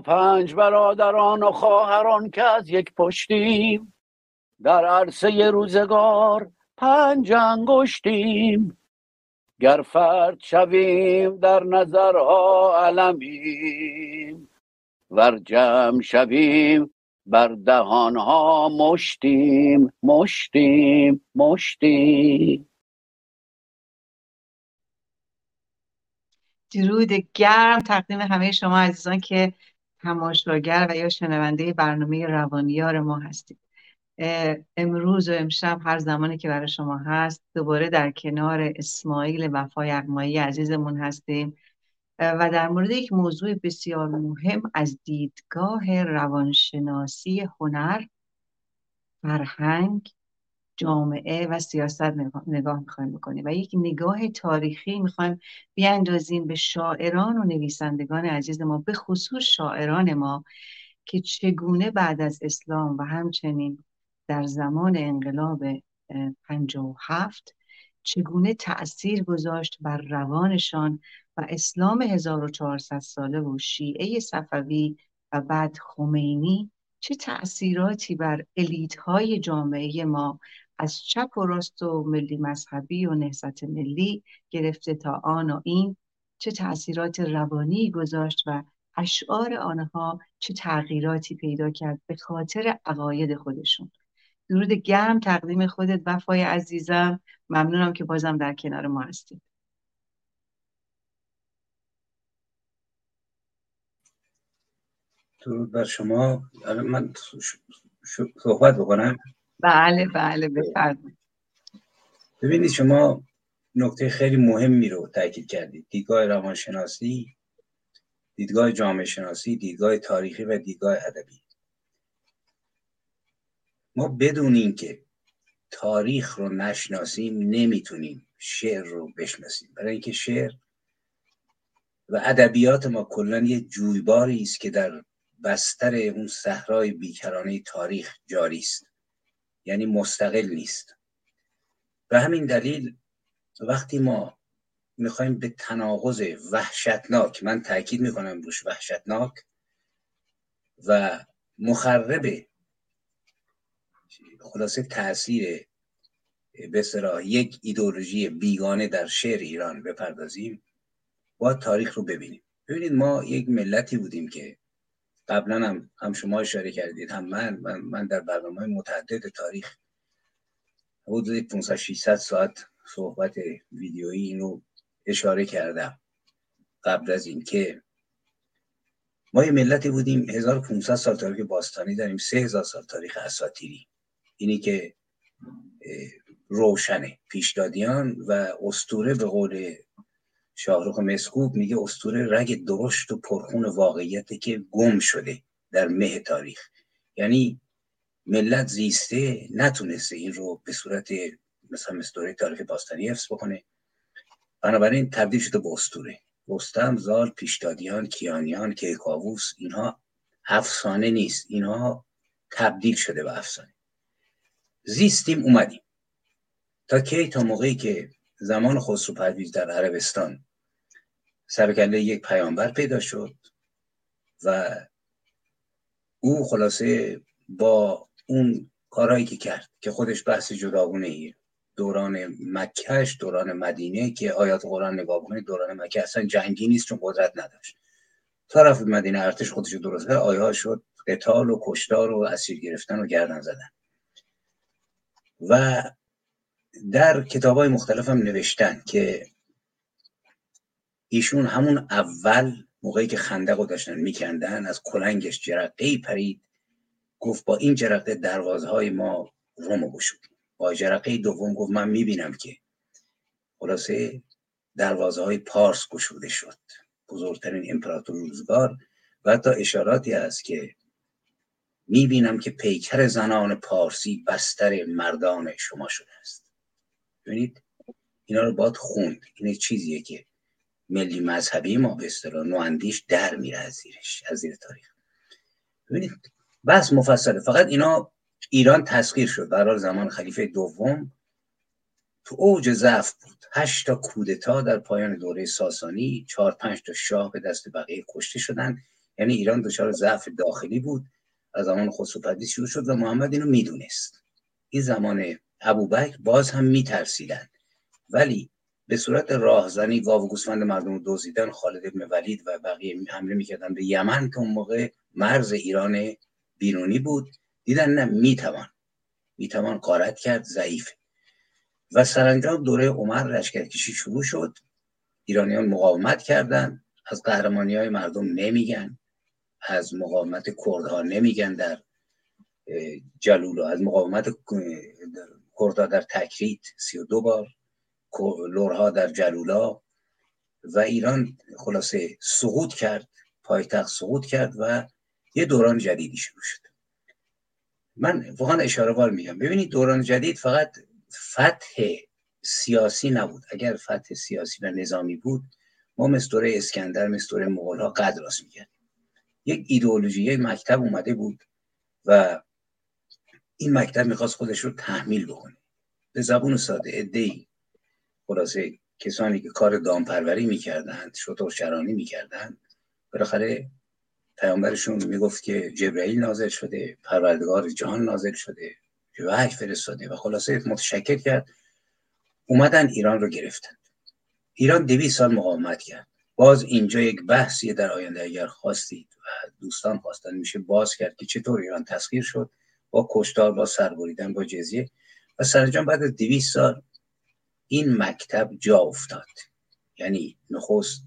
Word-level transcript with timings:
پنج 0.00 0.54
برادران 0.54 1.42
و 1.42 1.50
خواهران 1.50 2.30
که 2.30 2.42
از 2.42 2.68
یک 2.68 2.94
پشتیم. 2.94 3.94
در 4.62 4.84
عرصه 4.84 5.50
روزگار 5.50 6.50
پنج 6.76 7.32
انگشتیم. 7.32 8.78
گر 9.60 9.82
فرد 9.82 10.38
شویم 10.40 11.36
در 11.36 11.64
نظرها 11.64 12.76
علمیم. 12.86 14.48
ور 15.10 15.38
جمع 15.38 16.02
شویم 16.02 16.94
بر 17.26 17.48
دهانها 17.48 18.68
مشتیم 18.68 19.92
مشتیم 20.02 21.24
مشتیم. 21.34 22.68
درود 26.74 27.12
گرم 27.34 27.78
تقدیم 27.78 28.20
همه 28.20 28.52
شما 28.52 28.78
عزیزان 28.78 29.20
که 29.20 29.52
تماشاگر 30.04 30.86
و 30.90 30.96
یا 30.96 31.08
شنونده 31.08 31.72
برنامه 31.72 32.26
روانیار 32.26 33.00
ما 33.00 33.18
هستید. 33.18 33.58
امروز 34.76 35.28
و 35.28 35.32
امشب 35.32 35.80
هر 35.84 35.98
زمانی 35.98 36.38
که 36.38 36.48
برای 36.48 36.68
شما 36.68 36.98
هست 36.98 37.42
دوباره 37.54 37.90
در 37.90 38.10
کنار 38.10 38.72
اسماعیل 38.76 39.50
وفای 39.52 39.90
اقمایی 39.90 40.38
عزیزمون 40.38 41.00
هستیم. 41.00 41.56
و 42.18 42.50
در 42.52 42.68
مورد 42.68 42.90
یک 42.90 43.12
موضوع 43.12 43.54
بسیار 43.54 44.08
مهم 44.08 44.62
از 44.74 44.98
دیدگاه 45.04 46.02
روانشناسی 46.02 47.48
هنر 47.60 48.04
فرهنگ 49.22 50.10
جامعه 50.76 51.46
و 51.46 51.58
سیاست 51.58 52.02
نگاه 52.46 52.80
می‌خوایم 52.80 53.12
بکنیم. 53.12 53.44
و 53.46 53.54
یک 53.54 53.70
نگاه 53.74 54.28
تاریخی 54.28 55.00
می‌خوایم 55.00 55.40
بیاندازیم 55.74 56.46
به 56.46 56.54
شاعران 56.54 57.38
و 57.38 57.44
نویسندگان 57.44 58.24
عزیز 58.24 58.60
ما 58.60 58.78
به 58.78 58.92
خصوص 58.92 59.42
شاعران 59.42 60.14
ما 60.14 60.44
که 61.04 61.20
چگونه 61.20 61.90
بعد 61.90 62.20
از 62.20 62.38
اسلام 62.42 62.96
و 62.98 63.02
همچنین 63.02 63.84
در 64.28 64.44
زمان 64.44 64.96
انقلاب 64.96 65.62
هفت 67.00 67.54
چگونه 68.02 68.54
تأثیر 68.54 69.24
گذاشت 69.24 69.78
بر 69.80 69.96
روانشان 69.96 71.00
و 71.36 71.46
اسلام 71.48 72.02
1400 72.02 72.98
ساله 72.98 73.40
و 73.40 73.58
شیعه 73.58 74.20
صفوی 74.20 74.96
و 75.32 75.40
بعد 75.40 75.78
خمینی؟ 75.78 76.70
چه 77.00 77.14
تأثیراتی 77.14 78.14
بر 78.14 78.44
الیت 78.56 78.96
های 78.96 79.38
جامعه 79.38 80.04
ما 80.04 80.40
از 80.78 81.00
چپ 81.02 81.38
و 81.38 81.46
راست 81.46 81.82
و 81.82 82.04
ملی 82.06 82.36
مذهبی 82.36 83.06
و 83.06 83.14
نهضت 83.14 83.64
ملی 83.64 84.22
گرفته 84.50 84.94
تا 84.94 85.20
آن 85.24 85.50
و 85.50 85.60
این 85.64 85.96
چه 86.38 86.50
تأثیرات 86.52 87.20
روانی 87.20 87.90
گذاشت 87.90 88.42
و 88.46 88.62
اشعار 88.96 89.54
آنها 89.54 90.20
چه 90.38 90.54
تغییراتی 90.54 91.34
پیدا 91.34 91.70
کرد 91.70 92.00
به 92.06 92.16
خاطر 92.16 92.78
عقاید 92.86 93.34
خودشون. 93.36 93.90
درود 94.48 94.72
گرم 94.72 95.20
تقدیم 95.20 95.66
خودت 95.66 96.02
وفای 96.06 96.42
عزیزم. 96.42 97.20
ممنونم 97.48 97.92
که 97.92 98.04
بازم 98.04 98.38
در 98.38 98.54
کنار 98.54 98.86
ما 98.86 99.00
هستید. 99.00 99.42
درود 105.46 105.72
بر 105.72 105.84
شما. 105.84 106.42
من 106.84 107.12
صحبت 108.42 108.74
بکنم. 108.76 109.16
بله 109.64 110.06
بله 110.14 110.48
بفرمایید. 110.48 111.18
ببینید 112.42 112.70
شما 112.70 113.24
نکته 113.74 114.08
خیلی 114.08 114.36
مهمی 114.36 114.88
رو 114.88 115.08
تاکید 115.08 115.46
کردید. 115.46 115.86
دیدگاه 115.90 116.26
روانشناسی 116.26 117.36
دیدگاه 118.36 118.72
جامعه 118.72 119.04
شناسی 119.04 119.56
دیدگاه 119.56 119.98
تاریخی 119.98 120.44
و 120.44 120.58
دیدگاه 120.58 120.96
ادبی. 121.06 121.42
ما 123.96 124.08
بدون 124.08 124.54
اینکه 124.54 125.02
تاریخ 125.70 126.38
رو 126.38 126.48
نشناسیم 126.48 127.38
نمی‌تونیم 127.38 128.26
شعر 128.38 128.84
رو 128.84 129.12
بشناسیم. 129.18 129.72
برای 129.76 129.92
اینکه 129.92 130.12
شعر 130.12 130.52
و 132.08 132.20
ادبیات 132.24 132.86
ما 132.86 133.04
کلا 133.04 133.38
یه 133.38 133.60
جویباری 133.60 134.42
است 134.42 134.60
که 134.60 134.70
در 134.70 135.04
بستر 135.44 135.94
اون 135.94 136.26
صحرای 136.26 136.92
بیکرانه 136.92 137.60
تاریخ 137.60 138.16
جاری 138.26 138.58
است. 138.58 138.93
یعنی 139.64 139.86
مستقل 139.86 140.48
نیست. 140.48 140.96
به 142.08 142.20
همین 142.20 142.46
دلیل 142.46 142.96
وقتی 143.60 143.98
ما 143.98 144.38
می‌خوایم 144.96 145.38
به 145.38 145.48
تناقض 145.48 146.22
وحشتناک 146.52 147.44
من 147.44 147.62
تاکید 147.62 148.00
می‌کنم 148.00 148.40
روش 148.40 148.66
وحشتناک 148.66 149.32
و 150.86 151.20
مخرب 151.58 152.46
خلاصه 154.40 154.82
تاثیر 154.82 155.66
به 156.52 156.84
یک 157.24 157.58
ایدولوژی 157.62 158.28
بیگانه 158.28 158.88
در 158.88 159.06
شعر 159.06 159.38
ایران 159.38 159.82
بپردازیم 159.82 160.62
با 161.38 161.54
تاریخ 161.54 161.94
رو 161.94 162.02
ببینیم. 162.02 162.42
ببینید 162.68 162.92
ما 162.92 163.24
یک 163.24 163.48
ملتی 163.48 163.96
بودیم 163.96 164.28
که 164.28 164.58
قبلا 165.28 165.68
هم, 165.68 165.90
هم 165.98 166.12
شما 166.12 166.40
اشاره 166.40 166.70
کردید 166.72 167.10
هم 167.10 167.24
من 167.24 167.56
من, 167.80 168.06
در 168.06 168.20
برنامه 168.20 168.66
متعدد 168.66 169.28
تاریخ 169.28 169.76
حدود 171.06 171.48
500 171.48 171.76
600 171.76 172.14
ساعت 172.14 172.66
صحبت 172.94 173.34
ویدیویی 173.72 174.26
اینو 174.26 174.60
اشاره 175.06 175.46
کردم 175.46 176.00
قبل 176.84 177.12
از 177.12 177.26
این 177.26 177.42
که 177.42 177.82
ما 179.32 179.44
یه 179.44 179.50
ملتی 179.50 179.90
بودیم 179.90 180.30
1500 180.30 180.94
سال 180.94 181.16
تاریخ 181.16 181.46
باستانی 181.46 181.94
داریم 181.94 182.16
3000 182.16 182.62
سال 182.64 182.82
تاریخ 182.82 183.18
اساطیری. 183.24 183.88
اینی 184.36 184.58
که 184.58 184.94
روشنه 186.48 187.18
پیشدادیان 187.28 188.16
و 188.28 188.48
استوره 188.62 189.14
به 189.14 189.24
قول 189.24 189.74
شاهروخ 190.54 190.98
مسکوب 190.98 191.54
میگه 191.54 191.76
استوره 191.78 192.26
رگ 192.30 192.64
درشت 192.64 193.10
و 193.10 193.16
پرخون 193.16 193.64
واقعیت 193.64 194.40
که 194.40 194.64
گم 194.70 194.98
شده 194.98 195.42
در 195.72 195.88
مه 195.88 196.20
تاریخ. 196.20 196.60
یعنی 197.16 197.60
ملت 198.26 198.66
زیسته 198.66 199.48
نتونسته 199.50 200.16
این 200.16 200.32
رو 200.32 200.62
به 200.64 200.72
صورت 200.72 201.08
مثلا 201.70 201.96
مستوره 201.96 202.34
تاریخ 202.34 202.60
باستانی 202.60 203.08
حفظ 203.08 203.26
بکنه. 203.32 203.64
بنابراین 204.62 205.10
تبدیل 205.10 205.40
شده 205.40 205.58
به 205.58 205.68
استوره 205.72 206.20
رستم 206.48 206.96
زال 206.96 207.30
پیشدادیان 207.30 208.06
کیانیان 208.06 208.74
کیکاووس 208.74 209.52
اینها 209.58 210.00
افسانه 210.48 211.10
نیست. 211.10 211.46
اینها 211.48 212.06
تبدیل 212.50 212.94
شده 212.94 213.24
به 213.24 213.38
افسانه. 213.38 213.74
زیستیم 214.84 215.42
اومدیم. 215.42 215.80
تا 216.88 217.00
کی؟ 217.00 217.28
تا 217.28 217.42
موقعی 217.42 217.74
که 217.74 218.10
زمان 218.36 218.80
خسرو 218.80 219.14
پرویز 219.14 219.52
در 219.52 219.70
عربستان 219.70 220.44
سرکله 221.46 222.00
یک 222.00 222.22
پیامبر 222.22 222.70
پیدا 222.70 223.00
شد 223.00 223.34
و 224.42 224.76
او 226.20 226.44
خلاصه 226.44 227.20
با 227.48 228.08
اون 228.26 228.70
کارهایی 228.90 229.24
که 229.24 229.36
کرد 229.36 229.70
که 229.80 229.90
خودش 229.90 230.28
بحث 230.28 230.52
جداگونه 230.52 231.06
ایه. 231.06 231.36
دوران 231.76 232.36
مکهش 232.40 233.16
دوران 233.20 233.52
مدینه 233.52 234.10
که 234.10 234.32
آیات 234.32 234.62
قرآن 234.62 235.00
نگاه 235.00 235.40
دوران 235.46 235.82
مکه 235.82 236.02
اصلا 236.02 236.24
جنگی 236.24 236.68
نیست 236.68 236.86
چون 236.86 236.98
قدرت 237.02 237.32
نداشت. 237.36 237.76
طرف 238.48 238.80
مدینه 238.80 239.20
ارتش 239.20 239.52
خودش 239.52 239.74
درست 239.74 240.08
کرد 240.08 240.16
آیه 240.16 240.52
شد 240.52 240.84
قتال 241.06 241.50
و 241.50 241.60
کشتار 241.66 242.10
و 242.10 242.22
اسیر 242.22 242.60
گرفتن 242.60 242.98
و 242.98 243.06
گردن 243.06 243.40
زدن. 243.40 243.70
و 245.40 245.82
در 246.92 247.22
کتاب 247.22 247.56
های 247.56 247.68
مختلف 247.68 248.08
هم 248.08 248.18
نوشتن 248.18 248.82
که 248.86 249.26
ایشون 251.08 251.46
همون 251.46 251.78
اول 251.78 252.64
موقعی 252.82 253.06
که 253.06 253.16
خندق 253.16 253.58
رو 253.58 253.66
داشتن 253.66 253.94
میکندن 253.94 254.66
از 254.66 254.80
کلنگش 254.84 255.40
جرقه 255.42 255.98
پرید 255.98 256.40
گفت 257.18 257.44
با 257.44 257.56
این 257.56 257.74
جرقه 257.74 258.14
دروازه 258.14 258.68
های 258.68 258.90
ما 258.90 259.32
روم 259.56 259.88
گشود. 259.88 260.20
با 260.56 260.74
جرقه 260.74 261.16
دوم 261.16 261.54
گفت 261.54 261.72
من 261.72 261.88
می‌بینم 261.88 262.32
که 262.32 262.56
خلاصه 263.58 264.22
دروازه 264.76 265.24
های 265.24 265.38
پارس 265.38 265.88
گشوده 265.88 266.28
شد. 266.28 266.58
بزرگترین 267.08 267.72
امپراتور 267.72 268.16
روزگار 268.16 268.76
و 269.24 269.32
حتی 269.32 269.50
اشاراتی 269.50 270.12
هست 270.12 270.44
که 270.44 270.74
می‌بینم 271.86 272.38
که 272.38 272.50
پیکر 272.50 273.06
زنان 273.06 273.54
پارسی 273.54 274.24
بستر 274.26 274.84
مردان 274.84 275.52
شما 275.56 275.88
شده 275.88 276.10
است. 276.20 276.43
ببینید 277.26 277.62
اینا 278.24 278.42
رو 278.42 278.52
باید 278.52 278.76
خوند. 278.76 279.20
این 279.34 279.54
چیزیه 279.54 280.02
که 280.02 280.26
ملی 280.88 281.20
مذهبی 281.20 281.76
ما 281.76 281.94
به 281.94 282.06
اصطلاح 282.06 282.46
نواندیش 282.46 283.04
در 283.08 283.36
میره 283.36 283.58
از 283.58 283.72
زیرش 283.72 284.22
از 284.30 284.38
زیر 284.38 284.56
تاریخ. 284.56 284.86
ببینید 285.90 286.32
بس 286.66 286.92
مفصله. 286.92 287.40
فقط 287.40 287.66
اینا 287.66 288.12
ایران 288.50 288.84
تسخیر 288.84 289.28
شد. 289.28 289.48
برای 289.48 289.78
زمان 289.78 290.08
خلیفه 290.08 290.46
دوم 290.46 291.12
تو 292.24 292.36
اوج 292.38 292.70
ضعف 292.70 293.12
بود. 293.12 293.44
هشت 293.52 293.86
تا 293.86 293.94
کودتا 293.94 294.62
در 294.62 294.78
پایان 294.78 295.18
دوره 295.18 295.44
ساسانی 295.44 296.26
چهار 296.28 296.52
پنج 296.52 296.82
تا 296.82 296.92
شاه 296.92 297.32
به 297.32 297.40
دست 297.40 297.68
بقیه 297.68 298.04
کشته 298.08 298.38
شدن. 298.38 298.78
یعنی 299.18 299.34
ایران 299.34 299.62
دچار 299.62 299.92
ضعف 299.92 300.28
داخلی 300.38 300.80
بود. 300.80 301.04
از 301.54 301.66
زمان 301.66 301.90
خسروپدی 301.90 302.46
شروع 302.46 302.66
شد 302.66 302.88
و 302.88 302.94
محمد 302.94 303.32
اینو 303.32 303.46
می‌دونست. 303.46 304.22
این 304.68 304.82
زمان 304.82 305.38
ابوبکر 305.64 306.16
باز 306.20 306.50
هم 306.50 306.64
میترسیدن 306.64 307.48
ولی 308.10 308.50
به 308.88 308.96
صورت 308.96 309.32
راهزنی 309.32 310.00
گاو 310.00 310.22
و 310.22 310.28
گوسفند 310.28 310.62
مردم 310.62 310.92
رو 310.92 311.02
دزدیدن 311.06 311.50
خالد 311.50 311.86
ابن 311.86 312.08
ولید 312.10 312.42
و 312.46 312.58
بقیه 312.58 312.96
حمله 313.08 313.34
می‌کردن 313.34 313.74
به 313.74 313.84
یمن 313.84 314.30
که 314.30 314.38
اون 314.38 314.50
موقع 314.50 314.90
مرز 315.14 315.52
ایران 315.52 316.12
بیرونی 316.58 316.98
بود. 316.98 317.28
دیدن 317.64 317.90
نه 317.90 318.04
می‌توان. 318.04 318.68
می‌توان 319.38 319.78
قارت 319.78 320.18
کرد 320.18 320.44
ضعیف. 320.44 320.90
و 321.92 322.04
سرانجام 322.04 322.64
دوره 322.64 322.88
عمر 322.88 323.38
لشکرکشی 323.38 323.92
شروع 323.92 324.22
شد. 324.22 324.58
ایرانیان 325.24 325.66
مقاومت 325.66 326.22
کردند 326.22 326.84
از 327.06 327.22
قهرمانی 327.22 327.76
های 327.76 327.88
مردم 327.88 328.24
نمیگن. 328.24 328.98
از 329.68 329.94
مقاومت 329.94 330.44
کردها 330.66 331.02
نمیگن 331.02 331.54
در 331.54 331.82
جلولا 333.20 333.68
از 333.68 333.82
مقاومت 333.82 334.28
کردها 335.58 335.86
در 335.86 336.00
تکریت 336.00 336.60
سی 336.76 336.98
و 336.98 337.04
دو 337.04 337.20
بار 337.20 337.46
لورها 338.48 338.90
در 338.90 339.08
جلولا 339.08 339.80
و 340.64 340.78
ایران 340.78 341.38
خلاصه 341.58 342.18
سقوط 342.20 342.74
کرد 342.74 343.08
پایتخت 343.42 343.88
سقوط 343.88 344.26
کرد 344.26 344.52
و 344.58 344.86
یه 345.34 345.44
دوران 345.44 345.78
جدیدی 345.78 346.16
شروع 346.16 346.42
شد. 346.42 346.60
من 347.96 348.34
واقعا 348.38 348.60
اشاره 348.60 348.92
بار 348.92 349.10
میگم. 349.10 349.38
ببینید 349.38 349.70
دوران 349.70 350.02
جدید 350.02 350.38
فقط 350.38 350.76
فتح 351.32 351.82
سیاسی 352.42 353.10
نبود. 353.10 353.42
اگر 353.50 353.76
فتح 353.76 354.14
سیاسی 354.14 354.58
و 354.62 354.70
نظامی 354.70 355.16
بود 355.16 355.42
ما 355.98 356.06
مثل 356.06 356.28
دوره 356.28 356.56
اسکندر 356.56 357.08
مثل 357.08 357.26
دوره 357.30 357.46
مغول 357.46 357.80
ها 357.80 357.90
قدر 357.90 358.22
راست 358.22 358.42
یک 359.44 359.66
ایدئولوژی 359.68 360.22
یک 360.22 360.40
مکتب 360.40 360.80
اومده 360.80 361.14
بود 361.14 361.44
و 362.04 362.42
این 363.64 363.78
مکتب 363.78 364.06
می‌خواست 364.06 364.34
خودش 364.34 364.58
رو 364.58 364.70
تحمیل 364.70 365.26
بکنه. 365.26 365.56
به 366.12 366.22
زبون 366.22 366.56
ساده 366.56 366.90
ادهی 366.94 367.48
خلاصه 368.26 368.78
کسانی 368.98 369.40
که 369.40 369.48
کار 369.48 369.78
دامپروری 369.78 370.46
می‌کردند 370.46 371.14
شطور 371.14 371.50
شرانی 371.50 371.92
می‌کردند 371.92 372.58
بالاخره 373.12 373.70
پیامبرشون 374.38 375.04
می‌گفت 375.04 375.42
که 375.42 375.70
جبرئیل 375.70 376.18
نازل 376.18 376.48
شده 376.48 376.98
پروردگار 377.02 377.68
جهان 377.68 378.04
نازل 378.04 378.32
شده 378.32 378.76
وحی 379.26 379.50
فرستاده 379.50 380.08
و 380.08 380.16
خلاصه 380.16 380.62
متشکر 380.66 381.16
کرد. 381.16 381.48
اومدن 382.46 382.88
ایران 382.88 383.20
رو 383.20 383.28
گرفتن. 383.28 383.76
ایران 384.54 384.86
دویست 384.86 385.18
سال 385.18 385.34
مقاومت 385.34 385.82
کرد. 385.82 386.06
باز 386.36 386.62
اینجا 386.62 387.00
یک 387.00 387.22
بحثی 387.28 387.74
در 387.74 387.92
آینده 387.92 388.22
اگر 388.22 388.46
خواستید 388.46 389.08
و 389.18 389.50
دوستان 389.60 389.98
خواستن 389.98 390.34
میشه 390.34 390.58
باز 390.58 390.94
کرد 390.94 391.16
که 391.16 391.26
چطور 391.26 391.60
ایران 391.60 391.84
تسخیر 391.84 392.22
شد. 392.22 392.50
با 392.94 393.08
کشتار 393.10 393.52
با 393.52 393.66
سربریدن 393.66 394.32
با 394.32 394.44
جزیه. 394.44 394.90
و 395.38 395.44
سرجان 395.44 395.84
بعد 395.84 396.02
از 396.02 396.16
دویست 396.16 396.54
سال 396.54 396.82
این 397.68 398.02
مکتب 398.02 398.50
جا 398.58 398.78
افتاد. 398.78 399.26
یعنی 399.98 400.38
نخست 400.50 401.02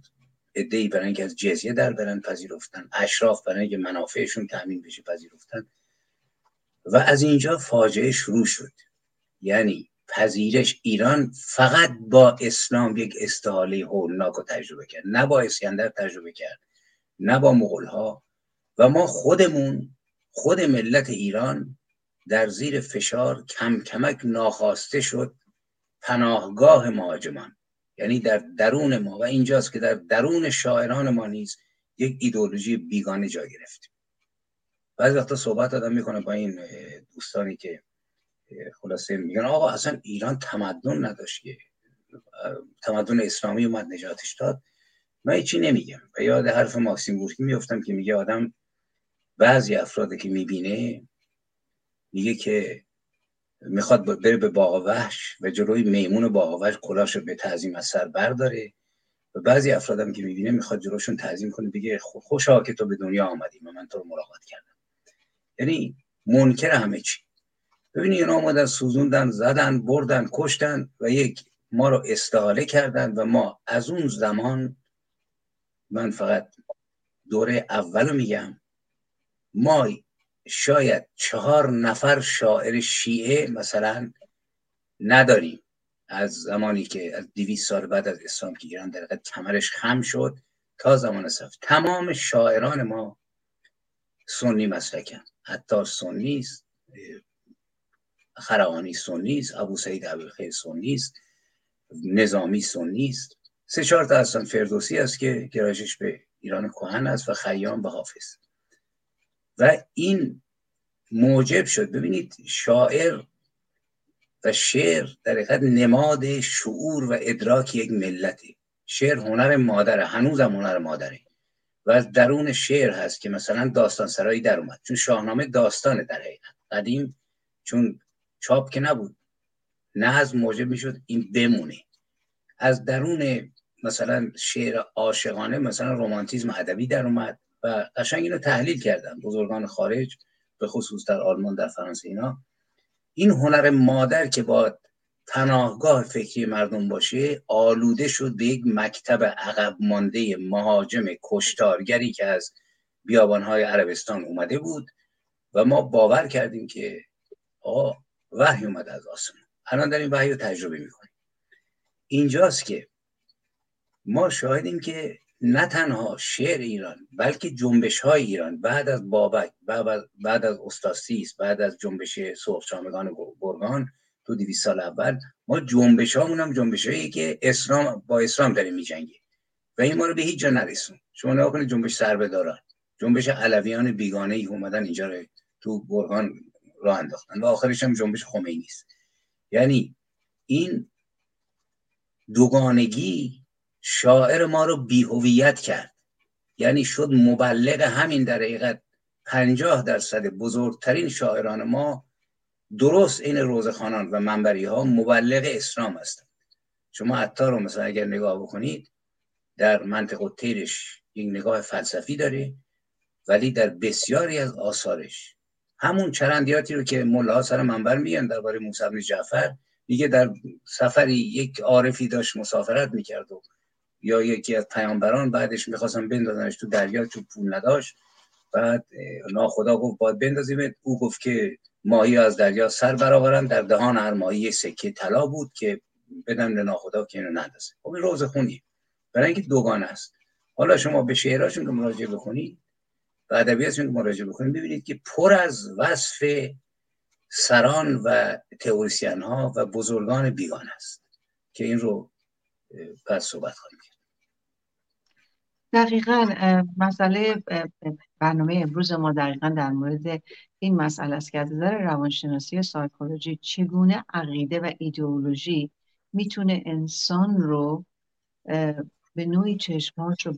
ادهی 0.56 0.88
برای 0.88 1.06
اینکه 1.06 1.24
از 1.24 1.36
جزیه 1.36 1.74
در 1.74 1.94
برن 1.94 2.22
پذیرفتن. 2.22 2.90
اشراف 2.94 3.44
برای 3.48 3.60
اینکه 3.60 3.78
منافعشون 3.78 4.48
تامین 4.48 4.82
بشه 4.82 5.02
پذیرفتن. 5.02 5.68
و 6.86 6.98
از 6.98 7.22
اینجا 7.22 7.58
فاجعه 7.58 8.12
شروع 8.12 8.46
شد. 8.46 8.72
یعنی 9.42 9.90
پذیرش 10.08 10.80
ایران 10.82 11.32
فقط 11.46 11.92
با 12.00 12.36
اسلام 12.42 12.98
یک 12.98 13.16
استحاله 13.20 13.86
هولناک 13.86 14.34
رو 14.34 14.44
تجربه 14.44 14.86
کرد. 14.86 15.04
نه 15.06 15.26
با 15.26 15.42
اسکندر 15.42 15.90
تجربه 15.90 16.32
کرد 16.32 16.60
نه 17.20 17.40
با 17.40 17.54
مغول 17.54 17.86
ها 17.86 18.24
و 18.78 18.90
ما 18.90 19.08
خودمون 19.08 19.98
خود 20.32 20.62
ملت 20.62 21.10
ایران 21.10 21.77
در 22.30 22.48
زیر 22.48 22.82
فشار 22.82 23.46
کم 23.46 23.84
کمک 23.84 24.20
ناخواسته 24.24 25.02
شد 25.02 25.36
پناهگاه 26.02 26.90
مهاجمان 26.90 27.58
یعنی 27.98 28.20
در 28.20 28.44
درون 28.58 28.98
ما 28.98 29.18
و 29.18 29.24
اینجاست 29.24 29.74
که 29.74 29.80
در 29.80 29.94
درون 29.94 30.50
شاعران 30.50 31.10
ما 31.10 31.28
نیز 31.28 31.58
یک 31.98 32.18
ایدولوژی 32.20 32.78
بیگانه 32.78 33.30
جا 33.30 33.46
گرفت. 33.46 33.92
بعضی 34.98 35.18
وقتا 35.18 35.36
صحبت 35.36 35.74
آدم 35.74 35.94
می‌کنه 35.94 36.22
با 36.22 36.32
این 36.32 36.60
دوستانی 37.14 37.56
که 37.58 37.84
خلاصه 38.82 39.18
میگن 39.18 39.46
آقا 39.46 39.70
اصلا 39.70 40.00
ایران 40.04 40.40
تمدن 40.40 41.06
نداشت 41.06 41.44
که. 41.44 41.58
تمدن 42.84 43.22
اسلامی 43.22 43.66
اومد 43.66 43.86
نجاتش 43.86 44.36
داد. 44.36 44.62
من 45.24 45.42
چی 45.42 45.60
نمیگم. 45.60 46.02
و 46.18 46.22
یاد 46.22 46.48
حرف 46.48 46.76
ماکسیم 46.76 47.18
گورکی 47.18 47.44
میفتم 47.44 47.82
که 47.82 47.94
میگه 47.94 48.16
آدم 48.16 48.54
بعضی 49.38 49.76
افراد 49.76 50.16
که 50.16 50.30
می‌بینه 50.30 51.08
میگه 52.12 52.36
که 52.36 52.84
می‌خواد 53.62 54.22
بره 54.22 54.38
به 54.38 54.50
باغ 54.50 54.86
وحش 54.86 55.38
و 55.42 55.50
جلوی 55.50 55.84
میمون 55.84 56.30
باغ 56.30 56.62
وحش 56.62 56.78
کلاش 56.82 57.16
رو 57.16 57.22
به 57.22 57.36
تعظیم 57.36 57.76
از 57.76 57.86
سر 57.86 58.08
برداره. 58.08 58.74
و 59.36 59.42
بعضی 59.42 59.72
افرادم 59.72 60.14
که 60.14 60.24
می‌بینه 60.24 60.52
می‌خواد 60.52 60.80
جلوشون 60.80 61.18
تعظیم 61.18 61.52
کنه 61.52 61.70
بگه 61.70 62.00
خوشا 62.02 62.64
که 62.64 62.74
تو 62.74 62.86
به 62.86 62.96
دنیا 62.96 63.26
آمدی 63.26 63.60
و 63.60 63.72
من 63.72 63.88
تو 63.88 63.98
رو 63.98 64.06
ملاقات 64.08 64.46
کردم. 64.46 64.76
یعنی 65.60 65.96
منکر 66.26 66.72
همه 66.72 67.02
چی. 67.02 67.20
ببینید 67.94 68.20
اینا 68.20 68.36
آمدن 68.36 68.66
سوزوندن 68.66 69.32
زدن 69.32 69.86
بردن 69.86 70.30
کشتن 70.34 70.90
و 71.00 71.10
یک 71.10 71.46
ما 71.72 71.90
رو 71.90 72.04
استحاله 72.06 72.66
کردن 72.66 73.12
و 73.12 73.26
ما 73.26 73.60
از 73.68 73.90
اون 73.90 74.08
زمان 74.08 74.78
من 75.90 76.12
فقط 76.12 76.56
دوره 77.30 77.66
اولو 77.70 78.14
میگم. 78.14 78.62
ما 79.54 79.88
شاید 80.48 81.08
چهار 81.16 81.72
نفر 81.72 82.20
شاعر 82.20 82.80
شیعه 82.80 83.48
مثلا 83.48 84.14
نداریم. 85.00 85.64
از 86.10 86.34
زمانی 86.34 86.84
که 86.84 87.18
از 87.18 87.34
دیویس 87.34 87.68
سال 87.68 87.88
بعد 87.88 88.08
از 88.08 88.20
اسلام 88.24 88.56
که 88.56 88.68
ایران 88.68 88.90
در 88.90 89.20
کمرش 89.36 89.72
خم 89.72 90.02
شد 90.02 90.38
تا 90.78 90.98
زمان 90.98 91.30
صف. 91.30 91.56
تمام 91.62 92.14
شاعران 92.14 92.84
ما 92.84 93.18
سنی 94.28 94.68
مسلکن. 94.68 95.24
حتی 95.44 95.86
سنی 95.86 96.40
است 96.40 96.66
خرعانی 98.38 98.94
سنی 98.94 99.40
است 99.40 99.56
ابو 99.56 99.78
سعید 99.78 100.06
ابوالخیر 100.06 100.52
سنی 100.52 100.94
است 100.94 101.14
نظامی 102.04 102.62
سنی 102.62 103.10
است. 103.10 103.38
سه 103.66 103.84
چهار 103.84 104.06
تا 104.06 104.16
اصلا 104.16 104.44
فردوسی 104.44 104.98
است 104.98 105.20
که 105.20 105.50
گرایشش 105.54 105.98
به 105.98 106.22
ایران 106.40 106.70
کهن 106.70 107.08
است 107.08 107.30
و 107.30 107.34
خیام 107.34 107.82
به 107.82 107.90
حافظ. 107.90 108.36
و 109.58 109.78
این 109.94 110.42
موجب 111.12 111.66
شد. 111.66 111.92
ببینید 111.92 112.36
شاعر 112.46 113.22
و 114.44 114.52
شعر 114.52 115.08
در 115.24 115.32
حقیقت 115.32 115.62
نماد 115.62 116.40
شعور 116.40 117.04
و 117.04 117.18
ادراک 117.22 117.76
یک 117.76 117.92
ملتی. 117.92 118.58
شعر 118.86 119.18
هنر 119.18 119.56
مادره 119.56 120.06
هنوز 120.06 120.42
هم 120.42 120.56
هنر 120.56 120.78
مادره. 120.78 121.20
و 121.86 121.92
از 121.92 122.12
درون 122.12 122.54
شعر 122.54 122.92
هست 122.92 123.22
که 123.22 123.30
مثلا 123.30 123.68
داستان 123.76 124.08
سرایی 124.08 124.42
در 124.42 124.60
اومد. 124.60 124.80
چون 124.84 124.96
شاهنامه 124.96 125.46
داستانه 125.46 126.04
در 126.04 126.22
حقیقت. 126.22 126.56
قدیم 126.72 127.20
چون 127.64 128.00
چاپ 128.40 128.70
که 128.70 128.80
نبود 128.80 129.18
نه 129.96 130.18
از 130.18 130.36
موجب 130.36 130.68
می‌شد 130.68 131.02
این 131.06 131.32
بمونه. 131.32 131.84
از 132.58 132.86
درون 132.86 133.54
مثلا 133.84 134.32
شعر 134.36 134.84
عاشقانه 134.96 135.58
مثلا 135.58 135.94
رومانتیزم 135.94 136.50
ادبی 136.50 136.88
در 136.88 137.06
اومد. 137.06 137.40
قشنگ 137.96 138.24
اینو 138.24 138.38
تحلیل 138.38 138.82
کردن 138.82 139.20
بزرگان 139.20 139.66
خارج 139.66 140.18
به 140.60 140.68
خصوص 140.68 141.06
در 141.10 141.22
آلمان 141.22 141.56
در 141.56 141.68
فرانسه 141.68 142.08
اینا. 142.08 142.38
این 143.14 143.30
هنر 143.30 143.70
مادر 143.70 144.28
که 144.28 144.44
با 144.44 144.78
پناهگاه 145.28 146.04
فکری 146.04 146.46
مردم 146.46 146.90
باشه 146.90 147.44
آلوده 147.48 148.08
شد 148.08 148.36
به 148.36 148.46
یک 148.46 148.62
مکتب 148.66 149.24
عقب 149.24 149.76
مانده 149.80 150.38
مهاجم 150.40 151.06
کشتارگری 151.24 152.12
که 152.12 152.26
از 152.26 152.54
بیابانهای 153.06 153.64
عربستان 153.64 154.24
اومده 154.24 154.60
بود 154.60 154.92
و 155.54 155.66
ما 155.66 155.82
باور 155.82 156.28
کردیم 156.28 156.68
که 156.68 157.02
آقا 157.62 157.98
وحی 158.32 158.66
اومده 158.66 158.94
از 158.94 159.08
آسمان. 159.08 159.44
الان 159.72 159.90
داریم 159.90 160.12
وحی 160.12 160.30
رو 160.30 160.36
تجربه 160.36 160.78
می‌کنیم. 160.78 161.12
اینجاست 162.08 162.66
که 162.66 162.88
ما 164.06 164.30
شاهدیم 164.30 164.80
که 164.80 165.20
نه 165.42 165.68
تنها 165.68 166.18
شعر 166.20 166.60
ایران 166.60 167.08
بلکه 167.18 167.50
جنبش 167.52 168.00
های 168.00 168.24
ایران 168.24 168.62
بعد 168.62 168.90
از 168.90 169.10
بابک 169.10 169.52
بعد 170.24 170.46
از 170.46 170.60
استاسیس 170.66 171.36
بعد 171.36 171.62
از 171.62 171.78
جنبش 171.78 172.20
سرخشامگان 172.46 173.16
گرگان 173.40 173.88
تو 174.26 174.36
دیویس 174.36 174.64
سال 174.64 174.80
اول 174.80 175.20
ما 175.48 175.60
جنبش 175.60 176.16
هامون 176.16 176.40
هم 176.40 176.54
جنبش 176.54 176.88
هایی 176.88 177.10
که 177.10 177.40
اسلام 177.42 178.04
با 178.08 178.20
اسلام 178.20 178.54
داریم 178.54 178.74
میجنگه 178.74 179.16
و 179.78 179.82
این 179.82 179.98
ما 179.98 180.06
رو 180.06 180.14
به 180.16 180.22
هیچ 180.22 180.40
جا 180.40 180.50
نرسون 180.50 181.00
شما 181.14 181.34
نگاه 181.34 181.52
کنید 181.52 181.70
جنبش 181.70 181.96
سربداران 181.96 182.60
جنبش 183.02 183.28
علویان 183.28 183.92
بیگانه 183.92 184.36
ای 184.36 184.46
اومدن 184.46 184.84
اینجا 184.84 185.08
رو 185.08 185.24
تو 185.62 185.86
گرگان 185.90 186.34
راه 186.82 187.00
انداختن. 187.00 187.40
و 187.40 187.46
آخرش 187.46 187.84
هم 187.84 187.94
جنبش 187.94 188.26
خمینی 188.26 188.66
است. 188.66 188.86
یعنی 189.52 189.96
این 190.46 190.92
دوگانگی 192.34 193.44
شاعر 193.82 194.46
ما 194.46 194.66
رو 194.66 194.78
بیهویت 194.78 195.60
کرد. 195.60 195.94
یعنی 196.58 196.86
شد 196.86 197.10
مبلغ 197.12 197.82
همین 197.82 198.24
در 198.24 198.36
حقیقت 198.36 198.82
پنجاه 199.26 199.84
درصد 199.84 200.28
بزرگترین 200.28 201.10
شاعران 201.10 201.64
ما 201.64 202.06
درست 202.78 203.22
این 203.22 203.38
روزخانان 203.38 204.10
و 204.10 204.20
منبری 204.20 204.66
ها 204.66 204.84
مبلغ 204.84 205.44
اسلام 205.46 205.98
هستند. 205.98 206.28
شما 206.92 207.18
عطار 207.18 207.52
رو 207.52 207.60
مثلا 207.60 207.84
اگر 207.84 208.06
نگاه 208.06 208.42
بکنید 208.42 208.92
در 209.58 209.84
منطق 209.84 210.22
و 210.22 210.30
تیرش 210.30 211.02
یک 211.16 211.28
نگاه 211.30 211.62
فلسفی 211.62 212.16
داره 212.16 212.54
ولی 213.28 213.52
در 213.52 213.70
بسیاری 213.70 214.38
از 214.38 214.54
آثارش. 214.54 215.36
همون 215.80 216.12
چرندیاتی 216.12 216.74
رو 216.74 216.84
که 216.84 217.04
ملاها 217.04 217.42
سر 217.42 217.62
منبر 217.62 217.98
میگن 217.98 218.28
درباره 218.28 218.60
موسی 218.60 219.02
جعفر 219.08 219.56
میگه 219.88 220.08
در 220.08 220.34
سفری 220.66 221.16
یک 221.16 221.60
عارفی 221.60 222.08
داشت 222.08 222.38
مسافرت 222.38 222.92
می‌کرد 222.94 223.32
و 223.32 223.42
یا 224.08 224.22
یکی 224.22 224.56
از 224.56 224.68
پیامبران 224.72 225.32
بعدش 225.32 225.68
می‌خواستم 225.68 226.10
بندازنش 226.10 226.58
تو 226.58 226.68
دریا 226.68 227.06
تو 227.06 227.22
پول 227.34 227.54
نداشت. 227.54 227.98
بعد 228.54 228.86
ناخدا 229.32 229.78
گفت 229.78 229.98
باید 229.98 230.20
بندازیم 230.20 230.76
او 230.82 231.00
گفت 231.00 231.22
که 231.22 231.58
ماهی 231.84 232.18
از 232.18 232.38
دریا 232.38 232.70
سر 232.70 232.96
برآورن 232.96 233.46
در 233.46 233.62
دهان 233.62 233.98
هر 233.98 234.14
ماهی 234.14 234.52
سکه 234.52 234.92
طلا 234.92 235.26
بود 235.28 235.52
که 235.54 235.82
بدن 236.28 236.56
به 236.56 236.64
ناخدا 236.64 237.06
که 237.06 237.20
اینو 237.20 237.32
نندازه. 237.32 237.74
خب 237.84 237.90
این 237.90 238.04
روز 238.04 238.24
خونی. 238.24 238.64
برای 239.14 239.26
اینکه 239.26 239.42
دوگان 239.42 239.84
است. 239.84 240.14
حالا 240.56 240.78
شما 240.78 241.02
به 241.02 241.14
شعرهاشون 241.14 241.66
که 241.66 241.72
مراجعه 241.72 242.08
بکنید. 242.08 242.60
و 243.30 243.36
ادبیاتشون 243.36 243.86
که 243.86 243.92
مراجعه 243.92 244.26
بکنید. 244.26 244.54
ببینید 244.54 244.84
که 244.84 245.00
پر 245.06 245.34
از 245.34 245.70
وصف 245.78 246.24
سران 247.30 247.96
و 247.96 248.38
تئوریسین 248.60 249.22
ها 249.22 249.54
و 249.56 249.66
بزرگان 249.66 250.30
بیگان 250.30 250.66
است 250.76 251.04
که 251.54 251.64
این 251.64 251.80
رو 251.80 252.12
پس 253.06 253.24
صحبت 253.24 253.54
خواهیم 253.54 253.80
کرد. 253.84 253.97
دقیقا 255.74 256.26
مسئله 256.78 257.44
برنامه 258.20 258.60
امروز 258.64 258.92
ما 258.92 259.14
دقیقا 259.14 259.50
در 259.50 259.70
مورد 259.70 260.24
این 260.60 260.76
مسئله 260.76 261.16
است 261.16 261.32
که 261.32 261.40
از 261.40 261.54
نظر 261.54 261.78
روانشناسی 261.82 262.62
سایکولوژی 262.62 263.40
چگونه 263.42 264.06
عقیده 264.14 264.60
و 264.60 264.72
ایدئولوژی 264.78 265.72
می‌تونه 266.14 266.64
انسان 266.66 267.38
رو 267.38 267.86
به 269.16 269.26
نوعی 269.26 269.58
چشمهاش 269.58 270.26
رو 270.26 270.34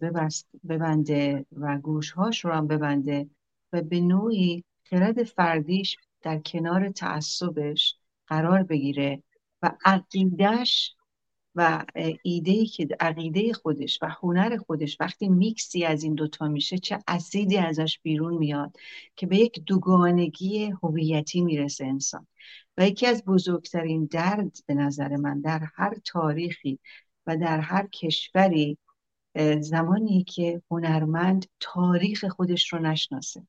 ببنده 0.70 1.46
و 1.58 1.78
گوشهاش 1.78 2.46
رو 2.46 2.52
هم 2.52 2.68
ببنده 2.68 3.30
و 3.74 3.82
به 3.82 4.02
نوعی 4.02 4.64
خرد 4.84 5.24
فردیش 5.24 5.98
در 6.22 6.40
کنار 6.40 6.90
تعصبش 6.90 7.96
قرار 8.28 8.64
بگیره 8.64 9.24
و 9.62 9.72
عقیدهش 9.86 10.96
و 11.56 11.86
ایده 12.24 12.66
که 12.66 12.88
عقیده 13.00 13.54
خودش 13.54 14.00
و 14.02 14.10
هنر 14.22 14.58
خودش 14.58 14.98
وقتی 15.00 15.30
میکسی 15.30 15.86
از 15.86 16.04
این 16.04 16.16
دوتا 16.16 16.48
میشه 16.48 16.78
چه 16.78 17.00
اسیدی 17.08 17.58
ازش 17.58 18.00
بیرون 18.04 18.38
میاد 18.38 18.78
که 19.16 19.28
به 19.28 19.38
یک 19.38 19.64
دوگانگی 19.66 20.74
هویتی 20.84 21.42
می‌رسه 21.42 21.86
انسان. 21.86 22.28
و 22.78 22.88
یکی 22.88 23.08
از 23.08 23.24
بزرگترین 23.26 24.06
درد 24.06 24.58
به 24.66 24.74
نظر 24.74 25.16
من 25.16 25.42
در 25.42 25.68
هر 25.76 25.94
تاریخی 26.06 26.80
و 27.26 27.38
در 27.38 27.60
هر 27.60 27.88
کشوری 27.88 28.78
زمانی 29.60 30.24
که 30.24 30.62
هنرمند 30.72 31.46
تاریخ 31.60 32.26
خودش 32.26 32.74
رو 32.74 32.80
نشناسه 32.80 33.48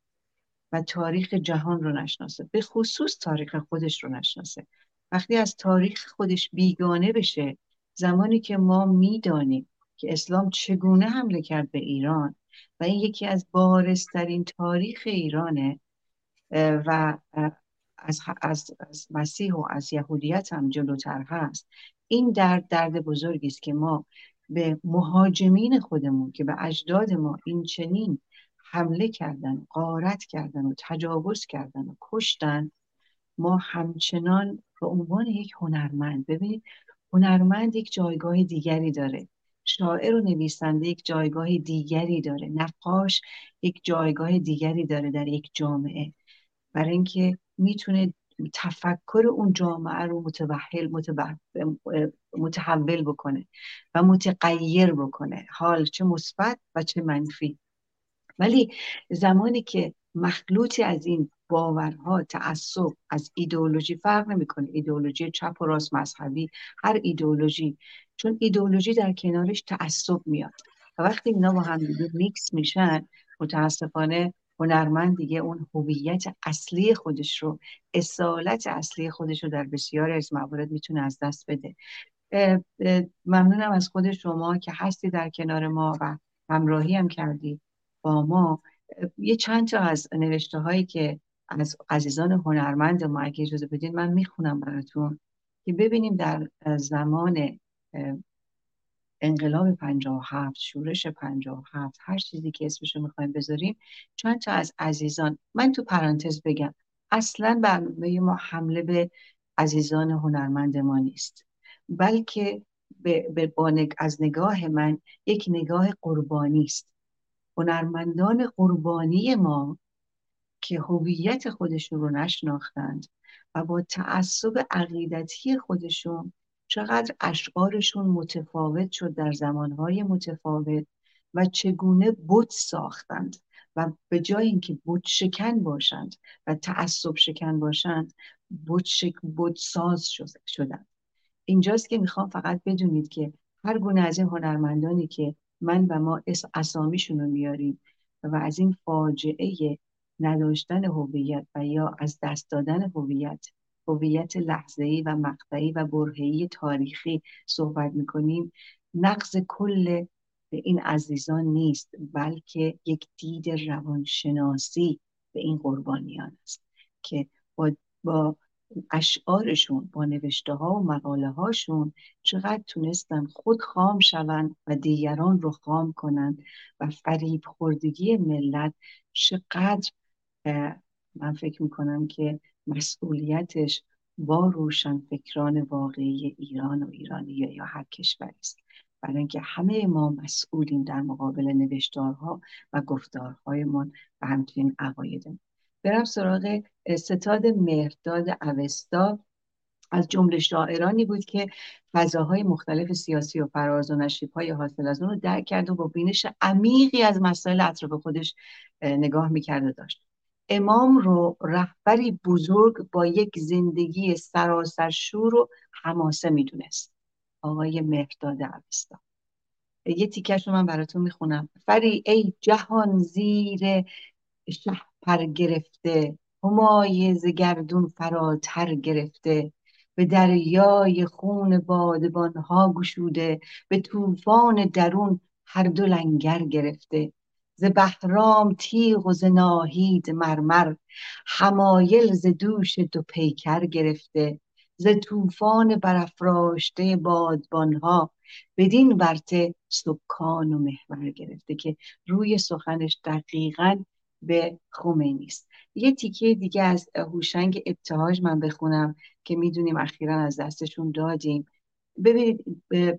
و 0.72 0.82
تاریخ 0.82 1.34
جهان 1.34 1.82
رو 1.82 1.92
نشناسه 1.92 2.48
به 2.52 2.60
خصوص 2.60 3.18
تاریخ 3.18 3.56
خودش 3.56 4.04
رو 4.04 4.10
نشناسه. 4.10 4.66
وقتی 5.12 5.36
از 5.36 5.56
تاریخ 5.56 6.06
خودش 6.06 6.50
بیگانه 6.52 7.12
بشه 7.12 7.58
زمانی 8.00 8.40
که 8.40 8.56
ما 8.56 8.84
می‌دانیم 8.84 9.68
که 9.96 10.12
اسلام 10.12 10.50
چگونه 10.50 11.06
حمله 11.06 11.42
کرد 11.42 11.70
به 11.70 11.78
ایران 11.78 12.34
و 12.80 12.84
این 12.84 13.00
یکی 13.00 13.26
از 13.26 13.46
بارسترین 13.50 14.44
تاریخ 14.44 15.02
ایرانه 15.06 15.80
و 16.50 17.18
از, 17.98 18.20
از, 18.42 18.70
از 18.80 19.06
مسیح 19.10 19.54
و 19.54 19.64
از 19.70 19.92
یهودیت 19.92 20.52
هم 20.52 20.68
جلوتر 20.68 21.24
هست 21.28 21.68
این 22.08 22.32
درد 22.32 22.68
درد 22.68 23.04
بزرگی 23.04 23.46
است 23.46 23.62
که 23.62 23.72
ما 23.72 24.06
به 24.48 24.80
مهاجمین 24.84 25.80
خودمون 25.80 26.32
که 26.32 26.44
به 26.44 26.54
اجداد 26.58 27.12
ما 27.12 27.38
این 27.46 27.62
چنین 27.62 28.18
حمله 28.56 29.08
کردن 29.08 29.66
قارت 29.70 30.24
کردن 30.24 30.66
و 30.66 30.74
تجاوز 30.78 31.46
کردن 31.46 31.80
و 31.80 31.94
کشتن 32.00 32.70
ما 33.38 33.58
همچنان 33.62 34.62
به 34.80 34.86
عنوان 34.86 35.26
یک 35.26 35.52
هنرمند 35.60 36.26
ببینید 36.26 36.62
هنرمند 37.12 37.76
یک 37.76 37.92
جایگاه 37.92 38.42
دیگری 38.44 38.92
داره. 38.92 39.28
شاعر 39.64 40.14
و 40.14 40.20
نویسنده 40.20 40.88
یک 40.88 41.04
جایگاه 41.04 41.58
دیگری 41.58 42.20
داره. 42.20 42.48
نقاش 42.48 43.20
یک 43.62 43.80
جایگاه 43.84 44.38
دیگری 44.38 44.86
داره 44.86 45.10
در 45.10 45.28
یک 45.28 45.50
جامعه. 45.54 46.12
برای 46.72 46.90
اینکه 46.90 47.38
می‌تونه 47.58 48.14
تفکر 48.54 49.22
اون 49.32 49.52
جامعه 49.52 50.02
رو 50.02 50.22
متوحل 50.22 50.88
متحول 52.38 53.02
بکنه 53.02 53.46
و 53.94 54.02
متغیر 54.02 54.92
بکنه. 54.92 55.46
حال 55.50 55.84
چه 55.84 56.04
مثبت 56.04 56.58
و 56.74 56.82
چه 56.82 57.02
منفی. 57.02 57.58
ولی 58.38 58.72
زمانی 59.10 59.62
که 59.62 59.94
مخلوطی 60.14 60.82
از 60.82 61.06
این 61.06 61.30
باورها 61.48 62.22
تعصب 62.22 62.92
از 63.10 63.30
ایدئولوژی 63.34 63.96
فرق 63.96 64.28
نمی‌کنه. 64.28 64.68
ایدئولوژی 64.72 65.30
چپ 65.30 65.62
و 65.62 65.64
راست 65.64 65.94
مذهبی 65.94 66.48
هر 66.84 67.00
ایدئولوژی. 67.02 67.78
چون 68.16 68.36
ایدئولوژی 68.40 68.94
در 68.94 69.12
کنارش 69.12 69.62
تعصب 69.62 70.20
میاد. 70.26 70.52
و 70.98 71.02
وقتی 71.02 71.30
اینا 71.30 71.52
با 71.52 71.60
هم 71.60 71.80
میکس 72.14 72.54
میشن 72.54 73.08
متاسفانه 73.40 74.34
هنرمند 74.60 75.16
دیگه 75.16 75.38
اون 75.38 75.66
هویت 75.74 76.24
اصلی 76.46 76.94
خودش 76.94 77.42
رو 77.42 77.58
اصالت 77.94 78.66
اصلی 78.66 79.10
خودش 79.10 79.44
رو 79.44 79.50
در 79.50 79.64
بسیاری 79.64 80.12
از 80.12 80.32
موارد 80.32 80.70
می‌تونه 80.70 81.02
از 81.02 81.18
دست 81.22 81.44
بده. 81.48 81.76
ممنونم 83.26 83.72
از 83.72 83.88
خود 83.88 84.12
شما 84.12 84.58
که 84.58 84.72
هستی 84.74 85.10
در 85.10 85.30
کنار 85.30 85.68
ما 85.68 85.98
و 86.00 86.18
همراهی 86.48 86.96
هم 86.96 87.08
کردی 87.08 87.60
با 88.02 88.26
ما. 88.26 88.62
یه 89.18 89.36
چند 89.36 89.68
تا 89.68 89.78
از 89.78 90.08
نوشته 90.12 90.58
هایی 90.58 90.84
که 90.84 91.20
از 91.48 91.76
عزیزان 91.90 92.32
هنرمند 92.32 93.04
ما 93.04 93.20
اگه 93.20 93.42
اجازه 93.44 93.66
بدین 93.66 93.94
من 93.94 94.12
می‌خونم 94.12 94.60
براتون 94.60 95.20
که 95.64 95.72
ببینیم 95.72 96.16
در 96.16 96.48
زمان 96.76 97.58
انقلاب 99.20 99.74
57 99.74 100.56
شورش 100.58 101.06
57 101.06 101.98
هر 102.00 102.18
چیزی 102.18 102.50
که 102.50 102.66
اسمشو 102.66 103.00
می‌خوایم 103.00 103.32
بذاریم 103.32 103.76
چند 104.16 104.40
تا 104.40 104.52
از 104.52 104.72
عزیزان 104.78 105.38
من 105.54 105.72
تو 105.72 105.84
پرانتز 105.84 106.42
بگم 106.44 106.74
اصلا 107.10 107.60
برنامه 107.62 108.20
ما 108.20 108.36
حمله 108.40 108.82
به 108.82 109.10
عزیزان 109.58 110.10
هنرمند 110.10 110.76
ما 110.78 110.98
نیست 110.98 111.44
بلکه 111.88 112.62
به 113.00 113.52
از 113.98 114.22
نگاه 114.22 114.68
من 114.68 114.98
یک 115.26 115.44
نگاه 115.48 115.88
قربانی 116.02 116.64
است. 116.64 116.89
هنرمندان 117.60 118.46
قربانی 118.56 119.34
ما 119.34 119.78
که 120.60 120.80
هویت 120.80 121.50
خودشون 121.50 122.00
رو 122.00 122.10
نشناختند 122.10 123.06
و 123.54 123.64
با 123.64 123.82
تعصب 123.82 124.66
عقیدتی 124.70 125.58
خودشون 125.58 126.32
چقدر 126.66 127.14
اشعارشون 127.20 128.06
متفاوت 128.06 128.92
شد 128.92 129.14
در 129.14 129.32
زمانهای 129.32 130.02
متفاوت 130.02 130.86
و 131.34 131.46
چگونه 131.46 132.16
بت 132.28 132.50
ساختند 132.50 133.36
و 133.76 133.92
به 134.08 134.20
جای 134.20 134.46
اینکه 134.46 134.78
بت 134.86 135.02
شکن 135.06 135.62
باشند 135.62 136.14
و 136.46 136.54
تعصب 136.54 137.16
شکن 137.16 137.60
باشند 137.60 138.12
بت, 138.66 138.84
شک... 138.84 139.14
ساز 139.56 140.08
شدند. 140.46 140.86
اینجاست 141.44 141.88
که 141.88 141.98
می‌خوام 141.98 142.28
فقط 142.28 142.60
بدونید 142.66 143.08
که 143.08 143.32
هر 143.64 143.78
گونه 143.78 144.00
از 144.00 144.18
این 144.18 144.28
هنرمندانی 144.28 145.06
که 145.06 145.34
من 145.60 145.86
و 145.86 145.98
ما 145.98 146.22
اسامیشون 146.54 147.20
رو 147.20 147.26
میاریم 147.26 147.80
و 148.22 148.36
از 148.36 148.58
این 148.58 148.76
فاجعه 148.84 149.78
نداشتن 150.20 150.84
هویت 150.84 151.46
و 151.54 151.66
یا 151.66 151.94
از 151.98 152.18
دست 152.22 152.50
دادن 152.50 152.82
هویت 152.82 153.46
هویت 153.88 154.36
لحظه‌ای 154.36 155.02
و 155.02 155.16
مقطعی 155.16 155.72
و 155.72 155.84
برهه‌ای 155.86 156.48
تاریخی 156.48 157.22
صحبت 157.46 157.92
می‌کنیم. 157.92 158.52
نقض 158.94 159.36
کل 159.48 160.04
این 160.50 160.80
عزیزان 160.80 161.44
نیست 161.44 161.90
بلکه 162.12 162.78
یک 162.86 163.08
دید 163.16 163.50
روانشناسی 163.50 165.00
به 165.32 165.40
این 165.40 165.56
قربانیان 165.56 166.38
است 166.42 166.62
که 167.02 167.26
با, 167.56 167.70
با 168.04 168.36
اشعارشون 168.90 169.90
با 169.92 170.04
نوشته 170.04 170.54
ها 170.54 170.74
و 170.74 170.82
مقاله 170.82 171.30
هاشون 171.30 171.92
چقدر 172.22 172.62
تونستن 172.66 173.26
خود 173.26 173.60
خام 173.60 173.98
شوند 173.98 174.56
و 174.66 174.76
دیگران 174.76 175.40
رو 175.42 175.50
خام 175.50 175.92
کنند 175.92 176.42
و 176.80 176.90
فریب 176.90 177.44
خوردگی 177.46 178.16
ملت 178.16 178.74
چقدر 179.12 179.90
من 181.14 181.32
فکر 181.32 181.62
می‌کنم 181.62 182.06
که 182.06 182.40
مسئولیتش 182.66 183.82
با 184.18 184.46
روشن 184.46 184.98
فکران 185.10 185.60
واقعی 185.60 186.34
ایران 186.38 186.82
و 186.82 186.90
ایرانی 186.90 187.32
یا 187.32 187.64
هر 187.64 187.84
کشوری 187.92 188.34
است. 188.38 188.58
برای 189.02 189.16
اینکه 189.16 189.40
همه 189.40 189.86
ما 189.86 190.10
مسئولیم 190.10 190.84
در 190.84 191.00
مقابل 191.00 191.46
نوشتارها 191.46 192.40
و 192.72 192.80
گفتارهایمان 192.80 193.92
و 194.22 194.26
همچنین 194.26 194.76
عقایدمون. 194.78 195.38
برم 195.82 196.04
سراغ 196.04 196.60
ستاد 196.98 197.46
مهرداد 197.46 198.28
اوستا. 198.42 199.18
از 199.92 200.08
جمله 200.08 200.38
شاعرانی 200.38 201.04
بود 201.04 201.24
که 201.24 201.46
فضاهای 201.92 202.42
مختلف 202.42 202.92
سیاسی 202.92 203.40
و 203.40 203.46
فراز 203.46 203.90
و 203.90 203.94
نشیب 203.94 204.32
های 204.32 204.50
حاصل 204.50 204.86
از 204.86 205.02
اون 205.02 205.10
رو 205.10 205.16
درک 205.16 205.44
کرد 205.44 205.70
و 205.70 205.74
با 205.74 205.86
بینش 205.86 206.26
عمیقی 206.40 207.02
از 207.02 207.22
مسائل 207.22 207.60
اطراف 207.60 208.02
خودش 208.02 208.34
نگاه 208.82 209.28
می‌کرده 209.28 209.72
داشت. 209.72 210.02
امام 210.48 210.98
رو 210.98 211.36
رهبری 211.40 212.18
بزرگ 212.24 212.90
با 212.92 213.06
یک 213.06 213.38
زندگی 213.38 214.16
سراسر 214.16 214.90
شور 214.90 215.34
و 215.34 215.48
حماسه 215.82 216.30
می‌دونست. 216.30 216.92
آقای 217.42 217.80
مهرداد 217.80 218.42
اوستا. 218.42 219.00
یه 219.86 220.06
تیکش 220.06 220.48
رو 220.48 220.52
من 220.54 220.66
براتون 220.66 221.02
می‌خونم. 221.02 221.48
فری 221.66 222.02
ای 222.06 222.32
جهان 222.40 222.98
زیر 222.98 223.84
پر 225.02 225.24
گرفته 225.24 226.18
همای 226.44 227.14
زگردون 227.14 227.86
فراتر 227.86 228.74
گرفته. 228.74 229.52
به 229.94 230.04
دریای 230.04 231.06
خون 231.06 231.58
بادبان 231.58 232.34
ها 232.36 232.72
گشوده 232.72 233.40
به 233.68 233.80
طوفان 233.80 234.66
درون 234.66 235.20
هر 235.46 235.62
دو 235.62 235.86
لنگر 235.86 236.38
گرفته. 236.38 237.12
ز 237.54 237.64
بهرام 237.64 238.54
تیغ 238.54 239.06
و 239.06 239.12
ز 239.12 239.24
ناهید 239.24 240.10
مرمر 240.10 240.74
حمایل 241.26 242.12
ز 242.12 242.26
دوش 242.26 242.78
دو 242.78 243.02
پیکر 243.02 243.66
گرفته. 243.66 244.40
ز 244.76 244.86
طوفان 245.04 245.76
برافراشته 245.76 246.96
بادبان 246.96 247.74
ها 247.74 248.10
بدین 248.56 248.92
ورته 248.92 249.54
سکان 249.68 250.52
و 250.52 250.58
محور 250.58 251.10
گرفته 251.10 251.54
که 251.54 251.76
روی 252.06 252.38
سخنش 252.38 253.00
دقیقا 253.04 253.84
به 254.22 254.58
خمینی 254.70 255.24
است 255.24 255.48
یه 255.74 255.94
تیکه 255.94 256.34
دیگه 256.34 256.62
از 256.62 256.88
هوشنگ 256.96 257.62
ابتهاج 257.66 258.22
من 258.22 258.40
بخونم 258.40 258.94
که 259.24 259.36
می‌دونیم 259.36 259.76
اخیرا 259.76 260.20
از 260.20 260.40
دستشون 260.40 260.90
دادیم. 260.90 261.46
ببینید 262.04 262.44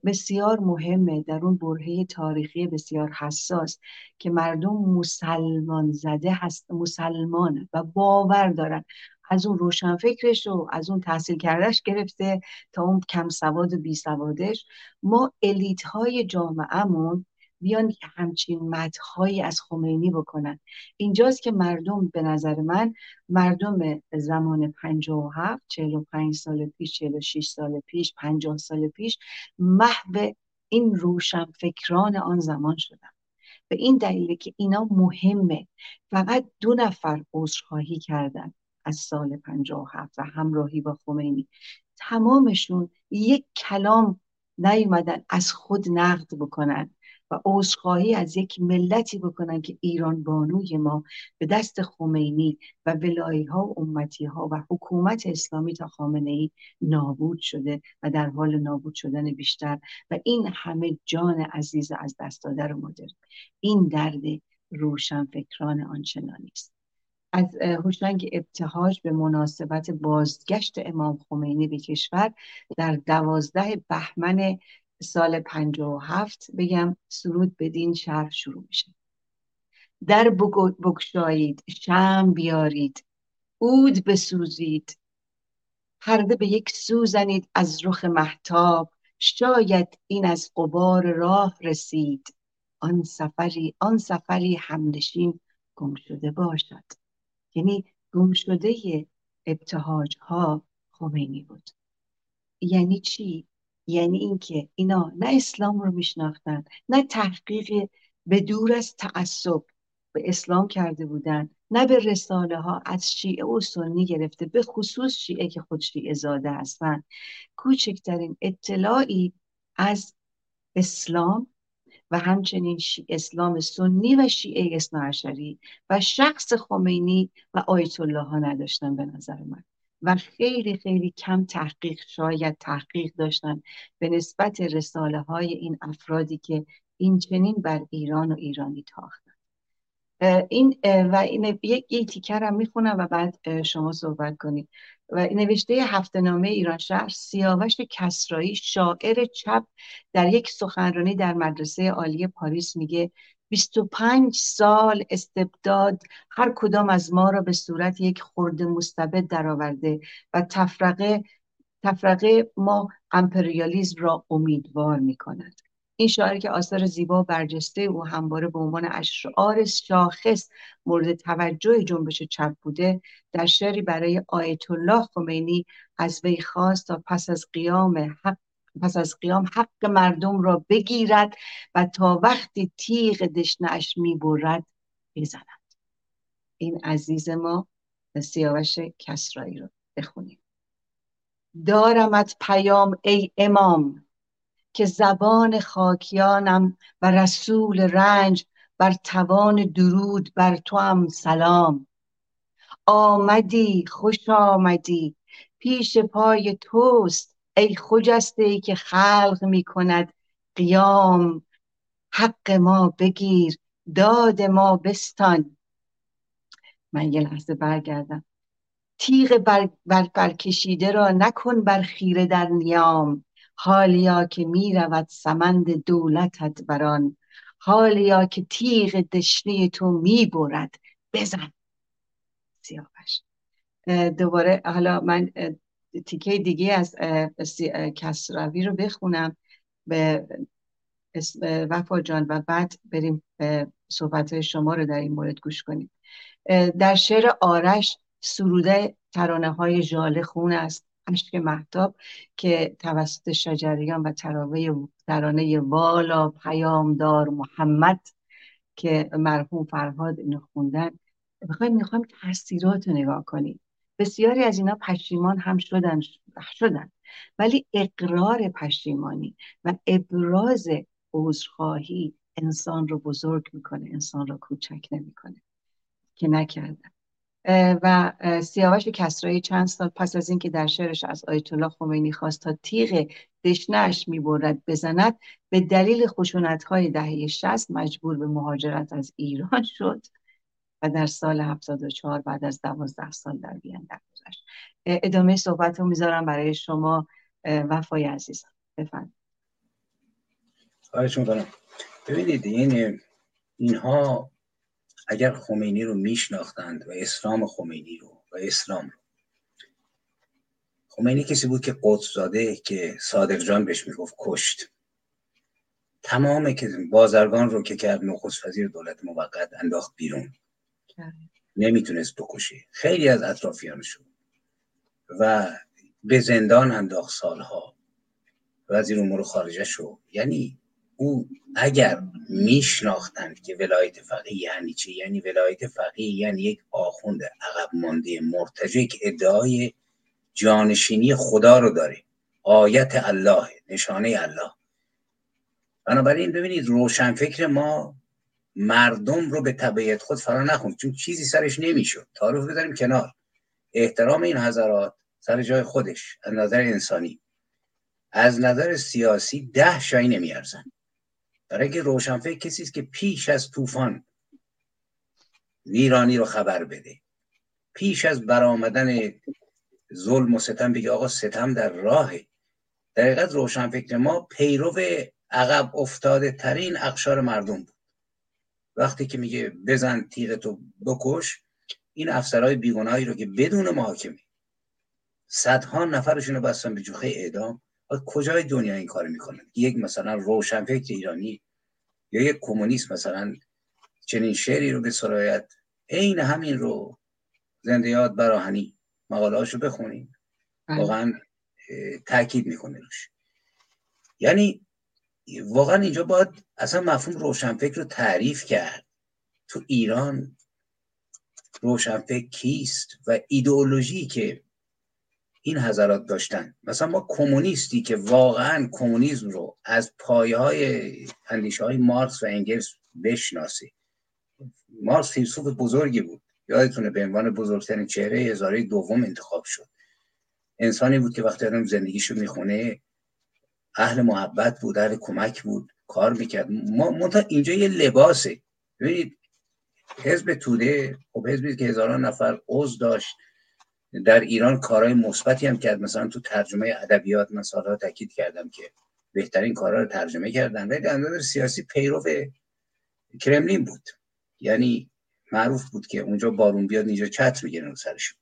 بسیار 0.04 0.60
مهمه 0.60 1.24
در 1.24 1.46
اون 1.46 1.58
برهه 1.58 2.06
تاریخی 2.06 2.68
بسیار 2.68 3.12
حساس 3.12 3.80
که 4.20 4.30
مردم 4.30 4.74
مسلمان 4.76 5.92
زده 5.92 6.32
هست 6.34 6.72
مسلمان 6.72 7.70
و 7.74 7.84
باور 7.84 8.50
دارن. 8.50 8.84
از 9.30 9.46
اون 9.46 9.58
روشنفکرش 9.58 10.48
و 10.48 10.68
از 10.72 10.90
اون 10.90 11.00
تحصیل 11.00 11.38
کردش 11.38 11.82
گرفته 11.82 12.42
تا 12.74 12.84
اون 12.84 13.00
کم 13.10 13.30
سواد 13.30 13.74
و 13.74 13.78
بی 13.78 13.96
سوادش. 13.96 14.66
ما 15.04 15.34
الیت 15.42 15.82
های 15.82 16.26
جامعهمون 16.26 17.26
بیان 17.62 17.94
همچین 18.16 18.60
مدهایی 18.60 19.42
از 19.42 19.62
خمینی 19.62 20.12
بکنن. 20.12 20.60
اینجاست 20.98 21.42
که 21.42 21.52
مردم 21.52 22.08
به 22.14 22.22
نظر 22.22 22.56
من 22.56 22.94
مردم 23.30 24.02
زمان 24.14 24.72
57 24.72 25.64
45 25.68 26.36
سال 26.36 26.66
پیش 26.78 26.94
46 26.94 27.48
سال 27.48 27.80
پیش 27.80 28.14
50 28.18 28.58
سال 28.58 28.88
پیش 28.88 29.18
محو 29.60 30.34
این 30.70 30.96
روشن 30.96 31.46
فکران 31.46 32.18
آن 32.18 32.40
زمان 32.40 32.76
شدن. 32.78 33.10
به 33.68 33.76
این 33.76 33.98
دلیل 33.98 34.36
که 34.36 34.54
اینا 34.58 34.88
مهمه. 34.92 35.68
فقط 36.12 36.46
دو 36.60 36.74
نفر 36.74 37.24
عذرخواهی 37.34 38.00
کردن 38.00 38.54
از 38.86 38.96
سال 38.96 39.38
57 39.38 40.20
و 40.20 40.24
همراهی 40.24 40.82
با 40.82 40.98
خمینی. 41.06 41.48
تمامشون 41.98 42.90
یک 43.12 43.46
کلام 43.56 44.20
نیومدن 44.58 45.24
از 45.30 45.52
خود 45.52 45.90
نقد 45.90 46.36
بکنن. 46.40 46.96
و 47.32 47.40
عذرخواهی 47.46 48.16
از 48.16 48.38
یک 48.38 48.62
ملتی 48.62 49.20
بکنن 49.20 49.62
که 49.62 49.78
ایران 49.82 50.24
بانوی 50.24 50.78
ما 50.78 51.04
به 51.38 51.46
دست 51.46 51.82
خمینی 51.82 52.58
و 52.86 52.94
ولایی 52.94 53.44
ها 53.44 53.66
و 53.66 53.80
امتی 53.80 54.26
ها 54.26 54.50
و 54.52 54.64
حکومت 54.70 55.28
اسلامی 55.28 55.74
تا 55.74 55.88
خامنه 55.88 56.32
ای 56.32 56.52
نابود 56.82 57.40
شده 57.40 57.82
و 58.04 58.10
در 58.10 58.30
حال 58.30 58.58
نابود 58.58 58.96
شدن 58.96 59.32
بیشتر 59.32 59.80
و 60.12 60.20
این 60.24 60.50
همه 60.54 60.98
جان 61.06 61.42
عزیز 61.42 61.92
از 62.00 62.16
دست 62.20 62.44
داده 62.44 62.64
رو 62.64 62.78
ما 62.78 62.94
این 63.60 63.88
درد 63.88 64.22
روشن 64.72 65.26
فکران 65.26 65.82
آنچنانی 65.82 66.52
است. 66.56 66.74
از 67.34 67.58
هوشنگ 67.62 68.30
ابتهاج 68.34 69.02
به 69.02 69.12
مناسبت 69.12 69.92
بازگشت 69.92 70.76
امام 70.78 71.18
خمینی 71.30 71.68
به 71.68 71.78
کشور 71.78 72.34
در 72.78 72.96
دوازده 72.96 73.82
بهمن 73.90 74.60
سال 75.02 75.40
هفت 76.02 76.52
بگم 76.58 76.96
سرود 77.08 77.56
بدین 77.60 77.94
شهر 77.94 78.30
شروع 78.30 78.66
میشه. 78.68 78.94
در 80.08 80.30
بگشایید 80.80 81.64
شم 81.70 82.34
بیارید 82.34 83.06
اود 83.58 84.04
بسوزید. 84.04 84.98
پرده 86.02 86.36
به 86.36 86.48
یک 86.48 86.70
سو 86.70 87.06
زنید 87.06 87.50
از 87.56 87.86
رخ 87.86 88.06
محتاب 88.06 88.94
شاید 89.20 90.00
این 90.08 90.26
از 90.26 90.52
قبار 90.56 91.14
راه 91.14 91.58
رسید. 91.62 92.36
آن 92.80 93.04
سفری 93.04 93.76
آن 93.80 93.98
سفری 93.98 94.56
همنشین 94.56 95.40
گم 95.76 95.96
شده 95.96 96.32
باشد. 96.32 96.84
یعنی 97.56 97.86
گم 98.14 98.32
شده 98.32 98.76
ابتهاج 99.46 100.18
ها 100.22 100.66
خمینی 100.92 101.44
بود. 101.44 101.70
یعنی 102.62 103.00
چی؟ 103.00 103.48
یعنی 103.88 104.18
اینکه 104.18 104.70
اینا 104.76 105.12
نه 105.16 105.36
اسلام 105.36 105.80
رو 105.80 105.92
میشناختن 105.92 106.64
نه 106.90 107.04
تحقیق 107.04 107.90
به 108.26 108.40
دور 108.40 108.74
از 108.74 108.96
تعصب 108.96 109.64
به 110.14 110.24
اسلام 110.26 110.68
کرده 110.68 111.06
بودن 111.06 111.50
نه 111.72 111.88
به 111.88 112.00
رساله 112.00 112.58
ها 112.58 112.82
از 112.86 113.12
شیعه 113.14 113.46
و 113.46 113.60
سنی 113.60 114.06
گرفته 114.06 114.46
به 114.46 114.62
خصوص 114.62 115.14
شیعه 115.14 115.48
که 115.48 115.62
خود 115.62 115.82
شیعه 115.82 116.14
زاده 116.14 116.52
هستن. 116.52 117.04
کوچکترین 117.56 118.38
اطلاعی 118.42 119.34
از 119.76 120.16
اسلام 120.76 121.48
و 122.12 122.20
همچنین 122.20 122.78
شی 122.78 123.06
اسلام 123.10 123.60
سنی 123.60 124.16
و 124.16 124.28
شیعه 124.28 124.76
اثناعشری 124.76 125.60
و 125.90 126.00
شخص 126.00 126.54
خمینی 126.54 127.32
و 127.54 127.64
آیت 127.68 128.00
الله 128.00 128.24
ها 128.24 128.40
نداشتن 128.40 128.96
به 128.96 129.06
نظر 129.06 129.44
من. 129.44 129.64
و 130.02 130.16
خیلی 130.16 130.78
خیلی 130.78 131.14
کم 131.18 131.46
تحقیق 131.46 132.00
شاید 132.08 132.58
تحقیق 132.60 133.14
داشتن 133.18 133.62
به 134.00 134.10
نسبت 134.10 134.62
رساله 134.62 135.22
های 135.22 135.54
این 135.54 135.78
افرادی 135.82 136.38
که 136.38 136.66
این 136.98 137.20
چنین 137.20 137.56
بر 137.56 137.82
ایران 137.90 138.32
و 138.32 138.36
ایرانی 138.36 138.84
تاختن. 138.88 139.32
این 140.50 140.80
و 140.84 141.16
این 141.16 141.60
یک 141.64 142.10
تیکر 142.10 142.44
هم 142.44 142.56
می‌خونم 142.56 142.96
و 143.00 143.08
بعد 143.08 143.62
شما 143.64 143.92
صحبت 143.92 144.38
کنید. 144.38 144.70
و 145.10 145.28
نوشته 145.32 145.74
هفته 145.74 146.22
نامه 146.22 146.50
ایران 146.50 146.78
شهر 146.78 147.10
سیاوش 147.10 147.76
کسرایی 147.90 148.56
شاعر 148.56 149.26
چپ 149.26 149.64
در 150.14 150.34
یک 150.34 150.50
سخنرانی 150.50 151.16
در 151.16 151.34
مدرسه 151.34 151.92
عالی 151.92 152.28
پاریس 152.28 152.76
میگه 152.76 153.12
25 153.52 154.36
سال 154.36 155.04
استبداد 155.10 156.04
هر 156.32 156.54
کدام 156.56 156.90
از 156.90 157.14
ما 157.14 157.30
را 157.30 157.42
به 157.42 157.52
صورت 157.52 158.02
یک 158.02 158.22
خورده 158.22 158.66
مستبد 158.66 159.28
درآورده 159.28 160.00
و 160.34 160.42
تفرقه 160.42 161.24
تفرقه 161.84 162.52
ما 162.58 162.88
امپریالیزم 163.12 164.02
را 164.02 164.26
امیدوار 164.30 165.00
می 165.00 165.16
کند 165.16 165.56
این 165.96 166.08
شاعر 166.08 166.38
که 166.38 166.50
آثار 166.52 166.86
زیبا 166.86 167.24
برجسته 167.24 167.82
او 167.82 168.06
همواره 168.06 168.48
به 168.48 168.60
عنوان 168.60 168.88
اشعار 168.92 169.66
شاخص 169.66 170.50
مورد 170.86 171.14
توجه 171.14 171.84
جنبش 171.84 172.24
چپ 172.24 172.54
بوده 172.62 173.02
در 173.32 173.46
شعری 173.46 173.82
برای 173.82 174.22
آیت 174.28 174.72
الله 174.72 175.08
خمینی 175.14 175.66
از 175.98 176.22
وی 176.24 176.42
خواست 176.42 176.88
تا 176.88 177.04
پس 177.08 177.30
از 177.30 177.46
قیام 177.54 178.18
حق 178.24 178.38
پس 178.82 178.98
از 178.98 179.16
قیام 179.22 179.46
حق 179.56 179.86
مردم 179.86 180.42
را 180.42 180.66
بگیرد 180.70 181.36
و 181.76 181.86
تا 181.86 182.20
وقتی 182.24 182.72
تیغ 182.78 183.24
دشنش 183.24 183.98
می‌برد 183.98 184.64
بزند. 185.16 185.46
این 186.58 186.80
عزیز 186.84 187.30
ما 187.30 187.68
سیاوش 188.22 188.80
کسرایی 189.00 189.58
رو 189.58 189.70
بخونیم. 189.98 190.40
دارمت 191.66 192.36
پیام 192.42 192.98
ای 193.04 193.32
امام 193.38 194.06
که 194.74 194.86
زبان 194.86 195.60
خاکیانم 195.60 196.78
و 197.02 197.12
رسول 197.12 197.80
رنج 197.82 198.46
بر 198.78 198.94
توان 199.04 199.56
درود 199.56 200.34
بر 200.36 200.58
تو 200.58 200.78
هم 200.78 201.08
سلام. 201.08 201.88
آمدی 202.86 203.86
خوش 203.88 204.30
آمدی 204.30 205.16
پیش 205.60 205.98
پای 205.98 206.58
توست 206.62 207.31
ای 207.62 207.76
خجسته 207.76 208.44
ای 208.44 208.60
که 208.60 208.76
خلق 208.76 209.40
می 209.42 209.64
کند 209.64 210.14
قیام. 210.56 211.44
حق 212.14 212.52
ما 212.52 212.94
بگیر 213.00 213.58
داد 213.96 214.42
ما 214.42 214.78
بستان. 214.78 215.58
من 216.94 217.14
یه 217.14 217.22
لحظه 217.22 217.56
برگردم. 217.56 218.26
تیغ 218.98 219.38
بر, 219.38 219.70
بر, 219.86 220.10
برکشیده 220.14 220.92
را 220.92 221.10
نکن 221.10 221.64
بر 221.64 221.82
خیره 221.82 222.26
در 222.26 222.46
نیام. 222.46 223.26
حالیا 223.56 224.26
که 224.26 224.46
می 224.46 224.74
رود 224.74 225.08
سمند 225.10 225.86
دولتت 225.86 226.64
بران 226.64 227.18
حالیا 227.58 228.26
که 228.26 228.46
تیغ 228.50 228.96
دشنه 228.96 229.70
تو 229.70 229.92
می 229.92 230.26
برد 230.26 230.76
بزن. 231.14 231.52
سیاوش. 232.62 233.22
دوباره 234.18 234.62
حالا 234.66 235.00
من 235.00 235.30
تیکه 236.06 236.38
دیگه 236.38 236.74
از 236.74 236.96
کسروی 237.96 238.64
رو 238.64 238.76
بخونم. 238.76 239.38
به 239.88 240.28
وفا 241.70 242.02
جان 242.02 242.26
و 242.30 242.42
بعد 242.48 242.74
بریم 242.86 243.24
صحبت 243.90 244.42
شما 244.42 244.74
رو 244.74 244.86
در 244.86 245.00
این 245.00 245.12
مورد 245.12 245.40
گوش 245.40 245.64
کنیم. 245.64 245.92
در 246.80 246.96
شعر 246.96 247.32
آرش 247.42 247.98
سروده 248.22 248.96
ترانه 249.14 249.50
های 249.52 249.84
جاله 249.84 250.24
خون 250.24 250.54
است. 250.54 250.86
عشق 251.08 251.36
محتاب 251.36 251.96
که 252.38 252.76
توسط 252.80 253.32
شجریان 253.32 254.02
و 254.02 254.12
ترانه 255.08 255.60
والا 255.60 256.30
پیامدار 256.30 257.30
محمد 257.30 258.00
که 258.76 259.10
مرحوم 259.14 259.64
فرهاد 259.64 260.20
اینو 260.20 260.40
خوندن. 260.54 260.90
بخوایم 261.50 261.76
می‌خوایم 261.76 262.06
تاثیرات 262.22 262.88
رو 262.88 262.94
نگاه 262.94 263.26
کنیم. 263.26 263.60
بسیاری 264.02 264.44
از 264.44 264.58
اینا 264.58 264.76
پشیمان 264.76 265.38
هم 265.40 265.58
شدن 265.58 266.00
شدن. 266.54 266.92
ولی 267.40 267.66
اقرار 267.74 268.50
پشیمانی 268.50 269.36
و 269.64 269.74
ابراز 269.88 270.68
عذرخواهی 271.14 272.14
انسان 272.38 272.88
رو 272.88 273.00
بزرگ 273.00 273.44
می‌کنه 273.54 273.90
انسان 273.94 274.28
رو 274.28 274.38
کوچک 274.38 274.88
نمی‌کنه. 274.92 275.42
که 276.16 276.28
نکردن. 276.28 276.90
و 277.84 278.14
سیاوش 278.42 278.88
کسرایی 278.88 279.42
چند 279.42 279.68
سال 279.68 279.90
پس 279.96 280.16
از 280.16 280.30
اینکه 280.30 280.50
در 280.50 280.68
شعرش 280.68 281.04
از 281.04 281.26
آیت 281.28 281.54
الله 281.54 281.70
خمینی 281.70 282.12
خواست 282.12 282.42
تا 282.42 282.58
تیغ 282.64 283.08
دشنهش 283.44 284.08
می‌برد 284.08 284.66
بزند 284.66 285.20
به 285.50 285.62
دلیل 285.62 286.08
خشونت 286.08 286.64
های 286.64 286.90
دهه 286.90 287.28
60 287.28 287.72
مجبور 287.72 288.18
به 288.18 288.28
مهاجرت 288.28 288.94
از 288.94 289.14
ایران 289.16 289.64
شد. 289.78 290.02
و 290.82 290.90
در 290.90 291.06
سال 291.06 291.42
74 291.42 292.22
بعد 292.22 292.46
از 292.46 292.62
12 292.62 293.12
سال 293.12 293.38
در 293.38 293.54
وین 293.64 293.88
درگذشت 293.90 294.46
ادامه 294.86 295.36
صحبت 295.36 295.80
رو 295.80 295.86
می‌ذارم 295.86 296.26
برای 296.26 296.54
شما 296.54 297.08
وفای 297.46 298.04
عزیزم 298.04 298.48
بفرمایید. 298.78 299.14
خواهش 300.82 301.18
می‌کنم. 301.18 301.46
ببینید 302.08 302.46
این 302.46 303.02
اینها 303.58 304.32
اگر 305.08 305.34
خمینی 305.34 305.84
رو 305.84 305.94
میشناختند 305.94 306.88
و 306.88 306.92
اسلام 306.96 307.48
خمینی 307.48 307.98
رو 307.98 308.08
و 308.32 308.38
اسلام 308.40 308.92
خمینی 310.88 311.24
کسی 311.24 311.48
بود 311.48 311.62
که 311.62 311.76
قدس 311.84 312.14
زاده 312.14 312.56
که 312.56 312.98
صادق 313.02 313.38
جان 313.38 313.66
بهش 313.66 313.88
می‌گفت 313.88 314.16
کشت. 314.20 314.72
تمام 316.04 316.54
که 316.54 316.70
بازرگان 316.92 317.50
رو 317.50 317.64
که 317.64 317.76
کرد 317.76 318.04
نخست 318.04 318.46
وزیر 318.46 318.68
دولت 318.68 319.04
موقت 319.04 319.50
انداخت 319.64 319.94
بیرون. 319.96 320.34
نمی‌تونست 321.56 322.16
بکشه. 322.16 322.56
خیلی 322.72 323.10
از 323.10 323.22
اطرافیانشو 323.24 324.04
و 325.20 325.48
به 326.04 326.20
زندان 326.20 326.72
انداخت 326.72 327.20
سالها. 327.20 327.76
وزیر 328.70 329.00
امور 329.00 329.24
خارجه 329.24 329.64
شو 329.64 330.00
یعنی 330.12 330.60
او 330.96 331.30
اگر 331.56 332.02
میشناختند 332.30 333.40
که 333.40 333.56
ولایت 333.56 334.02
فقیه 334.02 334.36
یعنی 334.36 334.74
چی؟ 334.74 334.94
یعنی 334.94 335.20
ولایت 335.20 335.68
فقیه 335.68 336.16
یعنی 336.16 336.42
یک 336.42 336.60
آخوند 336.72 337.24
عقب 337.24 337.70
مانده 337.74 338.20
مرتجع 338.22 338.86
که 338.86 339.00
ادعای 339.02 339.74
جانشینی 340.34 341.16
خدا 341.16 341.60
رو 341.60 341.74
داره. 341.74 342.04
آیت 342.44 343.02
الله 343.04 343.48
نشانه 343.70 344.18
الله. 344.22 344.52
بنابراین 345.86 346.32
ببینید 346.32 346.66
روشنفکر 346.66 347.48
ما 347.48 347.96
مردم 348.56 349.32
رو 349.32 349.42
به 349.42 349.54
طبیعت 349.54 350.02
خود 350.02 350.20
فرا 350.20 350.44
نخوند 350.44 350.76
چون 350.76 350.92
چیزی 350.92 351.26
سرش 351.26 351.60
نمی‌شد. 351.60 352.08
تعارف 352.16 352.50
بذاریم 352.50 352.74
کنار. 352.74 353.12
احترام 353.74 354.22
این 354.22 354.38
حضرات 354.38 354.96
سر 355.20 355.42
جای 355.42 355.64
خودش 355.64 356.18
از 356.24 356.34
نظر 356.34 356.62
انسانی. 356.62 357.22
از 358.12 358.40
نظر 358.40 358.76
سیاسی 358.76 359.52
ده 359.54 359.80
شایی 359.80 360.08
نمیارزن. 360.08 360.64
برای 361.50 361.70
که 361.70 361.82
روشنفکر 361.82 362.40
کسی 362.40 362.64
است 362.64 362.74
که 362.74 362.82
پیش 362.82 363.30
از 363.30 363.52
طوفان 363.52 364.06
ویرانی 365.66 366.18
رو 366.18 366.26
خبر 366.26 366.64
بده. 366.64 367.02
پیش 367.74 368.06
از 368.06 368.26
برآمدن 368.26 369.14
ظلم 369.94 370.36
و 370.36 370.40
ستم 370.40 370.74
بگه 370.74 370.92
آقا 370.92 371.08
ستم 371.08 371.54
در 371.54 371.70
راهه. 371.70 372.28
در 372.96 373.04
حقیقت 373.04 373.32
روشنفکر 373.32 373.98
ما 373.98 374.22
پیرو 374.22 374.76
عقب 375.32 375.76
افتاده 375.76 376.32
ترین 376.32 376.78
اقشار 376.78 377.22
مردم 377.22 377.58
بود. 377.64 377.81
وقتی 378.82 379.08
که 379.08 379.18
میگه 379.18 379.50
بزن 379.68 380.02
تیغتو 380.02 380.60
بکش 380.86 381.42
این 381.94 382.10
افسرهای 382.10 382.56
بیگناهی 382.56 383.06
رو 383.06 383.14
که 383.14 383.26
بدون 383.26 383.70
محاکمه 383.70 384.18
صدها 385.28 385.86
نفرشون 385.86 386.36
رو 386.36 386.42
بستن 386.42 386.76
به 386.76 386.82
جوخه 386.82 387.08
اعدام 387.08 387.62
کجای 388.06 388.44
دنیا 388.44 388.76
این 388.76 388.88
کار 388.88 389.08
می‌کنن 389.08 389.52
یک 389.56 389.78
مثلا 389.78 390.14
روشنفکر 390.14 390.94
ایرانی 390.94 391.42
یا 392.12 392.22
یک 392.22 392.38
کمونیست 392.42 392.92
مثلا 392.92 393.36
چنین 394.06 394.34
شعری 394.34 394.72
رو 394.72 394.82
به 394.82 394.92
سرایت 394.92 395.54
عین 395.90 396.20
همین 396.20 396.58
رو 396.58 397.00
زنده 397.62 397.90
یاد 397.90 398.16
براهنی 398.16 398.78
مقاله 399.10 399.52
رو 399.52 399.60
بخونیم 399.60 400.16
بله. 400.68 400.78
واقعا 400.78 401.14
تاکید 402.08 402.46
می‌کنه 402.46 402.80
روش 402.80 403.10
یعنی 404.20 404.66
واقعا 405.40 405.82
اینجا 405.82 406.04
باید 406.04 406.28
اصلا 406.58 406.82
مفهوم 406.82 407.18
روشنفکر 407.18 407.76
رو 407.76 407.84
تعریف 407.84 408.46
کرد. 408.46 408.86
تو 409.48 409.62
ایران 409.68 410.38
روشنفکر 411.62 412.28
کیست 412.28 412.88
و 413.08 413.20
ایدئولوژی 413.28 414.08
که 414.08 414.44
این 415.42 415.58
حضرات 415.58 416.06
داشتن؟ 416.06 416.56
مثلا 416.64 416.88
ما 416.88 417.06
کمونیستی 417.10 417.82
که 417.82 417.96
واقعا 417.96 418.70
کمونیسم 418.72 419.30
رو 419.30 419.58
از 419.66 419.94
پایه 420.00 420.38
های 420.38 420.92
اندیشه 421.30 421.64
های 421.64 421.78
مارکس 421.78 422.24
و 422.24 422.26
انگلس 422.26 422.74
بشناسه. 423.04 423.72
مارکس 424.82 425.12
فیلسوف 425.12 425.48
بزرگی 425.58 426.02
بود. 426.02 426.22
یادتونه 426.48 426.90
به 426.90 427.04
عنوان 427.04 427.34
بزرگترین 427.34 427.86
چهره 427.86 428.20
هزاره 428.20 428.64
دوم 428.64 429.04
انتخاب 429.04 429.44
شد. 429.46 429.68
انسانی 430.60 431.00
بود 431.00 431.16
که 431.16 431.24
وقتی 431.24 431.46
آدم 431.46 431.66
زندگیشو 431.66 432.16
می‌خونه 432.16 432.82
اهل 433.78 434.02
محبت 434.02 434.60
بود 434.60 434.78
اهل 434.78 434.96
کمک 435.02 435.44
بود 435.44 435.72
کار 435.88 436.14
می‌کرد. 436.14 436.52
ما 436.52 437.10
اینجا 437.28 437.54
یه 437.54 437.68
لباسه. 437.68 438.42
ببینید 438.80 439.18
حزب 439.98 440.34
توده 440.34 440.98
خب 441.14 441.28
حزبی 441.28 441.56
که 441.56 441.66
هزاران 441.66 442.06
نفر 442.06 442.40
عضو 442.48 442.78
داشت. 442.78 443.16
در 444.06 444.20
ایران 444.20 444.60
کارهای 444.60 444.94
مثبتی 444.94 445.48
هم 445.48 445.58
کرد. 445.58 445.82
مثلا 445.82 446.08
تو 446.08 446.20
ترجمه 446.20 446.76
ادبیات 446.82 447.32
من 447.32 447.44
سالها 447.44 447.76
تاکید 447.76 448.14
کردم 448.14 448.50
که 448.50 448.64
بهترین 449.14 449.54
کارها 449.54 449.80
رو 449.80 449.88
ترجمه 449.88 450.32
کردن. 450.32 450.68
ولی 450.68 450.82
در 450.82 451.20
سیاسی 451.20 451.64
پیرو 451.64 452.04
کرملین 453.22 453.64
بود. 453.66 453.90
یعنی 454.40 454.90
معروف 455.32 455.70
بود 455.70 455.88
که 455.88 456.00
اونجا 456.00 456.32
بارون 456.32 456.68
بیاد 456.68 456.88
اینجا 456.88 457.06
چتر 457.06 457.42
می‌گیرن 457.44 457.76
سرشون. 457.76 458.18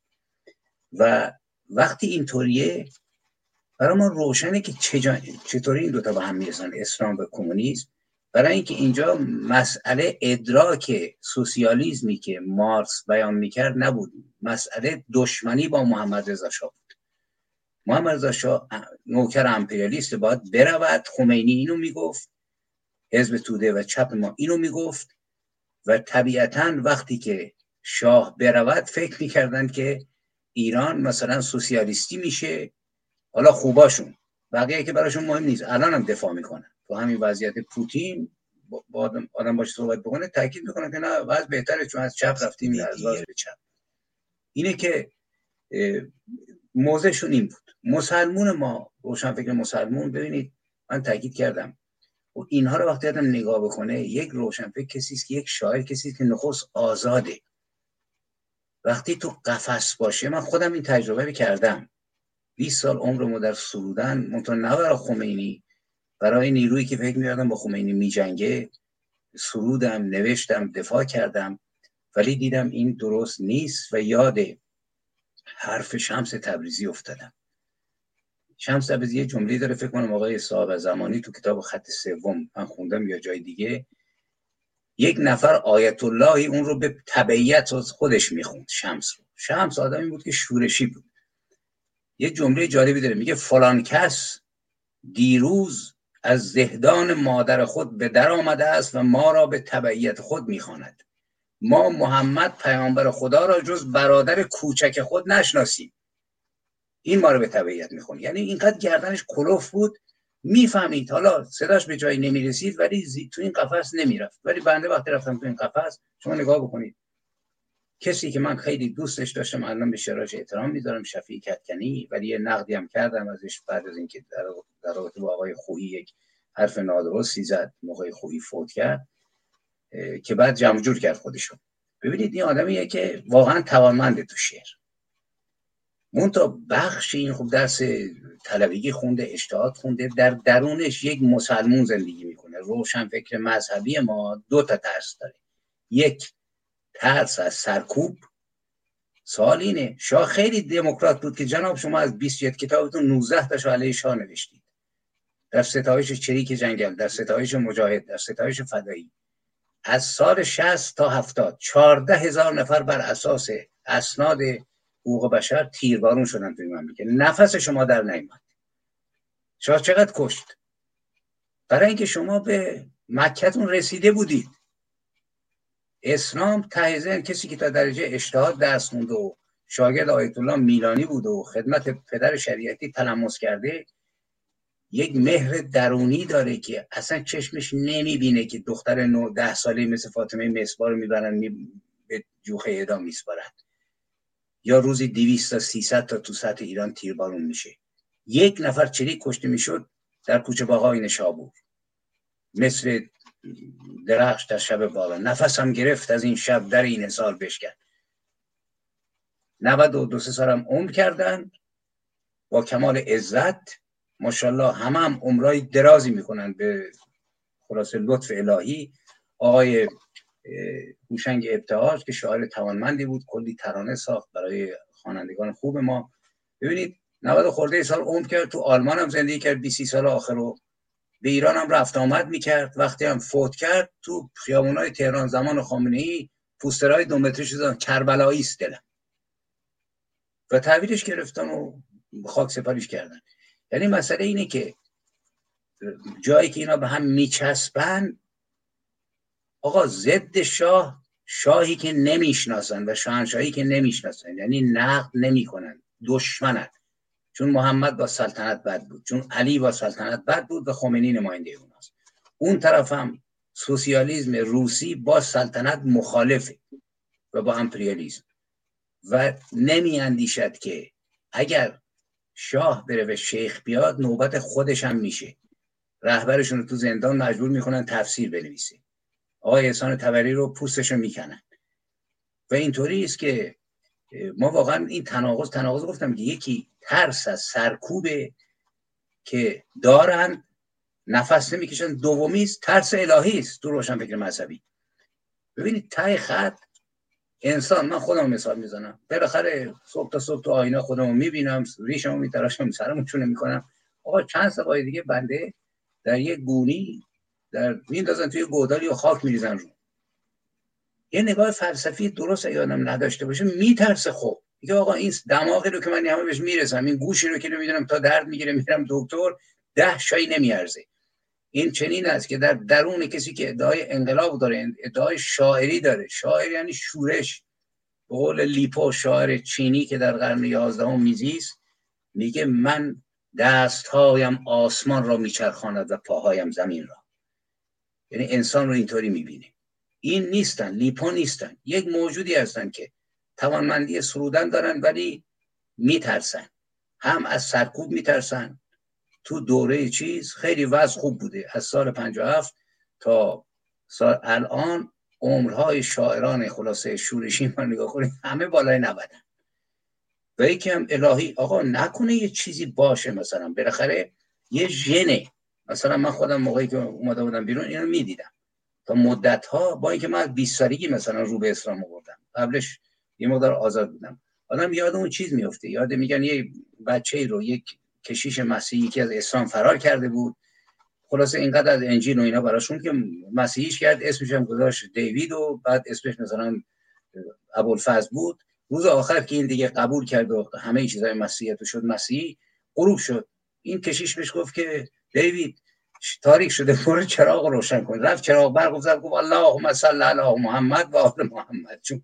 و 0.92 1.32
وقتی 1.70 2.06
اینطوریه 2.06 2.88
برای 3.80 3.98
ما 3.98 4.06
روشنه 4.06 4.60
که 4.60 4.72
چطوری 5.44 5.80
این 5.80 5.90
دوتا 5.90 6.12
با 6.12 6.20
هم 6.20 6.36
می‌رسن 6.36 6.70
اسلام 6.74 7.16
و 7.16 7.26
کمونیسم. 7.30 7.88
برای 8.32 8.54
اینکه 8.54 8.74
اینجا 8.74 9.14
مسئله 9.48 10.18
ادراک 10.22 11.16
سوسیالیزمی 11.20 12.16
که 12.16 12.40
مارکس 12.46 13.04
بیان 13.08 13.34
می‌کرد 13.34 13.74
نبود. 13.76 14.12
مسئله 14.42 15.04
دشمنی 15.14 15.68
با 15.68 15.84
محمد 15.84 16.30
رضا 16.30 16.50
شاه 16.50 16.70
بود. 16.70 16.94
محمد 17.86 18.14
رضا 18.14 18.32
شاه 18.32 18.68
نوکر 19.06 19.46
امپریالیست 19.46 20.14
باید 20.14 20.50
برود. 20.52 21.04
خمینی 21.16 21.52
اینو 21.52 21.76
می‌گفت. 21.76 22.30
حزب 23.12 23.36
توده 23.36 23.72
و 23.72 23.82
چپ 23.82 24.14
ما 24.14 24.34
اینو 24.38 24.56
می‌گفت. 24.56 25.16
و 25.86 25.98
طبیعتا 25.98 26.72
وقتی 26.76 27.18
که 27.18 27.52
شاه 27.82 28.36
برود 28.36 28.84
فکر 28.84 29.22
می‌کردن 29.22 29.68
که 29.68 30.06
ایران 30.52 31.00
مثلا 31.00 31.40
سوسیالیستی 31.40 32.16
میشه. 32.16 32.72
حالا 33.32 33.52
خوباشون. 33.52 34.14
بقیه 34.52 34.82
که 34.82 34.92
براشون 34.92 35.24
مهم 35.24 35.44
نیست. 35.44 35.62
الان 35.62 35.94
هم 35.94 36.02
دفاع 36.02 36.32
می‌کنن. 36.32 36.70
تو 36.88 36.94
همین 36.94 37.16
وضعیت 37.16 37.54
پوتین 37.58 38.30
با 38.88 39.12
آدم 39.32 39.56
باشه 39.56 39.72
صحبت 39.72 39.98
بکنه 39.98 40.28
تاکید 40.28 40.62
می‌کنه 40.66 40.90
که 40.90 40.98
نه 40.98 41.18
وضع 41.18 41.46
بهتره 41.46 41.86
چون 41.86 42.02
از 42.02 42.14
چپ 42.14 42.36
رفتیم 42.42 42.72
از 42.90 43.02
به 43.02 43.34
چپ. 43.36 43.56
اینه 44.52 44.72
که 44.72 45.10
موضعشون 46.74 47.32
این 47.32 47.46
بود. 47.48 47.76
مسلمون 47.84 48.50
ما 48.50 48.92
روشن 49.02 49.32
فکر 49.32 49.52
مسلمون 49.52 50.12
ببینید 50.12 50.52
من 50.90 51.02
تاکید 51.02 51.34
کردم. 51.34 51.78
و 52.36 52.40
اینها 52.48 52.76
رو 52.76 52.86
وقتی 52.86 53.08
آدم 53.08 53.26
نگاه 53.26 53.64
بکنه 53.64 54.00
یک 54.00 54.30
روشن 54.30 54.70
فکر 54.70 54.86
کسی 54.86 55.14
است 55.14 55.26
که 55.26 55.34
یک 55.34 55.48
شاعر 55.48 55.82
کسی 55.82 56.08
است 56.08 56.18
که 56.18 56.24
نخست 56.24 56.70
آزاده. 56.72 57.40
وقتی 58.84 59.16
تو 59.16 59.36
قفس 59.44 59.96
باشه 59.96 60.28
من 60.28 60.40
خودم 60.40 60.72
این 60.72 60.82
تجربه 60.82 61.32
کردم. 61.32 61.90
20 62.60 62.82
سال 62.82 62.96
عمرمو 62.96 63.38
در 63.38 63.52
سرودن 63.52 64.18
منتها 64.18 64.54
نه 64.54 64.76
برای 64.76 64.96
خمینی 64.96 65.64
برای 66.18 66.50
نیرویی 66.50 66.84
که 66.86 66.96
فکر 66.96 67.18
میادم 67.18 67.48
با 67.48 67.56
خمینی 67.56 67.92
میجنگه. 67.92 68.70
سرودم 69.36 70.02
نوشتم 70.02 70.72
دفاع 70.72 71.04
کردم 71.04 71.58
ولی 72.16 72.36
دیدم 72.36 72.70
این 72.70 72.92
درست 72.92 73.40
نیست 73.40 73.94
و 73.94 74.00
یاد 74.00 74.38
حرف 75.44 75.96
شمس 75.96 76.30
تبریزی 76.30 76.86
افتادم. 76.86 77.32
شمس 78.56 78.86
تبریزی 78.86 79.18
یه 79.18 79.26
جمله 79.26 79.58
داره 79.58 79.74
فکر 79.74 79.90
کنم 79.90 80.12
آقای 80.12 80.38
صاحب 80.38 80.76
زمانی 80.76 81.20
تو 81.20 81.32
کتاب 81.32 81.60
خط 81.60 81.90
سوم 81.90 82.50
من 82.56 82.64
خوندم 82.64 83.08
یا 83.08 83.18
جای 83.18 83.40
دیگه. 83.40 83.86
یک 84.98 85.16
نفر 85.20 85.54
آیت 85.54 86.04
اللهی 86.04 86.46
اون 86.46 86.64
رو 86.64 86.78
به 86.78 86.96
تبعیت 87.06 87.72
از 87.72 87.90
خودش 87.90 88.32
می‌خوند 88.32 88.66
شمس 88.68 89.12
رو. 89.18 89.24
شمس 89.36 89.78
آدمی 89.78 90.10
بود 90.10 90.22
که 90.22 90.30
شورشی 90.30 90.86
بود. 90.86 91.09
یه 92.20 92.30
جمله 92.30 92.68
جالبی 92.68 93.00
داره. 93.00 93.14
میگه 93.14 93.34
فلان 93.34 93.82
کس 93.82 94.40
دیروز 95.12 95.94
از 96.22 96.48
زهدان 96.48 97.14
مادر 97.14 97.64
خود 97.64 97.98
به 97.98 98.08
در 98.08 98.30
آمده 98.30 98.66
است 98.66 98.94
و 98.94 99.02
ما 99.02 99.32
را 99.32 99.46
به 99.46 99.60
تبعیت 99.60 100.20
خود 100.20 100.48
می‌خواند. 100.48 101.02
ما 101.60 101.88
محمد 101.90 102.58
پیامبر 102.58 103.10
خدا 103.10 103.46
را 103.46 103.60
جز 103.60 103.92
برادر 103.92 104.42
کوچک 104.42 105.00
خود 105.02 105.32
نشناسیم. 105.32 105.92
این 107.02 107.20
ما 107.20 107.32
رو 107.32 107.38
به 107.38 107.48
تبعیت 107.48 107.92
می‌خونه 107.92 108.22
یعنی 108.22 108.40
اینقدر 108.40 108.78
گردنش 108.78 109.24
کلوف 109.28 109.70
بود. 109.70 109.98
می‌فهمید. 110.44 111.10
حالا 111.10 111.44
صداش 111.44 111.86
به 111.86 111.96
جایی 111.96 112.18
نمی‌رسید 112.18 112.78
ولی 112.78 113.30
تو 113.32 113.42
این 113.42 113.52
قفس 113.52 113.94
نمی‌رفت. 113.94 114.40
ولی 114.44 114.60
بنده 114.60 114.88
وقتی 114.88 115.10
رفتم 115.10 115.38
تو 115.38 115.46
این 115.46 115.56
قفس 115.56 115.98
شما 116.18 116.34
نگاه 116.34 116.58
بکنید. 116.58 116.96
کسی 118.00 118.30
که 118.30 118.40
من 118.40 118.56
خیلی 118.56 118.88
دوستش 118.88 119.32
داشتم 119.32 119.64
الان 119.64 119.90
به 119.90 119.96
شراج 119.96 120.36
احترام 120.36 120.70
می‌ذارم 120.70 121.02
شفیع 121.02 121.40
کتکنی 121.40 122.08
ولی 122.10 122.26
یه 122.26 122.38
نقدی 122.38 122.74
هم 122.74 122.88
کردم 122.88 123.28
ازش 123.28 123.60
بعد 123.60 123.88
از 123.88 123.96
اینکه 123.96 124.24
در 124.82 124.92
رابطه 124.94 125.20
با 125.20 125.34
آقای 125.34 125.54
خویی 125.54 125.88
یک 125.88 126.12
حرف 126.52 126.78
نادرستی 126.78 127.44
زد 127.44 127.74
موقع 127.82 128.10
خویی 128.10 128.40
فوت 128.40 128.72
کرد 128.72 129.08
که 130.24 130.34
بعد 130.34 130.54
جمع 130.54 130.80
جور 130.80 130.98
کرد 130.98 131.16
خودشون 131.16 131.58
ببینید 132.02 132.34
این 132.34 132.42
آدمیه 132.42 132.86
که 132.86 133.22
واقعا 133.28 133.62
توانمنده 133.62 134.24
تو 134.24 134.36
شعر. 134.36 134.66
تا 136.34 136.58
بخش 136.70 137.14
این 137.14 137.32
خوب 137.32 137.50
درس 137.50 137.80
طلبگی 138.44 138.92
خونده 138.92 139.28
اشتهاد 139.30 139.76
خونده 139.76 140.08
در 140.16 140.30
درونش 140.30 141.04
یک 141.04 141.22
مسلمون 141.22 141.84
زندگی 141.84 142.24
می‌کنه. 142.24 142.58
روشن 142.58 143.08
فکر 143.08 143.38
مذهبی 143.38 143.98
ما 143.98 144.42
دو 144.48 144.62
تا 144.62 144.76
ترس 144.76 145.16
داره. 145.20 145.34
یک 145.90 146.32
ترس 147.00 147.38
از 147.38 147.54
سرکوب. 147.54 148.18
سوال 149.24 149.60
اینه 149.60 149.96
شاه 149.98 150.26
خیلی 150.26 150.62
دموکرات 150.62 151.22
بود 151.22 151.36
که 151.36 151.44
جناب 151.44 151.76
شما 151.76 151.98
از 151.98 152.18
21 152.18 152.56
کتابتون 152.56 153.06
19 153.06 153.48
تاش 153.48 153.66
علیه 153.66 153.92
شاه 153.92 154.14
نوشتید. 154.14 154.62
در 155.50 155.62
ستایش 155.62 156.12
چریک 156.12 156.48
جنگل 156.48 156.94
در 156.94 157.08
ستایش 157.08 157.54
مجاهد 157.54 158.06
در 158.06 158.16
ستایش 158.16 158.62
فدایی. 158.62 159.10
از 159.84 160.04
سال 160.04 160.42
60 160.42 160.96
تا 160.96 161.08
70 161.08 161.58
14 161.58 162.16
هزار 162.16 162.54
نفر 162.54 162.82
بر 162.82 163.00
اساس 163.00 163.48
اسناد 163.86 164.38
حقوق 165.00 165.32
بشر 165.32 165.64
تیربارون 165.64 166.24
شدن 166.24 166.54
توی 166.54 166.66
مملکت. 166.66 167.04
نفس 167.06 167.56
شما 167.56 167.84
در 167.84 168.02
نیامد. 168.02 168.40
شاه 169.58 169.80
چقدر 169.80 170.12
کشت؟ 170.14 170.56
برای 171.68 171.86
اینکه 171.86 172.06
شما 172.06 172.38
به 172.38 172.86
مکتون 173.08 173.68
رسیده 173.68 174.12
بودید. 174.12 174.59
اسلام 176.02 176.62
ته 176.62 177.22
کسی 177.22 177.48
که 177.48 177.56
تا 177.56 177.70
درجه 177.70 178.04
اجتهاد 178.06 178.58
دست 178.58 178.94
مونده 178.94 179.14
و 179.14 179.34
شاگرد 179.66 180.08
آیت 180.08 180.38
الله 180.38 180.56
میلانی 180.56 181.04
بود 181.04 181.26
و 181.26 181.42
خدمت 181.42 181.88
پدر 182.10 182.36
شریعتی 182.36 182.92
تلمس 182.92 183.38
کرده 183.38 183.86
یک 184.90 185.16
مهر 185.16 185.58
درونی 185.58 186.24
داره 186.24 186.56
که 186.56 186.86
اصلا 186.92 187.22
چشمش 187.22 187.74
نمی‌بینه 187.74 188.44
که 188.44 188.58
دختر 188.58 189.06
نو 189.06 189.30
ده 189.30 189.54
ساله 189.54 189.86
مثل 189.86 190.10
فاطمه 190.10 190.48
مصبا 190.48 190.88
رو 190.88 190.96
می‌برن 190.96 191.34
می 191.34 191.72
به 192.08 192.24
جوخه 192.42 192.70
اعدام 192.70 193.04
میسپارن. 193.04 193.50
یا 194.64 194.78
روزی 194.78 195.08
دیویست 195.08 195.50
تا 195.50 195.58
سیصد 195.58 196.06
تا 196.06 196.18
تو 196.18 196.32
سطح 196.32 196.64
ایران 196.64 196.94
تیربارون 196.94 197.42
میشه. 197.42 197.70
یک 198.26 198.56
نفر 198.60 198.86
چریک 198.86 199.18
کشته 199.22 199.48
می‌شد 199.48 199.86
در 200.26 200.38
کوچه 200.38 200.64
باقای 200.64 201.00
نشابور. 201.00 201.52
مثل 202.54 203.00
درخش 204.06 204.44
در 204.44 204.58
شب 204.58 204.86
بالا 204.86 205.18
نفسم 205.18 205.72
گرفت 205.72 206.10
از 206.10 206.24
این 206.24 206.36
شب 206.36 206.68
در 206.68 206.82
این 206.82 207.04
حسال 207.04 207.36
بشکن. 207.36 207.68
92 209.60 210.06
دو 210.06 210.18
سه 210.18 210.32
سالم 210.32 210.66
عمر 210.68 210.92
کردن. 210.92 211.50
با 212.48 212.64
کمال 212.64 212.96
عزت 212.96 213.80
ماشاءالله 214.20 214.72
همه 214.72 214.98
هم 214.98 215.20
عمرای 215.22 215.60
درازی 215.60 216.10
می‌کنن 216.10 216.52
به 216.52 216.92
خلاصه 217.60 217.98
لطف 217.98 218.30
الهی. 218.34 218.92
آقای 219.38 219.88
هوشنگ 221.10 221.46
ابتهاج 221.50 222.04
که 222.04 222.12
شاعر 222.12 222.46
توانمندی 222.46 223.04
بود 223.04 223.24
کلی 223.26 223.54
ترانه 223.54 223.94
ساخت 223.94 224.28
برای 224.32 224.76
خوانندگان 224.92 225.52
خوب 225.52 225.78
ما. 225.78 226.10
ببینید 226.60 227.00
90 227.22 227.50
خورده 227.50 227.82
سال 227.82 228.00
عمر 228.00 228.26
کرد 228.26 228.48
تو 228.48 228.60
آلمان 228.60 228.98
هم 228.98 229.08
زندگی 229.08 229.38
کرد 229.38 229.60
20 229.60 229.84
سال 229.84 230.06
آخر 230.06 230.34
رو 230.34 230.58
به 231.20 231.30
ایران 231.30 231.56
هم 231.56 231.70
رفت 231.70 231.96
آمد 231.96 232.28
می‌کرد 232.28 232.74
وقتی 232.76 233.04
هم 233.04 233.18
فوت 233.18 233.56
کرد 233.56 233.92
تو 234.02 234.30
خیابونای 234.34 234.90
تهران 234.90 235.26
زمان 235.26 235.62
خامنه 235.62 235.98
ای 235.98 236.30
پوسترهای 236.60 237.04
دو 237.04 237.18
متری 237.18 237.46
شدن 237.46 237.74
کربلایی 237.74 238.40
است 238.40 238.60
دلم. 238.60 238.82
و 240.50 240.58
تحویلش 240.58 241.04
گرفتن 241.04 241.48
و 241.48 241.80
خاک 242.26 242.50
سپاریش 242.50 242.88
کردن. 242.88 243.20
یعنی 243.72 243.86
مسئله 243.86 244.24
اینه 244.24 244.46
که 244.46 244.74
جایی 246.24 246.50
که 246.50 246.60
اینا 246.60 246.76
به 246.76 246.88
هم 246.88 247.02
میچسبن 247.02 248.18
آقا 249.62 249.86
ضد 249.86 250.42
شاه 250.42 251.06
شاهی 251.26 251.76
که 251.76 251.92
نمی‌شناسن 251.92 252.88
و 252.88 252.94
شاهنشاهی 252.94 253.50
که 253.50 253.64
نمی‌شناسن 253.64 254.38
یعنی 254.38 254.60
نقد 254.62 255.10
نمی‌کنن 255.14 255.82
دشمنن. 256.06 256.68
چون 257.40 257.50
محمد 257.50 257.96
با 257.96 258.06
سلطنت 258.06 258.62
بد 258.62 258.84
بود 258.84 259.04
چون 259.04 259.26
علی 259.30 259.58
با 259.58 259.72
سلطنت 259.72 260.24
بد 260.24 260.46
بود 260.46 260.68
و 260.68 260.72
خمینی 260.72 261.12
نماینده 261.12 261.50
اوناست. 261.50 261.92
اون 262.38 262.58
طرف 262.58 262.92
هم 262.92 263.22
سوسیالیزم 263.52 264.36
روسی 264.36 264.94
با 264.94 265.20
سلطنت 265.20 265.82
مخالفه 265.84 266.58
و 267.32 267.42
با 267.42 267.54
امپریالیزم 267.54 268.22
و 269.10 269.32
نمی 269.52 270.00
اندیشد 270.00 270.58
که 270.58 270.90
اگر 271.32 271.78
شاه 272.34 272.86
بره 272.86 273.04
به 273.04 273.16
شیخ 273.16 273.62
بیاد 273.64 274.00
نوبت 274.00 274.38
خودش 274.38 274.84
هم 274.84 274.96
میشه. 274.96 275.36
رهبرشون 276.02 276.58
رو 276.58 276.64
تو 276.64 276.76
زندان 276.76 277.16
مجبور 277.16 277.50
می‌کنن 277.50 277.84
تفسیر 277.84 278.30
بنویسه. 278.30 278.76
آقای 279.40 279.66
احسان 279.66 279.96
تبری 279.96 280.32
رو 280.32 280.52
پوستش 280.52 280.92
رو 280.92 280.98
می‌کنن. 280.98 281.42
و 282.50 282.54
اینطوری 282.54 283.04
است 283.04 283.18
که 283.18 283.56
ما 284.38 284.50
واقعا 284.50 284.86
این 284.86 285.04
تناقض 285.04 285.50
تناقض 285.50 285.84
گفتم 285.84 286.14
که 286.14 286.22
یکی 286.22 286.66
ترس 286.80 287.28
از 287.28 287.40
سرکوبه 287.40 288.32
که 289.24 289.64
دارن 289.82 290.44
نفس 291.06 291.52
نمی‌کشن. 291.52 291.94
دومی 291.94 292.46
ترس 292.62 292.94
الهی 292.94 293.38
است. 293.38 293.62
تو 293.62 293.70
روشن 293.70 293.98
فکر 293.98 294.16
مذهبی. 294.16 294.62
ببینید 295.56 295.90
تای 295.90 296.16
خط 296.16 296.58
انسان 297.42 297.86
من 297.86 297.98
خودم 297.98 298.30
مثال 298.30 298.58
می‌زنم. 298.58 299.00
بالاخره 299.10 299.74
صبح 299.86 300.10
تا 300.10 300.18
صبح 300.18 300.42
تو 300.42 300.50
آینه 300.50 300.80
خودمو 300.80 301.12
می‌بینم 301.12 301.64
ریشمو 301.78 302.16
میتراشم 302.16 302.70
سرمو 302.70 303.04
چونه 303.04 303.24
می‌کنم. 303.24 303.64
آقا 304.04 304.22
چند 304.22 304.48
سال 304.48 304.82
دیگه 304.82 305.02
بنده 305.02 305.54
در 306.04 306.20
یه 306.20 306.36
گونی 306.36 307.02
در 307.52 307.80
میندازن 307.88 308.28
توی 308.28 308.44
گودالی 308.44 308.88
و 308.88 308.94
خاک 308.94 309.24
میریزن 309.24 309.58
رو. 309.58 309.68
یه 311.12 311.22
نگاه 311.22 311.50
فلسفی 311.50 312.08
درست 312.08 312.44
یادم 312.44 312.88
نداشته 312.88 313.26
باشه 313.26 313.44
میترسه 313.44 314.12
خب. 314.12 314.42
میگه 314.62 314.74
آقا 314.74 314.92
این 314.92 315.12
دماغی 315.28 315.70
رو 315.70 315.80
که 315.80 315.90
من 315.90 316.06
همه 316.06 316.24
بهش 316.24 316.40
می‌رسم 316.40 316.84
این 316.84 316.96
گوشی 316.96 317.28
رو 317.28 317.38
که 317.38 317.48
نمی‌دونم 317.48 317.86
تا 317.86 317.98
درد 317.98 318.26
می‌گیره 318.26 318.52
میرم 318.52 318.86
دکتر 318.88 319.30
ده 319.74 319.98
شایی 319.98 320.26
نمیارزه. 320.26 320.84
این 321.50 321.72
چنین 321.72 322.06
است 322.06 322.28
که 322.28 322.38
در 322.38 322.52
درون 322.52 323.06
کسی 323.06 323.34
که 323.34 323.48
ادعای 323.48 323.90
انقلاب 323.92 324.40
داره 324.40 324.66
ادعای 324.84 325.18
شاعری 325.18 325.80
داره. 325.80 326.06
شاعر 326.08 326.52
یعنی 326.52 326.72
شورش. 326.72 327.42
به 328.08 328.16
قول 328.16 328.40
لیپو 328.40 328.92
شاعر 328.92 329.38
چینی 329.38 329.84
که 329.84 329.98
در 329.98 330.12
قرن 330.12 330.44
یازدهم 330.44 331.02
میزیست 331.02 331.60
میگه 332.14 332.44
من 332.44 333.02
دستهایم 333.38 334.48
آسمان 334.48 335.04
را 335.04 335.16
میچرخاند 335.16 335.90
و 335.90 335.96
پاهایم 335.96 336.50
زمین 336.50 336.86
را. 336.86 336.96
یعنی 338.10 338.26
انسان 338.30 338.68
رو 338.68 338.74
اینطوری 338.74 339.08
می‌بینه. 339.08 339.46
این 340.00 340.26
نیستن 340.30 340.70
لیپو 340.70 341.10
نیستن. 341.10 341.56
یک 341.64 341.88
موجودی 341.88 342.34
هستن 342.34 342.70
که 342.70 342.92
توانمندی 343.36 344.02
سرودن 344.02 344.48
دارن 344.48 344.80
ولی 344.80 345.24
میترسن. 345.76 346.46
هم 346.98 347.26
از 347.26 347.44
سرکوب 347.44 347.90
میترسن. 347.90 348.60
تو 349.24 349.40
دوره 349.40 349.88
چیز 349.88 350.32
خیلی 350.32 350.64
وضع 350.64 351.00
خوب 351.00 351.18
بوده. 351.18 351.46
از 351.52 351.64
سال 351.64 351.90
57 351.90 352.54
تا 353.00 353.46
سال 353.88 354.20
الان 354.22 354.92
عمرهای 355.20 355.82
شاعران 355.82 356.48
خلاصه 356.48 356.96
شورشی 356.96 357.54
ما 357.58 357.64
نگاه 357.64 357.92
کنید 357.92 358.12
همه 358.24 358.46
بالای 358.46 358.78
90 358.78 359.10
و 360.38 360.44
یکی 360.44 360.70
هم 360.70 360.86
الهی 360.90 361.34
آقا 361.36 361.62
نکنه 361.62 362.14
یه 362.14 362.28
چیزی 362.28 362.66
باشه 362.66 363.10
مثلا. 363.10 363.54
بالاخره 363.56 364.12
یه 364.50 364.68
ژنه 364.68 365.26
مثلا 365.68 365.96
من 365.96 366.10
خودم 366.10 366.36
موقعی 366.36 366.66
که 366.66 366.76
اومده 366.76 367.24
بودم 367.24 367.44
بیرون 367.44 367.64
اینو 367.64 367.86
می‌دیدم. 367.86 368.32
تا 368.90 368.96
مدت 368.96 369.46
ها 369.46 369.74
با 369.74 369.90
اینکه 369.90 370.08
من 370.08 370.26
20 370.26 370.58
سالگی 370.58 370.88
مثلا 370.88 371.22
رو 371.22 371.38
به 371.38 371.50
اسلام 371.50 371.84
آوردم. 371.84 372.18
قبلش 372.34 372.80
یه 373.18 373.28
مقدار 373.28 373.52
آزاد 373.52 373.90
بودم. 373.90 374.20
آدم 374.48 374.72
یاد 374.72 374.96
اون 374.96 375.10
چیز 375.10 375.34
میفته 375.34 375.70
یاد 375.70 375.92
میگن 375.92 376.22
یه 376.22 376.48
بچه 376.86 377.26
رو 377.26 377.42
یک 377.42 377.64
کشیش 378.04 378.38
مسیحی 378.38 378.88
که 378.88 379.02
از 379.02 379.10
اسلام 379.10 379.46
فرار 379.46 379.78
کرده 379.78 380.08
بود. 380.08 380.36
خلاصه 381.08 381.38
اینقدر 381.38 381.72
از 381.72 381.82
انجیل 381.82 382.18
و 382.18 382.22
اینا 382.22 382.40
براشون 382.40 382.82
که 382.82 382.92
مسیحیش 383.32 383.78
کرد 383.78 384.02
اسمش 384.02 384.32
هم 384.32 384.44
گذاشت 384.44 384.92
دیوید 384.94 385.32
و 385.32 385.60
بعد 385.64 385.84
اسمش 385.86 386.20
مثلا 386.20 386.62
ابوالفضل 387.54 388.08
بود. 388.10 388.42
روز 388.68 388.86
آخر 388.86 389.20
که 389.20 389.36
این 389.36 389.46
دیگه 389.46 389.68
قبول 389.68 390.04
کرد 390.04 390.30
و 390.30 390.50
همه 390.60 390.86
چیزای 390.86 391.12
مسیحیت 391.12 391.64
شد 391.64 391.84
مسیحی 391.84 392.38
غروب 392.76 392.98
شد. 392.98 393.28
این 393.62 393.80
کشیش 393.80 394.14
بهش 394.14 394.32
گفت 394.34 394.54
که 394.54 394.88
دیوید 395.12 395.62
تاریک 396.22 396.50
شده 396.52 396.78
برو 396.86 397.04
چراغ 397.04 397.46
روشن 397.46 397.84
کن. 397.84 398.00
رفت 398.00 398.22
چراغ 398.22 398.54
برق 398.54 398.80
زد 398.80 399.00
گفت 399.00 399.14
اللهم 399.14 399.72
صل 399.72 400.02
علی 400.02 400.42
محمد 400.42 400.94
و 400.94 400.96
آل 400.96 401.28
محمد. 401.30 401.80
چون 401.82 402.02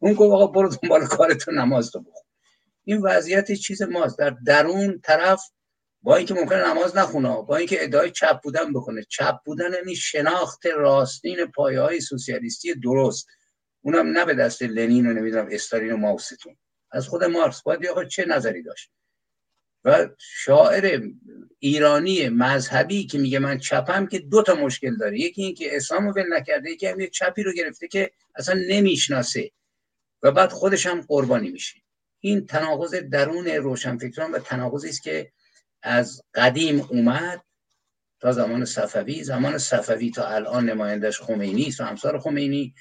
اون 0.00 0.14
گفت 0.14 0.32
آقا 0.32 0.46
برو 0.46 0.68
دنبال 0.68 1.06
کارتو 1.06 1.50
نماز 1.52 1.90
تو 1.90 2.00
بخون. 2.00 2.22
این 2.84 3.00
وضعیت 3.02 3.52
چیز 3.52 3.82
ماست. 3.82 4.18
در 4.18 4.36
درون 4.46 5.00
طرف 5.00 5.42
با 6.02 6.16
اینکه 6.16 6.34
ممکنه 6.34 6.68
نماز 6.68 6.96
نخونه 6.96 7.42
با 7.42 7.56
اینکه 7.56 7.84
ادعای 7.84 8.10
چپ 8.10 8.40
بودن 8.42 8.72
بکنه. 8.72 9.02
چپ 9.02 9.36
بودن 9.44 9.72
یعنی 9.72 9.96
شناخت 9.96 10.66
راستین 10.66 11.46
پایه 11.46 11.80
های 11.80 12.00
سوسیالیستی 12.00 12.74
درست. 12.74 13.26
اونم 13.80 14.06
نه 14.06 14.24
به 14.24 14.34
دست 14.34 14.62
لنین 14.62 15.06
و 15.06 15.12
نمی‌دونم 15.12 15.48
استالین 15.50 15.92
و 15.92 15.96
ماوستون. 15.96 16.56
از 16.90 17.08
خود 17.08 17.24
مارکس. 17.24 17.62
باید 17.62 17.86
آقا 17.86 18.04
چه 18.04 18.24
نظری 18.24 18.62
داشت؟ 18.62 18.90
و 19.84 20.08
شاعر 20.18 21.00
ایرانی 21.58 22.28
مذهبی 22.28 23.06
که 23.06 23.18
میگه 23.18 23.38
من 23.38 23.58
چپم 23.58 24.06
که 24.06 24.18
دو 24.18 24.42
تا 24.42 24.54
مشکل 24.54 24.96
داره. 24.96 25.18
یکی 25.18 25.42
این 25.42 25.54
که 25.54 25.76
اسلام 25.76 26.06
ول 26.06 26.24
نکرده 26.28 26.70
یکی 26.70 26.86
هم 26.86 27.00
یک 27.00 27.10
چپی 27.10 27.42
رو 27.42 27.52
گرفته 27.52 27.88
که 27.88 28.10
اصلا 28.34 28.60
نمی‌شناسه 28.68 29.50
و 30.22 30.32
بعد 30.32 30.50
خودش 30.50 30.86
هم 30.86 31.00
قربانی 31.00 31.50
میشه. 31.50 31.80
این 32.20 32.46
تناقض 32.46 32.94
درون 32.94 33.46
روشنفکران 33.46 34.32
و 34.32 34.38
تناقضی 34.38 34.88
است 34.88 35.02
که 35.02 35.32
از 35.82 36.22
قدیم 36.34 36.80
اومد 36.80 37.40
تا 38.20 38.32
زمان 38.32 38.64
صفوی. 38.64 39.24
زمان 39.24 39.58
صفوی 39.58 40.10
تا 40.10 40.28
الان 40.28 40.70
نمایندش 40.70 41.20
خمینی 41.20 41.66
است 41.66 41.80
و 41.80 41.84
همسار 41.84 42.18
خمینی 42.18 42.74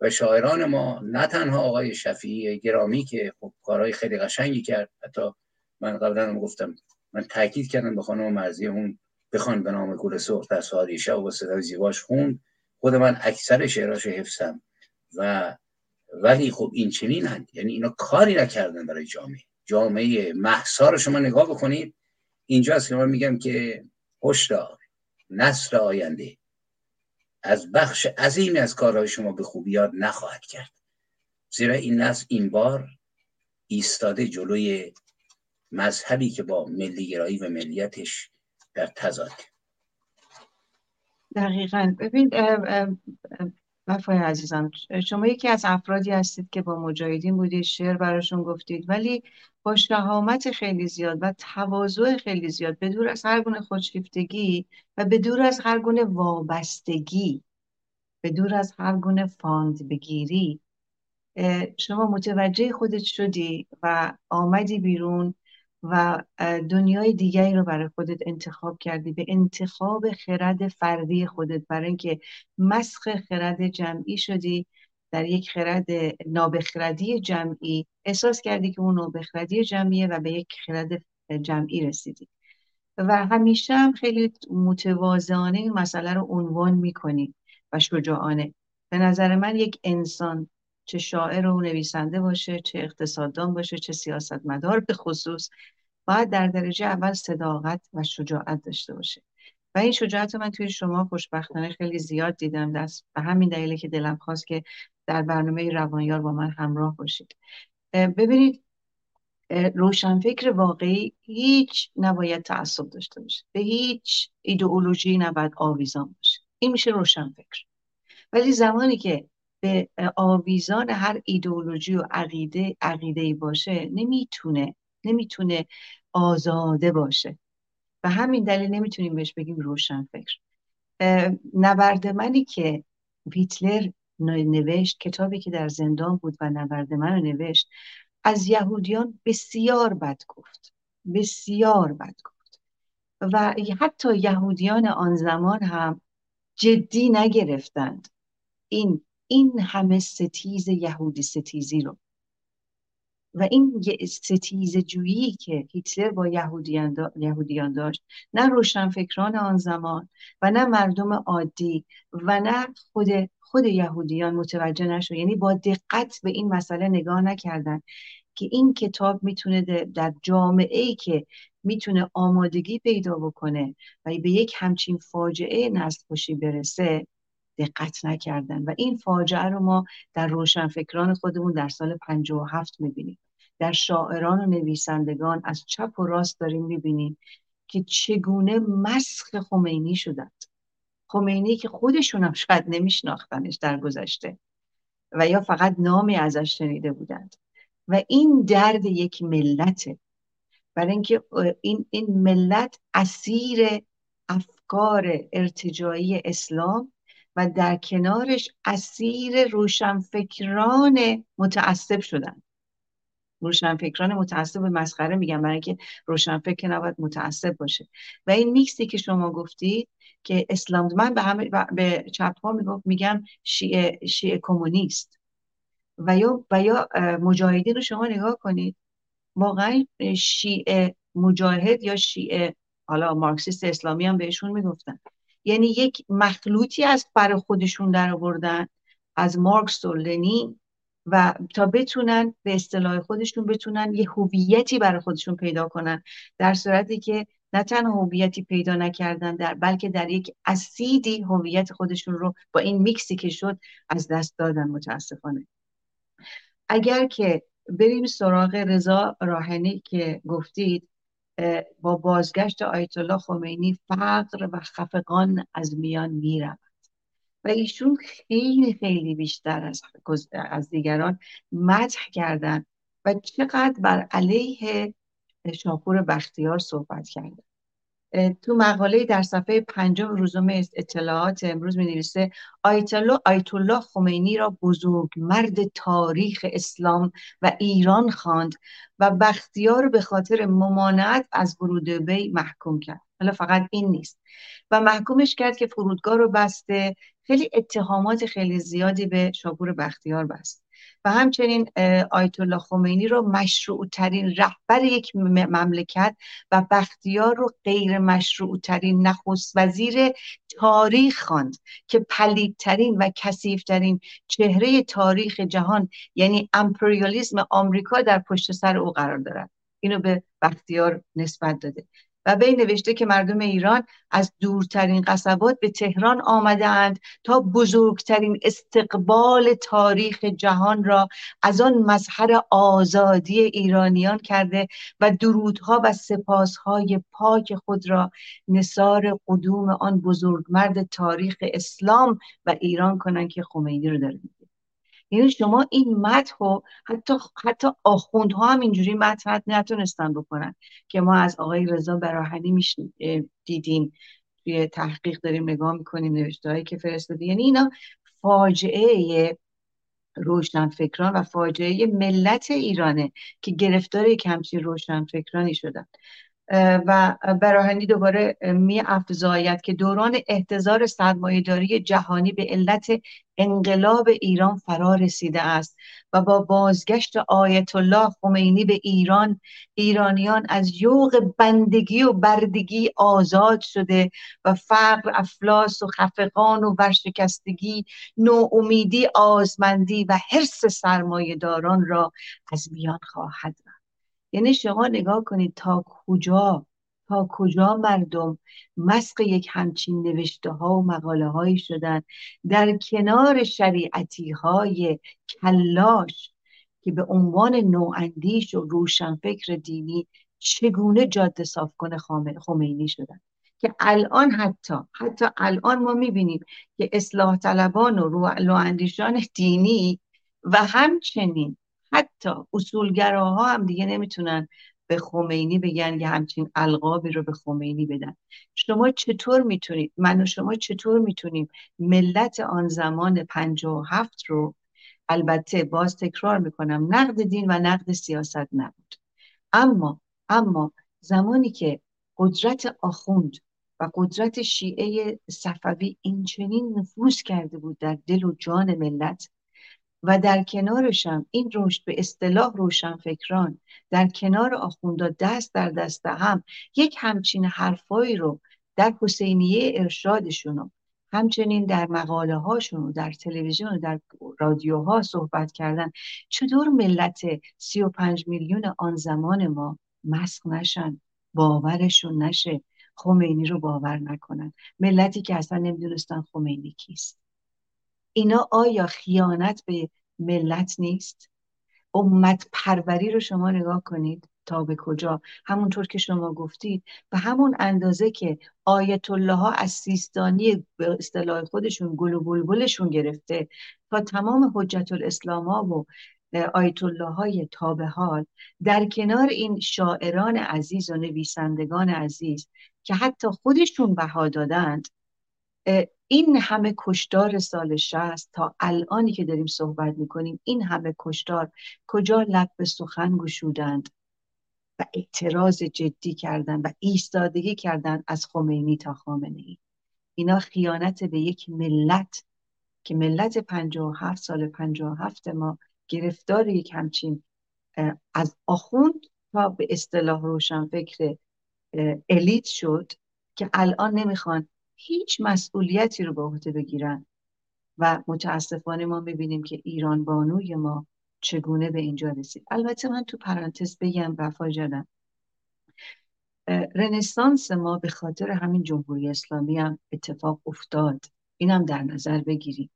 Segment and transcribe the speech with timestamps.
[0.00, 5.32] و شاعران ما نه تنها آقای شفیعی گرامی که خب کارهای خیلی قشنگی کرد حتی
[5.80, 6.76] من قبلا هم گفتم
[7.12, 8.98] من تاکید کردم به خانم مرزی اون
[9.32, 12.40] بخوان به نام گل سرخ در ساریشه و با صدای زیباش خون
[12.78, 14.62] خود من اکثر شعراش حفظم.
[15.16, 15.56] و
[16.12, 19.40] ولی خب این چنین یعنی اینا کاری نکردن برای جامعه.
[19.64, 21.94] جامعه محسا رو شما نگاه بکنید.
[22.46, 23.84] اینجاست که من میگم که
[24.24, 24.78] هشدار
[25.30, 26.36] نسل آینده
[27.42, 30.72] از بخش عظیمی از کارهای شما به خوبی یاد نخواهد کرد.
[31.50, 32.88] زیرا این نسل این بار
[33.66, 34.92] ایستاده جلوی
[35.72, 38.30] مذهبی که با ملیگرایی و ملیتش
[38.74, 39.32] در تضاد.
[41.36, 41.94] دقیقا.
[41.98, 42.30] ببین
[43.88, 44.70] وفای عزیزم
[45.06, 49.22] شما یکی از افرادی هستید که با مجاهدین بودید شعر براشون گفتید ولی
[49.62, 55.04] با شهامت خیلی زیاد و تواضع خیلی زیاد به دور از هر گونه خودشیفتگی و
[55.04, 57.42] به دور از هر گونه وابستگی
[58.20, 60.60] به دور از هر گونه فاند بگیری
[61.78, 65.34] شما متوجه خودت شدی و آمدی بیرون
[65.90, 66.22] و
[66.70, 71.62] دنیای دیگری رو برای خودت انتخاب کردی به انتخاب خرد فردی خودت.
[71.68, 72.20] برای اینکه
[72.58, 74.66] مسخ خرد جمعی شدی
[75.10, 75.86] در یک خرد
[76.26, 81.02] نابخردی جمعی احساس کردی که اون نابخردی جمعیه و به یک خرد
[81.42, 82.28] جمعی رسیدی.
[82.98, 87.34] و همیشه هم خیلی متواضعانه این مسئله رو عنوان می‌کنی
[87.72, 88.54] و شجاعانه.
[88.88, 90.48] به نظر من یک انسان
[90.84, 95.48] چه شاعر و نویسنده باشه چه اقتصاددان باشه چه سیاستمدار به خصوص
[96.06, 99.22] باید در درجه اول صداقت و شجاعت داشته باشه.
[99.74, 103.76] و این شجاعت رو من توی شما خوشبختانه خیلی زیاد دیدم دست به همین دلیله
[103.76, 104.62] که دلم خواست که
[105.06, 107.36] در برنامه روانیار با من همراه باشید.
[107.92, 108.62] ببینید
[109.74, 113.44] روشنفکر واقعی هیچ نباید تعصب داشته باشه.
[113.52, 116.40] به هیچ ایدئولوژی نباید آویزان باشه.
[116.58, 117.64] این میشه روشنفکر.
[118.32, 119.28] ولی زمانی که
[119.60, 124.74] به آویزان هر ایدئولوژی و عقیده عقیده باشه نمی‌تونه
[125.06, 125.66] نمی‌تونه
[126.12, 127.38] آزاده باشه.
[128.04, 130.38] و همین دلیل نمی‌تونیم بهش بگیم روشنفکر.
[131.54, 132.84] نبرد منی که
[133.34, 133.88] هیتلر
[134.18, 137.68] نوشت کتابی که در زندان بود و نبرد من رو نوشت
[138.24, 140.72] از یهودیان بسیار بد گفت.
[141.14, 142.60] بسیار بد گفت.
[143.20, 146.00] و حتی یهودیان آن زمان هم
[146.54, 148.08] جدی نگرفتند.
[148.68, 151.98] این این همه ستیز یهودی ستیزی رو.
[153.36, 158.02] و این ستیز جویی که هیتلر با یهودیان, یهودیان داشت.
[158.34, 160.08] نه روشنفکران آن زمان
[160.42, 163.08] و نه مردم عادی و نه خود
[163.40, 165.14] خود یهودیان متوجه نشد.
[165.14, 167.80] یعنی با دقت به این مسئله نگاه نکردن
[168.34, 169.62] که این کتاب می‌تونه
[169.94, 171.26] در جامعه ای که
[171.64, 173.74] می‌تونه آمادگی پیدا بکنه
[174.04, 177.06] و به یک همچین فاجعه نسل برسه
[177.58, 178.62] دقت نکردن.
[178.62, 179.84] و این فاجعه رو ما
[180.14, 183.18] در روشنفکران خودمون در سال 57 می‌بینیم.
[183.58, 187.18] در شاعران و نویسندگان از چپ و راست داریم می‌بینیم
[187.68, 190.44] که چگونه مسخ خمینی شدند.
[191.08, 194.38] خمینی که خودشون هم شاید نمیشناختنش در گذشته
[195.12, 197.36] و یا فقط نامی ازش شنیده بودند.
[197.88, 199.98] و این درد یک ملته
[200.74, 201.22] برای اینکه
[201.60, 203.82] این, این ملت اسیر
[204.28, 206.92] افکار ارتجایی اسلام
[207.36, 212.42] و در کنارش اسیر روشنفکران متعصب شدن
[213.40, 215.76] روشنفکران متعصب به مسخره میگم برای اینکه
[216.06, 217.88] روشنفکر نباید متعصب باشه.
[218.26, 219.88] و این میکسی که شما گفتید
[220.24, 225.18] که اسلام من به همه به چپ ها می‌گفت میگم شیعه, شیعه کمونیست.
[225.98, 226.88] و یا و یا
[227.20, 228.76] مجاهدین رو شما نگاه کنید
[229.36, 229.84] واقعا
[230.16, 232.54] شیعه مجاهد یا شیعه
[232.88, 234.98] حالا مارکسیست اسلامی هم بهشون می‌گفتن.
[235.44, 238.66] یعنی یک مخلوطی از بر خودشون در آوردن
[239.16, 240.60] از مارکس و لنین.
[241.06, 246.02] و تا بتونن به اصطلاح خودشون بتونن یه هویتی برای خودشون پیدا کنن.
[246.38, 252.14] در صورتی که نه تنها هویتی پیدا نکردن در بلکه در یک اسیدی هویت خودشون
[252.14, 255.46] رو با این میکسی که شد از دست دادن متاسفانه.
[256.68, 260.88] اگر که بریم سراغ رضا راهنی که گفتید
[261.80, 266.58] با بازگشت آیت الله خمینی فقر و خفقان از میان می‌رود.
[267.46, 269.82] و ایشون خیلی خیلی بیشتر از,
[270.32, 271.18] از دیگران
[271.52, 272.64] مدح کردن
[273.04, 274.94] و چقدر بر علیه
[275.54, 277.36] شاپور بختیار صحبت کردن.
[278.42, 282.30] تو مقاله در صفحه پنجم روزنامه اطلاعات امروز می نویسه
[282.62, 282.94] آیت
[283.54, 288.54] الله خمینی را بزرگ مرد تاریخ اسلام و ایران خواند
[288.98, 293.00] و بختیار به خاطر ممانعت از ورود وی محکوم کرد.
[293.20, 294.18] حالا فقط این نیست.
[294.70, 296.94] و محکومش کرد که فرودگاه رو بسته.
[297.26, 300.65] خیلی اتهامات خیلی زیادی به شاپور بختیار بست.
[301.06, 301.70] و همچنین
[302.10, 306.16] آیت الله خمینی رو مشروع ترین رهبر یک مملکت
[306.50, 309.94] و بختیار رو غیر مشروع ترین نخست وزیر
[310.58, 311.56] تاریخ خواند
[311.88, 319.18] که پلیدترین و کسیفترین چهره تاریخ جهان یعنی امپریالیزم آمریکا در پشت سر او قرار
[319.18, 319.50] دارد.
[319.80, 321.86] اینو به بختیار نسبت داده.
[322.26, 328.38] و وی نوشته که مردم ایران از دورترین قصبات به تهران آمده اند تا بزرگترین
[328.42, 331.08] استقبال تاریخ جهان را
[331.42, 334.66] از آن مظهر آزادی ایرانیان کرده
[335.00, 338.10] و درودها و سپاسهای پاک خود را
[338.48, 344.18] نصار قدوم آن بزرگمرد تاریخ اسلام و ایران کنند که خمینی رو داره.
[345.10, 350.54] یعنی شما این متن رو حتی حتی آخوندها هم اینجوری متن نتونستن بکنن
[350.88, 352.60] که ما از آقای رضا براهنی
[353.44, 353.92] دیدیم.
[354.44, 357.24] توی تحقیق داریم نگاه می‌کنیم نوشته هایی که فرستاده.
[357.24, 357.70] یعنی اینا
[358.22, 359.38] فاجعه
[360.16, 365.86] روشنفکران و فاجعه ملت ایرانه که گرفتار یک همچین روشنفکرانی شدن.
[366.52, 372.86] و براهنی دوباره می افزاید که دوران احتضار سرمایهداری جهانی به علت
[373.38, 375.76] انقلاب ایران فرا رسیده است
[376.12, 379.40] و با بازگشت آیت الله خمینی به ایران
[379.74, 384.10] ایرانیان از یوغ بندگی و بردگی آزاد شده
[384.44, 387.84] و فقر افلاس و خفقان و ورشکستگی
[388.16, 392.12] نوامیدی آزمندی و حرس سرمایهداران را
[392.52, 393.65] از میان خواهد
[394.36, 396.66] یعنی شما نگاه کنید تا کجا
[397.08, 398.38] تا کجا مردم
[398.76, 402.02] مسق یک همچین نوشته ها و مقاله هایی شدن.
[402.48, 404.98] در کنار شریعتی های
[405.42, 406.34] کلاش
[406.82, 410.06] که به عنوان نواندیش و روشنفکر دینی
[410.38, 411.98] چگونه جاده صاف کنه
[412.46, 413.20] خمینی شدن.
[413.58, 416.40] که الان حتی حتی الان ما می‌بینیم
[416.76, 420.00] که اصلاح طلبان و اندیشان دینی
[420.42, 421.56] و همچنین
[421.92, 424.48] حتی اصولگراها هم دیگه نمی‌تونن
[424.86, 428.16] به خمینی بگن یه همچین القابی رو به خمینی بدن.
[428.54, 434.54] شما چطور می‌تونید من و شما چطور می‌تونیم ملت آن زمان پنجاه و هفت رو
[435.08, 438.94] البته باز تکرار می‌کنم نقد دین و نقد سیاست نبود.
[439.52, 441.80] اما اما زمانی که
[442.16, 443.36] قدرت آخوند
[443.80, 449.28] و قدرت شیعه صفوی این چنین نفوذ کرده بود در دل و جان ملت
[450.02, 453.58] و در کنارشم این رشد به اصطلاح روشنفکران
[453.90, 456.44] در کنار آخوندا دست در دست هم
[456.76, 458.40] یک همچین حرفایی رو
[458.76, 460.70] در حسینیه ارشادشون
[461.12, 464.00] همچنین در مقاله هاشون و در تلویزیون و در
[464.38, 465.90] رادیوها صحبت کردن.
[466.28, 467.20] چطور ملت
[467.56, 471.00] سی و پنج میلیون آن زمان ما مسخ نشن
[471.34, 472.60] باورشون نشه
[472.94, 477.25] خمینی رو باور نکنن؟ ملتی که اصلا نمی‌دونستن خمینی کیست.
[478.16, 481.30] اینا آیا خیانت به ملت نیست؟
[481.94, 485.20] امت پروری رو شما نگاه کنید تا به کجا.
[485.46, 491.44] همونطور که شما گفتید و همون اندازه که آیت الله ها از سیستانی به اصطلاح
[491.44, 493.48] خودشون گل و بلبلشون گرفته
[493.90, 495.84] تا تمام حجت الاسلام ها و
[496.54, 498.26] آیت الله های تابه حال
[498.62, 502.48] در کنار این شاعران عزیز و نویسندگان عزیز
[502.82, 504.88] که حتی خودشون بها دادند
[506.08, 511.50] این همه کشدار سال شست تا الانی که داریم صحبت می‌کنیم این همه کشدار
[511.86, 513.88] کجا لب به سخن گشودند
[514.78, 519.58] و اعتراض جدی کردن و ایستادگی کردن از خمینی تا خامنه ای
[520.14, 522.24] اینا خیانت به یک ملت
[522.84, 525.58] که ملت 57 سال 57 ما
[525.88, 527.22] گرفتار یک همچین
[528.14, 531.16] از آخوند تا به اصطلاح روشن فکر
[532.08, 532.92] الیت شد
[533.36, 537.06] که الان نمی‌خوان هیچ مسئولیتی رو به عهده بگیرن.
[537.78, 540.86] و متاسفانه ما می‌بینیم که ایران بانوی ما
[541.20, 542.44] چگونه به اینجا رسید.
[542.50, 544.86] البته من تو پرانتز بگم وفا جانم
[546.74, 551.00] رنسانس ما به خاطر همین جمهوری اسلامی هم اتفاق افتاد.
[551.36, 552.70] اینم در نظر بگیریم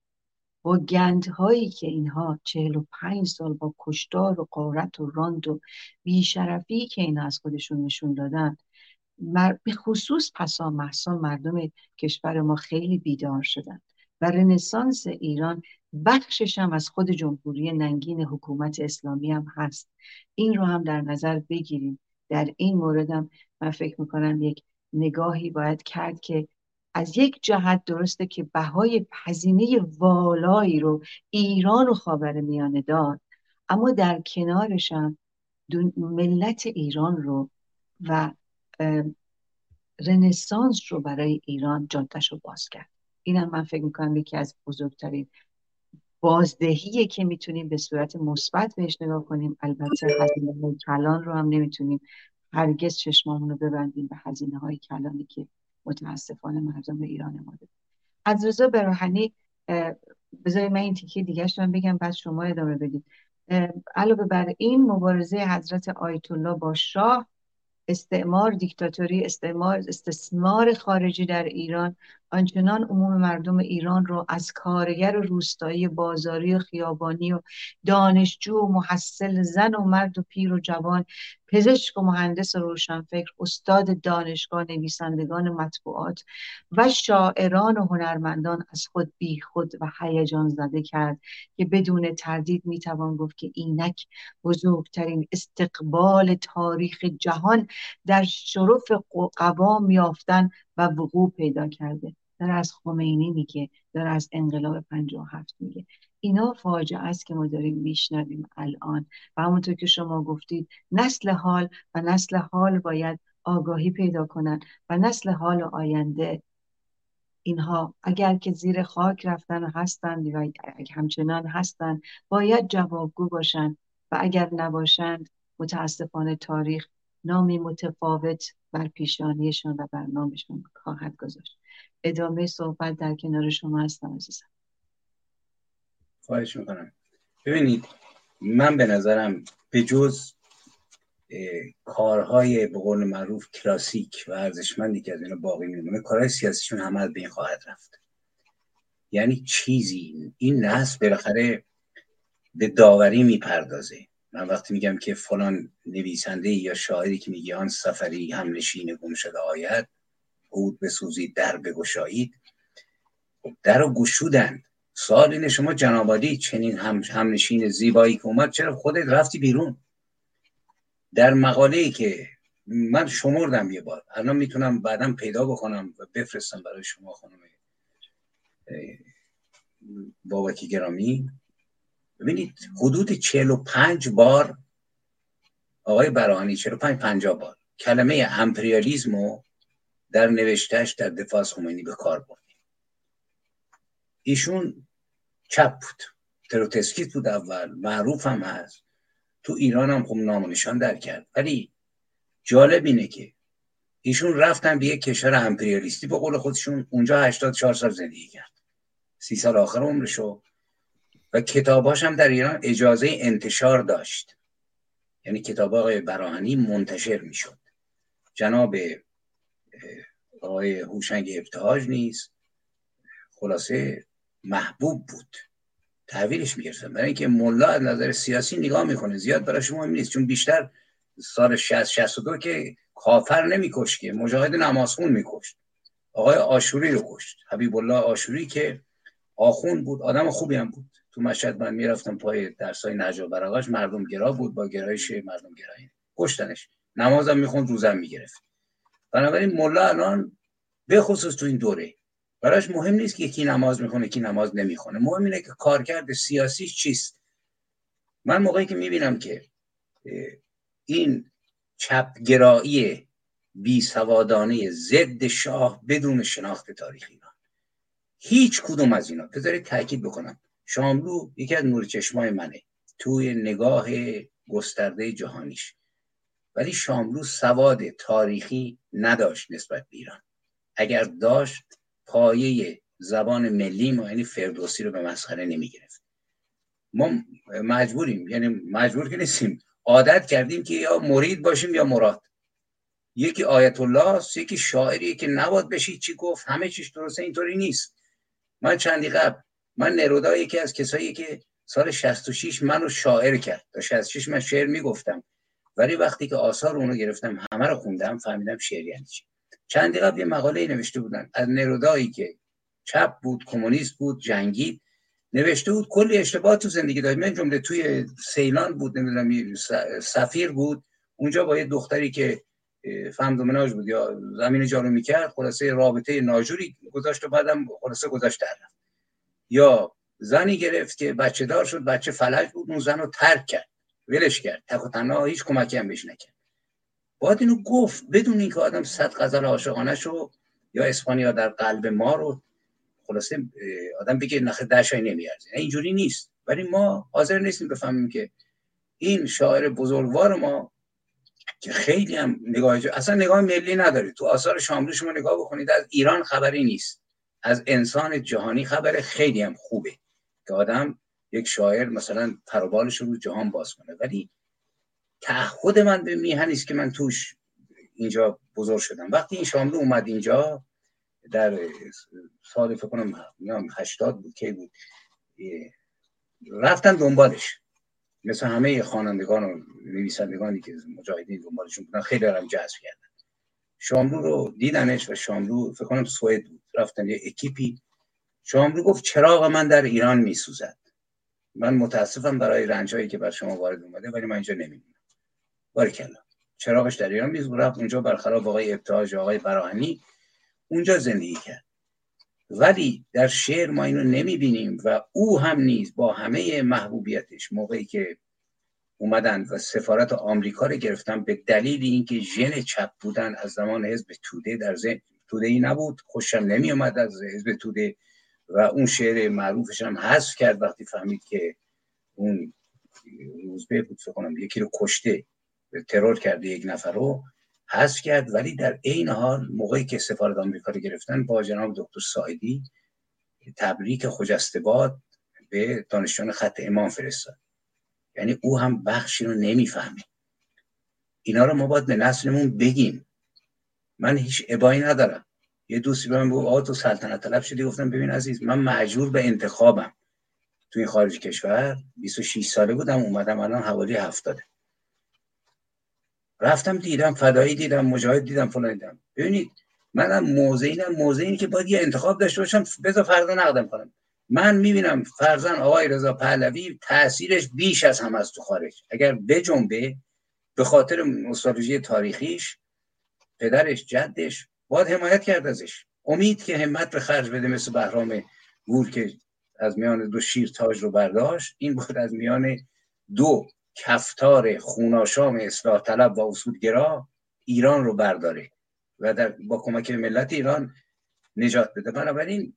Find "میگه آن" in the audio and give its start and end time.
157.31-157.69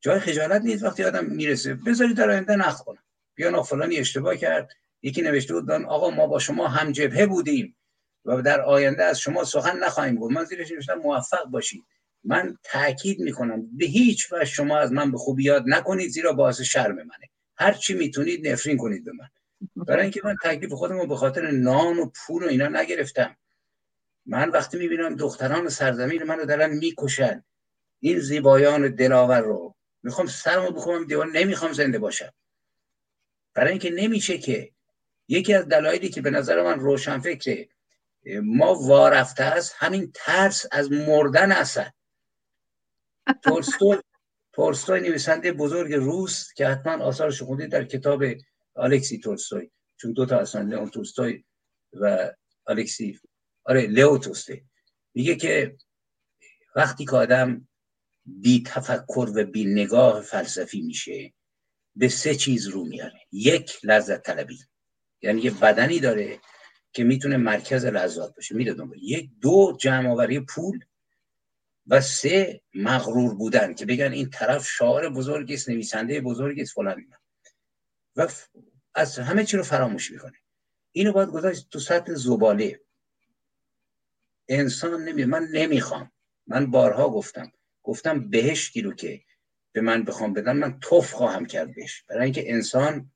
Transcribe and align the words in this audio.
جای 0.00 0.20
خجالت 0.20 0.62
نیست. 0.62 0.84
وقتی 0.84 1.04
آدم 1.04 1.24
می‌رسه 1.24 1.74
بذارید 1.74 2.16
در 2.16 2.30
آینده 2.30 2.56
نخ 2.56 2.82
کنم 2.82 3.02
بیا 3.34 3.62
فلانی 3.62 3.96
اشتباه 3.96 4.36
کرد 4.36 4.72
یکی 5.02 5.22
نوشته 5.22 5.54
بود 5.54 5.70
آقا 5.70 6.10
ما 6.10 6.26
با 6.26 6.38
شما 6.38 6.68
هم 6.68 6.92
جبهه 6.92 7.26
بودیم 7.26 7.76
و 8.24 8.42
در 8.42 8.60
آینده 8.60 9.04
از 9.04 9.20
شما 9.20 9.44
سخن 9.44 9.78
نخواهیم 9.78 10.16
گفت. 10.16 10.32
من 10.32 10.44
زیرش 10.44 10.72
نوشتم 10.72 10.94
موفق 10.94 11.44
باشید. 11.44 11.84
من 12.24 12.58
تاکید 12.62 13.20
می‌کنم 13.20 13.76
به 13.76 13.86
هیچ 13.86 14.32
وجه 14.32 14.44
شما 14.44 14.78
از 14.78 14.92
من 14.92 15.12
به 15.12 15.18
خوبی 15.18 15.44
یاد 15.44 15.64
نکنید 15.66 16.10
زیرا 16.10 16.32
باعث 16.32 16.60
شرم 16.60 16.94
منه. 16.94 17.28
هر 17.56 17.72
چی 17.72 17.94
می‌تونید 17.94 18.48
نفرین 18.48 18.76
کنید 18.76 19.04
به 19.04 19.12
من. 19.12 19.28
برای 19.76 20.02
اینکه 20.02 20.20
من 20.24 20.36
تکلیف 20.42 20.72
خودم 20.72 20.98
رو 20.98 21.06
به 21.06 21.16
خاطر 21.16 21.50
نان 21.50 21.98
و 21.98 22.10
پول 22.14 22.44
و 22.44 22.48
اینا 22.48 22.68
نگرفتم. 22.68 23.36
من 24.26 24.50
وقتی 24.50 24.78
می‌بینم 24.78 25.16
دختران 25.16 25.68
سرزمین 25.68 26.22
منو 26.22 26.44
دارن 26.44 26.70
می‌کشن 26.70 27.44
این 28.00 28.18
زیبایان 28.18 28.94
دلاور 28.94 29.40
رو 29.40 29.74
می‌خوام 30.02 30.26
سرمو 30.26 30.70
بخوام 30.70 31.04
دیوار 31.04 31.26
نمی‌خوام 31.26 31.72
زنده 31.72 31.98
باشم. 31.98 32.32
برای 33.54 33.70
اینکه 33.70 33.90
نمیشه 33.90 34.38
که 34.38 34.72
یکی 35.28 35.54
از 35.54 35.68
دلایلی 35.68 36.08
که 36.08 36.22
به 36.22 36.30
نظر 36.30 36.62
من 36.62 36.80
روشن 36.80 37.18
فکره 37.18 37.68
ما 38.42 38.74
وارفته 38.74 39.44
است 39.44 39.74
همین 39.78 40.12
ترس 40.14 40.66
از 40.72 40.92
مردن 40.92 41.64
تولستوی 43.42 43.98
تولستوی 44.52 45.00
نویسنده 45.00 45.52
بزرگ 45.52 45.94
روس 45.94 46.52
که 46.52 46.66
حتما 46.66 47.04
آثارش 47.04 47.42
خوندید 47.42 47.70
در 47.70 47.84
کتاب 47.84 48.24
الکسی 48.78 49.18
تولستوی 49.18 49.70
چون 49.96 50.12
دو 50.12 50.26
تا 50.26 50.38
هستن 50.38 50.68
لئون 50.68 50.90
تولستوی 50.90 51.44
و 51.92 52.32
الکسی 52.66 53.20
آره 53.64 53.86
لئو 53.86 54.18
تولستوی 54.18 54.62
میگه 55.14 55.36
که 55.36 55.76
وقتی 56.76 57.04
که 57.04 57.16
آدم 57.16 57.68
بی 58.24 58.62
تفکر 58.66 59.32
و 59.34 59.44
بی 59.44 59.64
نگاه 59.64 60.20
فلسفی 60.20 60.80
میشه 60.80 61.32
به 61.96 62.08
سه 62.08 62.34
چیز 62.34 62.66
رو 62.66 62.84
میاره 62.84 63.20
یک 63.32 63.78
لذت 63.82 64.22
طلبی 64.22 64.58
یعنی 65.22 65.40
یه 65.40 65.50
بدنی 65.50 66.00
داره 66.00 66.40
که 66.92 67.04
می‌تونه 67.04 67.36
مرکز 67.36 67.84
لذات 67.84 68.34
باشه 68.34 68.54
میره 68.54 68.74
دنبال 68.74 68.98
یک 69.02 69.30
دو 69.40 69.76
جمع 69.80 70.10
آوری 70.10 70.40
پول 70.40 70.80
و 71.86 72.00
سه 72.00 72.60
مغرور 72.74 73.34
بودن 73.34 73.74
که 73.74 73.86
بگن 73.86 74.12
این 74.12 74.30
طرف 74.30 74.68
شاعر 74.68 75.08
بزرگی 75.08 75.54
است 75.54 75.68
نویسنده 75.68 76.20
بزرگی 76.20 76.62
است 76.62 76.72
فلان 76.72 77.06
و 78.16 78.28
از 78.98 79.18
همه 79.18 79.44
چی 79.44 79.56
رو 79.56 79.62
فراموش 79.62 80.10
می‌کنه. 80.10 80.38
اینو 80.92 81.12
باید 81.12 81.28
گذاشت 81.28 81.70
تو 81.70 81.78
سطح 81.78 82.14
زباله. 82.14 82.80
انسان 84.48 85.04
نمی 85.04 85.24
من 85.24 85.48
نمی‌خوام. 85.52 86.12
من 86.46 86.70
بارها 86.70 87.10
گفتم. 87.10 87.52
گفتم 87.82 88.30
بهشتی 88.30 88.82
رو 88.82 88.94
که 88.94 89.20
به 89.72 89.80
من 89.80 90.04
بخوام 90.04 90.32
بدن. 90.32 90.52
من 90.52 90.80
توف 90.80 91.12
خواهم 91.12 91.46
کرد 91.46 91.74
بهش. 91.74 92.02
برای 92.02 92.24
اینکه 92.24 92.52
انسان 92.52 93.12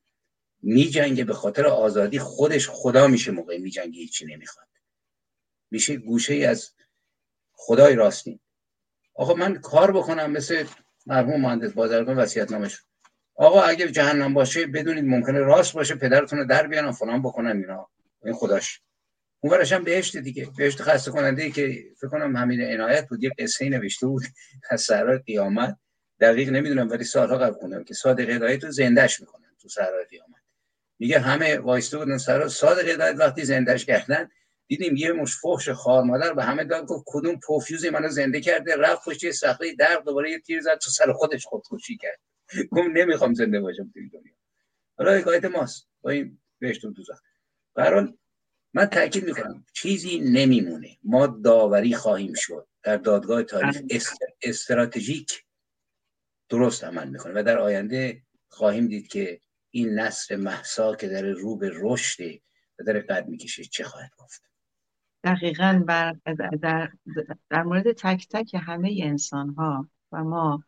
میجنگه 0.61 1.23
به 1.23 1.33
خاطر 1.33 1.65
آزادی. 1.65 2.19
خودش 2.19 2.69
خدا 2.69 3.07
میشه 3.07 3.31
موقع 3.31 3.57
میجنگه. 3.57 3.99
هیچی 3.99 4.25
نمی‌خواد. 4.25 4.67
میشه 5.71 5.97
گوشه 5.97 6.33
ای 6.33 6.45
از 6.45 6.73
خدای 7.51 7.95
راستین. 7.95 8.39
آقا 9.13 9.33
من 9.33 9.61
کار 9.61 9.91
بکنم. 9.91 10.31
مثل 10.31 10.67
مرحوم 11.05 11.41
مهندس 11.41 11.71
بازرگان 11.71 12.17
وصیت 12.17 12.51
نامش 12.51 12.81
آقا 13.35 13.61
اگه 13.61 13.87
جهنم 13.87 14.33
باشه 14.33 14.67
بدونید 14.67 15.05
ممکنه 15.05 15.39
راست 15.39 15.73
باشه 15.73 15.95
پدرتون 15.95 16.39
رو 16.39 16.45
در 16.45 16.67
بیان 16.67 16.91
فلان 16.91 17.21
بکنن 17.21 17.57
اینا. 17.57 17.89
این 18.25 18.33
خداش. 18.33 18.81
اون 19.39 19.61
هم 19.71 19.83
بهشت 19.83 20.17
دیگه. 20.17 20.47
بهشت 20.57 20.81
خسته 20.81 21.11
کننده 21.11 21.43
ای 21.43 21.51
که 21.51 21.83
فکر 21.97 22.07
کنم 22.07 22.35
همین 22.35 22.61
عنایت 22.61 23.07
بود. 23.07 23.23
یه 23.23 23.31
قصه 23.39 23.69
نوشته 23.69 24.07
بود. 24.07 24.23
از 24.69 24.81
سهرای 24.81 25.17
قیامت. 25.17 25.77
دقیق 26.19 26.49
نمی‌دونم 26.49 26.89
ولی 26.89 27.03
سالها 27.03 27.37
قبل 27.37 27.53
خوندم 27.53 27.83
که 27.83 27.93
صادق 27.93 28.29
هدایت 28.29 28.63
رو 28.63 28.71
زندش 28.71 29.19
می‌کنن 29.19 29.55
تو 29.61 29.69
سهرای 29.69 30.05
قیامت. 30.05 30.41
میگه 30.99 31.19
همه 31.19 31.57
وایسته 31.57 31.97
بودن 31.97 32.17
سر 32.17 32.47
صادق 32.47 32.87
هدایت 32.87 33.15
وقتی 33.19 33.45
زندش 33.45 33.85
کردن 33.85 34.29
دیدیم 34.67 34.95
یه 34.95 35.11
مش 35.11 35.35
فحش 35.41 35.69
خار 35.69 36.03
مادر 36.03 36.33
به 36.33 36.43
همه 36.43 36.63
داد 36.63 36.85
گفت 36.85 37.03
کدوم 37.07 37.39
پوفیوز 37.39 37.85
منو 37.85 38.09
زنده 38.09 38.41
کرده؟ 38.41 38.75
رفت 38.75 39.05
پشت 39.05 39.31
صخره 39.31 39.75
در 39.75 40.01
دوباره 40.05 40.31
یه 40.31 40.39
تیر 40.39 40.61
زد 40.61 40.77
تو 40.77 40.89
سر 40.89 41.13
خودش 41.13 41.45
خودکشی 41.45 41.97
کرد. 41.97 42.19
گفت 42.71 42.89
نمی‌خوام 42.93 43.33
زنده 43.33 43.61
باشم 43.61 43.91
تو 43.93 43.99
دنیا. 44.13 44.33
حالا 44.97 45.11
حکایت 45.11 45.45
ماست. 45.45 45.87
با 46.01 46.09
این 46.09 46.39
بهشت 46.59 46.85
و 46.85 46.91
دوزخ 46.91 47.21
من 48.73 48.85
تاکید 48.85 49.25
می‌کنم 49.25 49.65
چیزی 49.73 50.19
نمیمونه. 50.19 50.97
ما 51.03 51.27
داوری 51.27 51.95
خواهیم 51.95 52.33
شد. 52.35 52.67
در 52.83 52.97
دادگاه 52.97 53.43
تاریخ 53.43 53.81
استراتژیک 54.41 55.43
درست 56.49 56.83
عمل 56.83 57.09
می‌کنه 57.09 57.33
و 57.33 57.43
در 57.43 57.57
آینده 57.57 58.21
خواهیم 58.47 58.87
دید 58.87 59.07
که 59.07 59.39
این 59.69 59.99
نصر 59.99 60.35
محسا 60.35 60.95
که 60.95 61.07
در 61.07 61.21
رو 61.21 61.57
به 61.57 61.71
رشد 61.73 62.23
و 62.79 62.83
در 62.83 62.99
قد 62.99 63.27
می‌کشه 63.27 63.63
چه 63.63 63.83
خواهد 63.83 64.11
گفت. 64.17 64.41
دقیقا 65.23 65.83
بر 65.87 66.15
در, 66.61 66.91
در 67.49 67.63
مورد 67.63 67.91
تک 67.91 68.27
تک 68.29 68.55
همه 68.59 68.99
انسان 69.03 69.49
ها 69.49 69.89
و 70.11 70.23
ما 70.23 70.63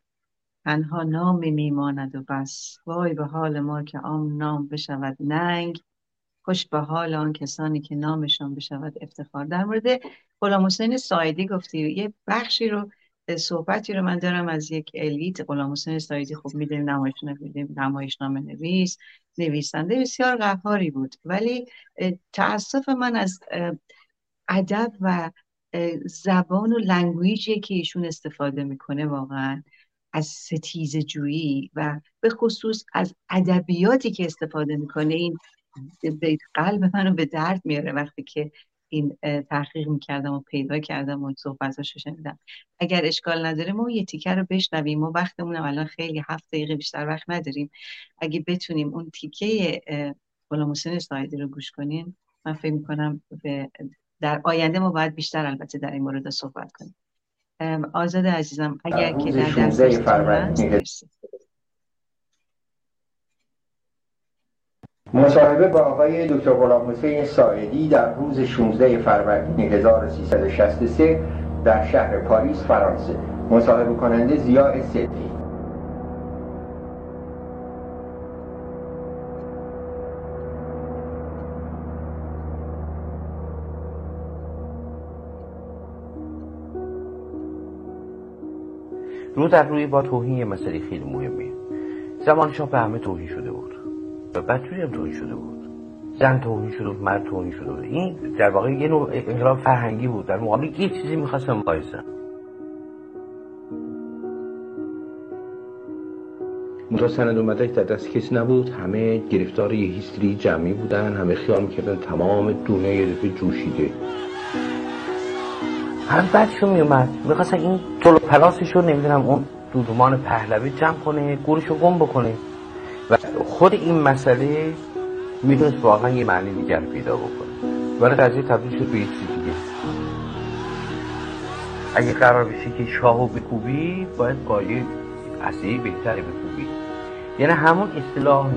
تنها 0.65 1.03
نام 1.03 1.53
میماند 1.53 2.15
و 2.15 2.23
بس. 2.29 2.77
وای 2.85 3.13
به 3.13 3.25
حال 3.25 3.59
ما 3.59 3.83
که 3.83 3.99
آم 3.99 4.37
نام 4.37 4.67
بشود 4.67 5.17
ننگ 5.19 5.81
خوش 6.45 6.65
به 6.65 6.79
حال 6.79 7.13
آن 7.13 7.33
کسانی 7.33 7.81
که 7.81 7.95
نامشان 7.95 8.55
بشود 8.55 8.93
افتخار. 9.01 9.45
در 9.45 9.63
مورد 9.63 9.83
غلام 10.41 10.65
حسین 10.65 10.97
سایدی 10.97 11.45
گفتی 11.47 11.91
یه 11.91 12.13
بخشی 12.27 12.69
رو 12.69 12.91
صحبتی 13.37 13.93
رو 13.93 14.01
من 14.01 14.19
دارم 14.19 14.47
از 14.47 14.71
یک 14.71 14.91
الیت 14.93 15.49
غلام 15.49 15.71
حسین 15.71 15.99
سایدی. 15.99 16.35
خب 16.35 16.55
می‌دونیم 16.55 16.89
نمایش 16.89 17.13
نمایشنامه 17.77 18.39
نویس 18.39 18.97
نویسنده 19.37 19.99
بسیار 19.99 20.35
قهاری 20.37 20.91
بود. 20.91 21.15
ولی 21.25 21.65
تاسف 22.33 22.89
من 22.89 23.15
از 23.15 23.39
ادب 24.47 24.91
و 25.01 25.31
زبان 26.05 26.73
و 26.73 26.77
language 26.77 27.50
ی 27.50 27.59
که 27.59 27.73
ایشون 27.73 28.05
استفاده 28.05 28.63
می‌کنه 28.63 29.05
واقعا. 29.05 29.63
از 30.15 30.25
ستیز 30.25 30.97
جویی 30.97 31.71
و 31.73 31.99
به 32.19 32.29
خصوص 32.29 32.83
از 32.93 33.15
ادبیاتی 33.29 34.11
که 34.11 34.25
استفاده 34.25 34.75
می‌کنه 34.75 35.13
این 35.13 35.37
به 36.21 36.37
قلب 36.53 36.95
منو 36.95 37.13
به 37.13 37.25
درد 37.25 37.61
میاره 37.65 37.91
وقتی 37.91 38.23
که 38.23 38.51
این 38.89 39.17
تحقیق 39.49 39.87
می‌کردم 39.87 40.33
و 40.33 40.39
پیدا 40.39 40.79
کردم 40.79 41.23
و 41.23 41.33
صحبتاشو 41.37 41.99
شنیدم. 41.99 42.39
اگر 42.79 43.01
اشکال 43.05 43.45
نداره 43.45 43.71
ما 43.73 43.91
یه 43.91 44.05
تیکه 44.05 44.35
رو 44.35 44.45
بشنویم. 44.49 44.99
ما 44.99 45.11
وقتمون 45.15 45.55
الان 45.55 45.85
خیلی 45.85 46.23
هفت 46.29 46.47
دقیقه 46.47 46.75
بیشتر 46.75 47.07
وقت 47.07 47.23
نداریم. 47.29 47.71
اگه 48.17 48.43
بتونیم 48.47 48.93
اون 48.93 49.09
تیکه 49.09 49.81
غلام 50.49 50.71
حسین 50.71 50.99
سایدی 50.99 51.37
رو 51.37 51.47
گوش 51.47 51.71
کنیم 51.71 52.17
من 52.45 52.53
فکر 52.53 52.73
می‌کنم 52.73 53.21
به 53.43 53.71
در 54.21 54.41
آینده 54.43 54.79
ما 54.79 54.91
باید 54.91 55.15
بیشتر 55.15 55.45
البته 55.45 55.77
در 55.77 55.91
این 55.91 56.03
مورد 56.03 56.29
صحبت 56.29 56.71
کنیم. 56.71 56.95
آزاد 57.93 58.27
عزیزم 58.27 58.77
اگر 58.85 59.11
که 59.11 59.31
در 59.31 59.69
مصاحبه 65.13 65.67
با 65.67 65.79
آقای 65.79 66.27
دکتر 66.27 66.53
غلام 66.53 66.91
حسین 66.91 67.25
ساعدی 67.25 67.87
در 67.87 68.13
روز 68.13 68.39
16 68.39 68.97
فروردین 68.97 69.73
1363 69.73 71.19
در 71.65 71.85
شهر 71.85 72.19
پاریس 72.19 72.63
فرانسه. 72.63 73.17
مصاحبه 73.49 73.93
کننده 73.93 74.37
زیاء 74.37 74.81
صدقی 74.81 75.34
رو 89.35 89.47
در 89.47 89.67
روی 89.67 89.87
با 89.87 90.01
توهین 90.01 90.37
یه 90.37 90.45
مسئله 90.45 90.79
خیلی 90.79 91.03
مهمه 91.03 91.51
زمان 92.25 92.51
شاه 92.51 92.69
به 92.69 92.77
همه 92.77 92.99
توهین 92.99 93.27
شده 93.27 93.51
بود. 93.51 93.75
و 94.35 94.41
بچوری 94.41 94.81
هم 94.81 94.91
توهین 94.91 95.13
شده 95.13 95.35
بود. 95.35 95.69
زن 96.19 96.39
توهین 96.39 96.71
شده 96.71 96.89
بود 96.89 97.01
مرد 97.03 97.23
توهین 97.23 97.51
شده 97.51 97.71
بود. 97.71 97.83
این 97.83 98.15
در 98.37 98.49
واقع 98.49 98.71
یه 98.71 98.87
نوع 98.87 99.09
انقلاب 99.13 99.57
فرهنگی 99.57 100.07
بود. 100.07 100.25
در 100.25 100.37
مقابل 100.37 100.65
یه 100.79 100.89
چیزی 100.89 101.15
می‌خواستم 101.15 101.61
بایستم 101.61 102.03
منتها 106.91 107.07
سند 107.07 107.37
و 107.37 107.43
مدرک 107.43 107.73
در 107.73 107.83
دست 107.83 108.11
کسی 108.11 108.35
نبود. 108.35 108.69
همه 108.69 109.17
گرفتار 109.17 109.73
یه 109.73 109.87
هیستری 109.87 110.35
جمعی 110.35 110.73
بودن. 110.73 111.13
همه 111.13 111.35
خیال 111.35 111.61
می‌کردن 111.61 111.95
تمام 111.95 112.51
دونه 112.51 112.95
یه 112.95 113.05
دفعه 113.05 113.29
جوشیده. 113.29 113.89
هم 116.09 116.29
بعدشون 116.33 116.69
میومد. 116.69 117.09
می‌خواستن 117.23 117.57
این 117.57 117.79
طول 118.01 118.17
پلاسش 118.17 118.75
رو 118.75 118.81
نمی‌دونم 118.81 119.21
اون 119.21 119.45
دودمان 119.73 120.17
پهلوی 120.17 120.69
جمع 120.69 120.93
کنه 121.05 121.35
گورشو 121.35 121.75
گم 121.75 121.97
بکنه. 121.97 122.33
و 123.09 123.17
خود 123.45 123.73
این 123.73 124.01
مسئله 124.01 124.73
می‌تونست 125.43 125.75
واقعا 125.81 126.09
یه 126.09 126.25
معنی 126.25 126.53
دیگر 126.53 126.79
پیدا 126.79 127.15
بکنه. 127.15 127.69
ولی 128.01 128.15
قضیه 128.15 128.41
تبدیل 128.41 128.79
شد 128.79 128.85
به 128.85 128.97
یه 128.97 129.05
دیگه. 129.05 129.53
اگه 131.95 132.13
قرار 132.13 132.45
بشه 132.45 132.71
که 132.77 132.85
شاهو 133.01 133.27
بکوبی 133.27 134.07
باید 134.17 134.45
با 134.45 134.61
یه 134.61 134.83
اصلی 135.43 135.77
بهتری 135.77 136.21
بکوبی. 136.21 136.67
یعنی 137.39 137.53
همون 137.53 137.87
اصطلاح 137.91 138.47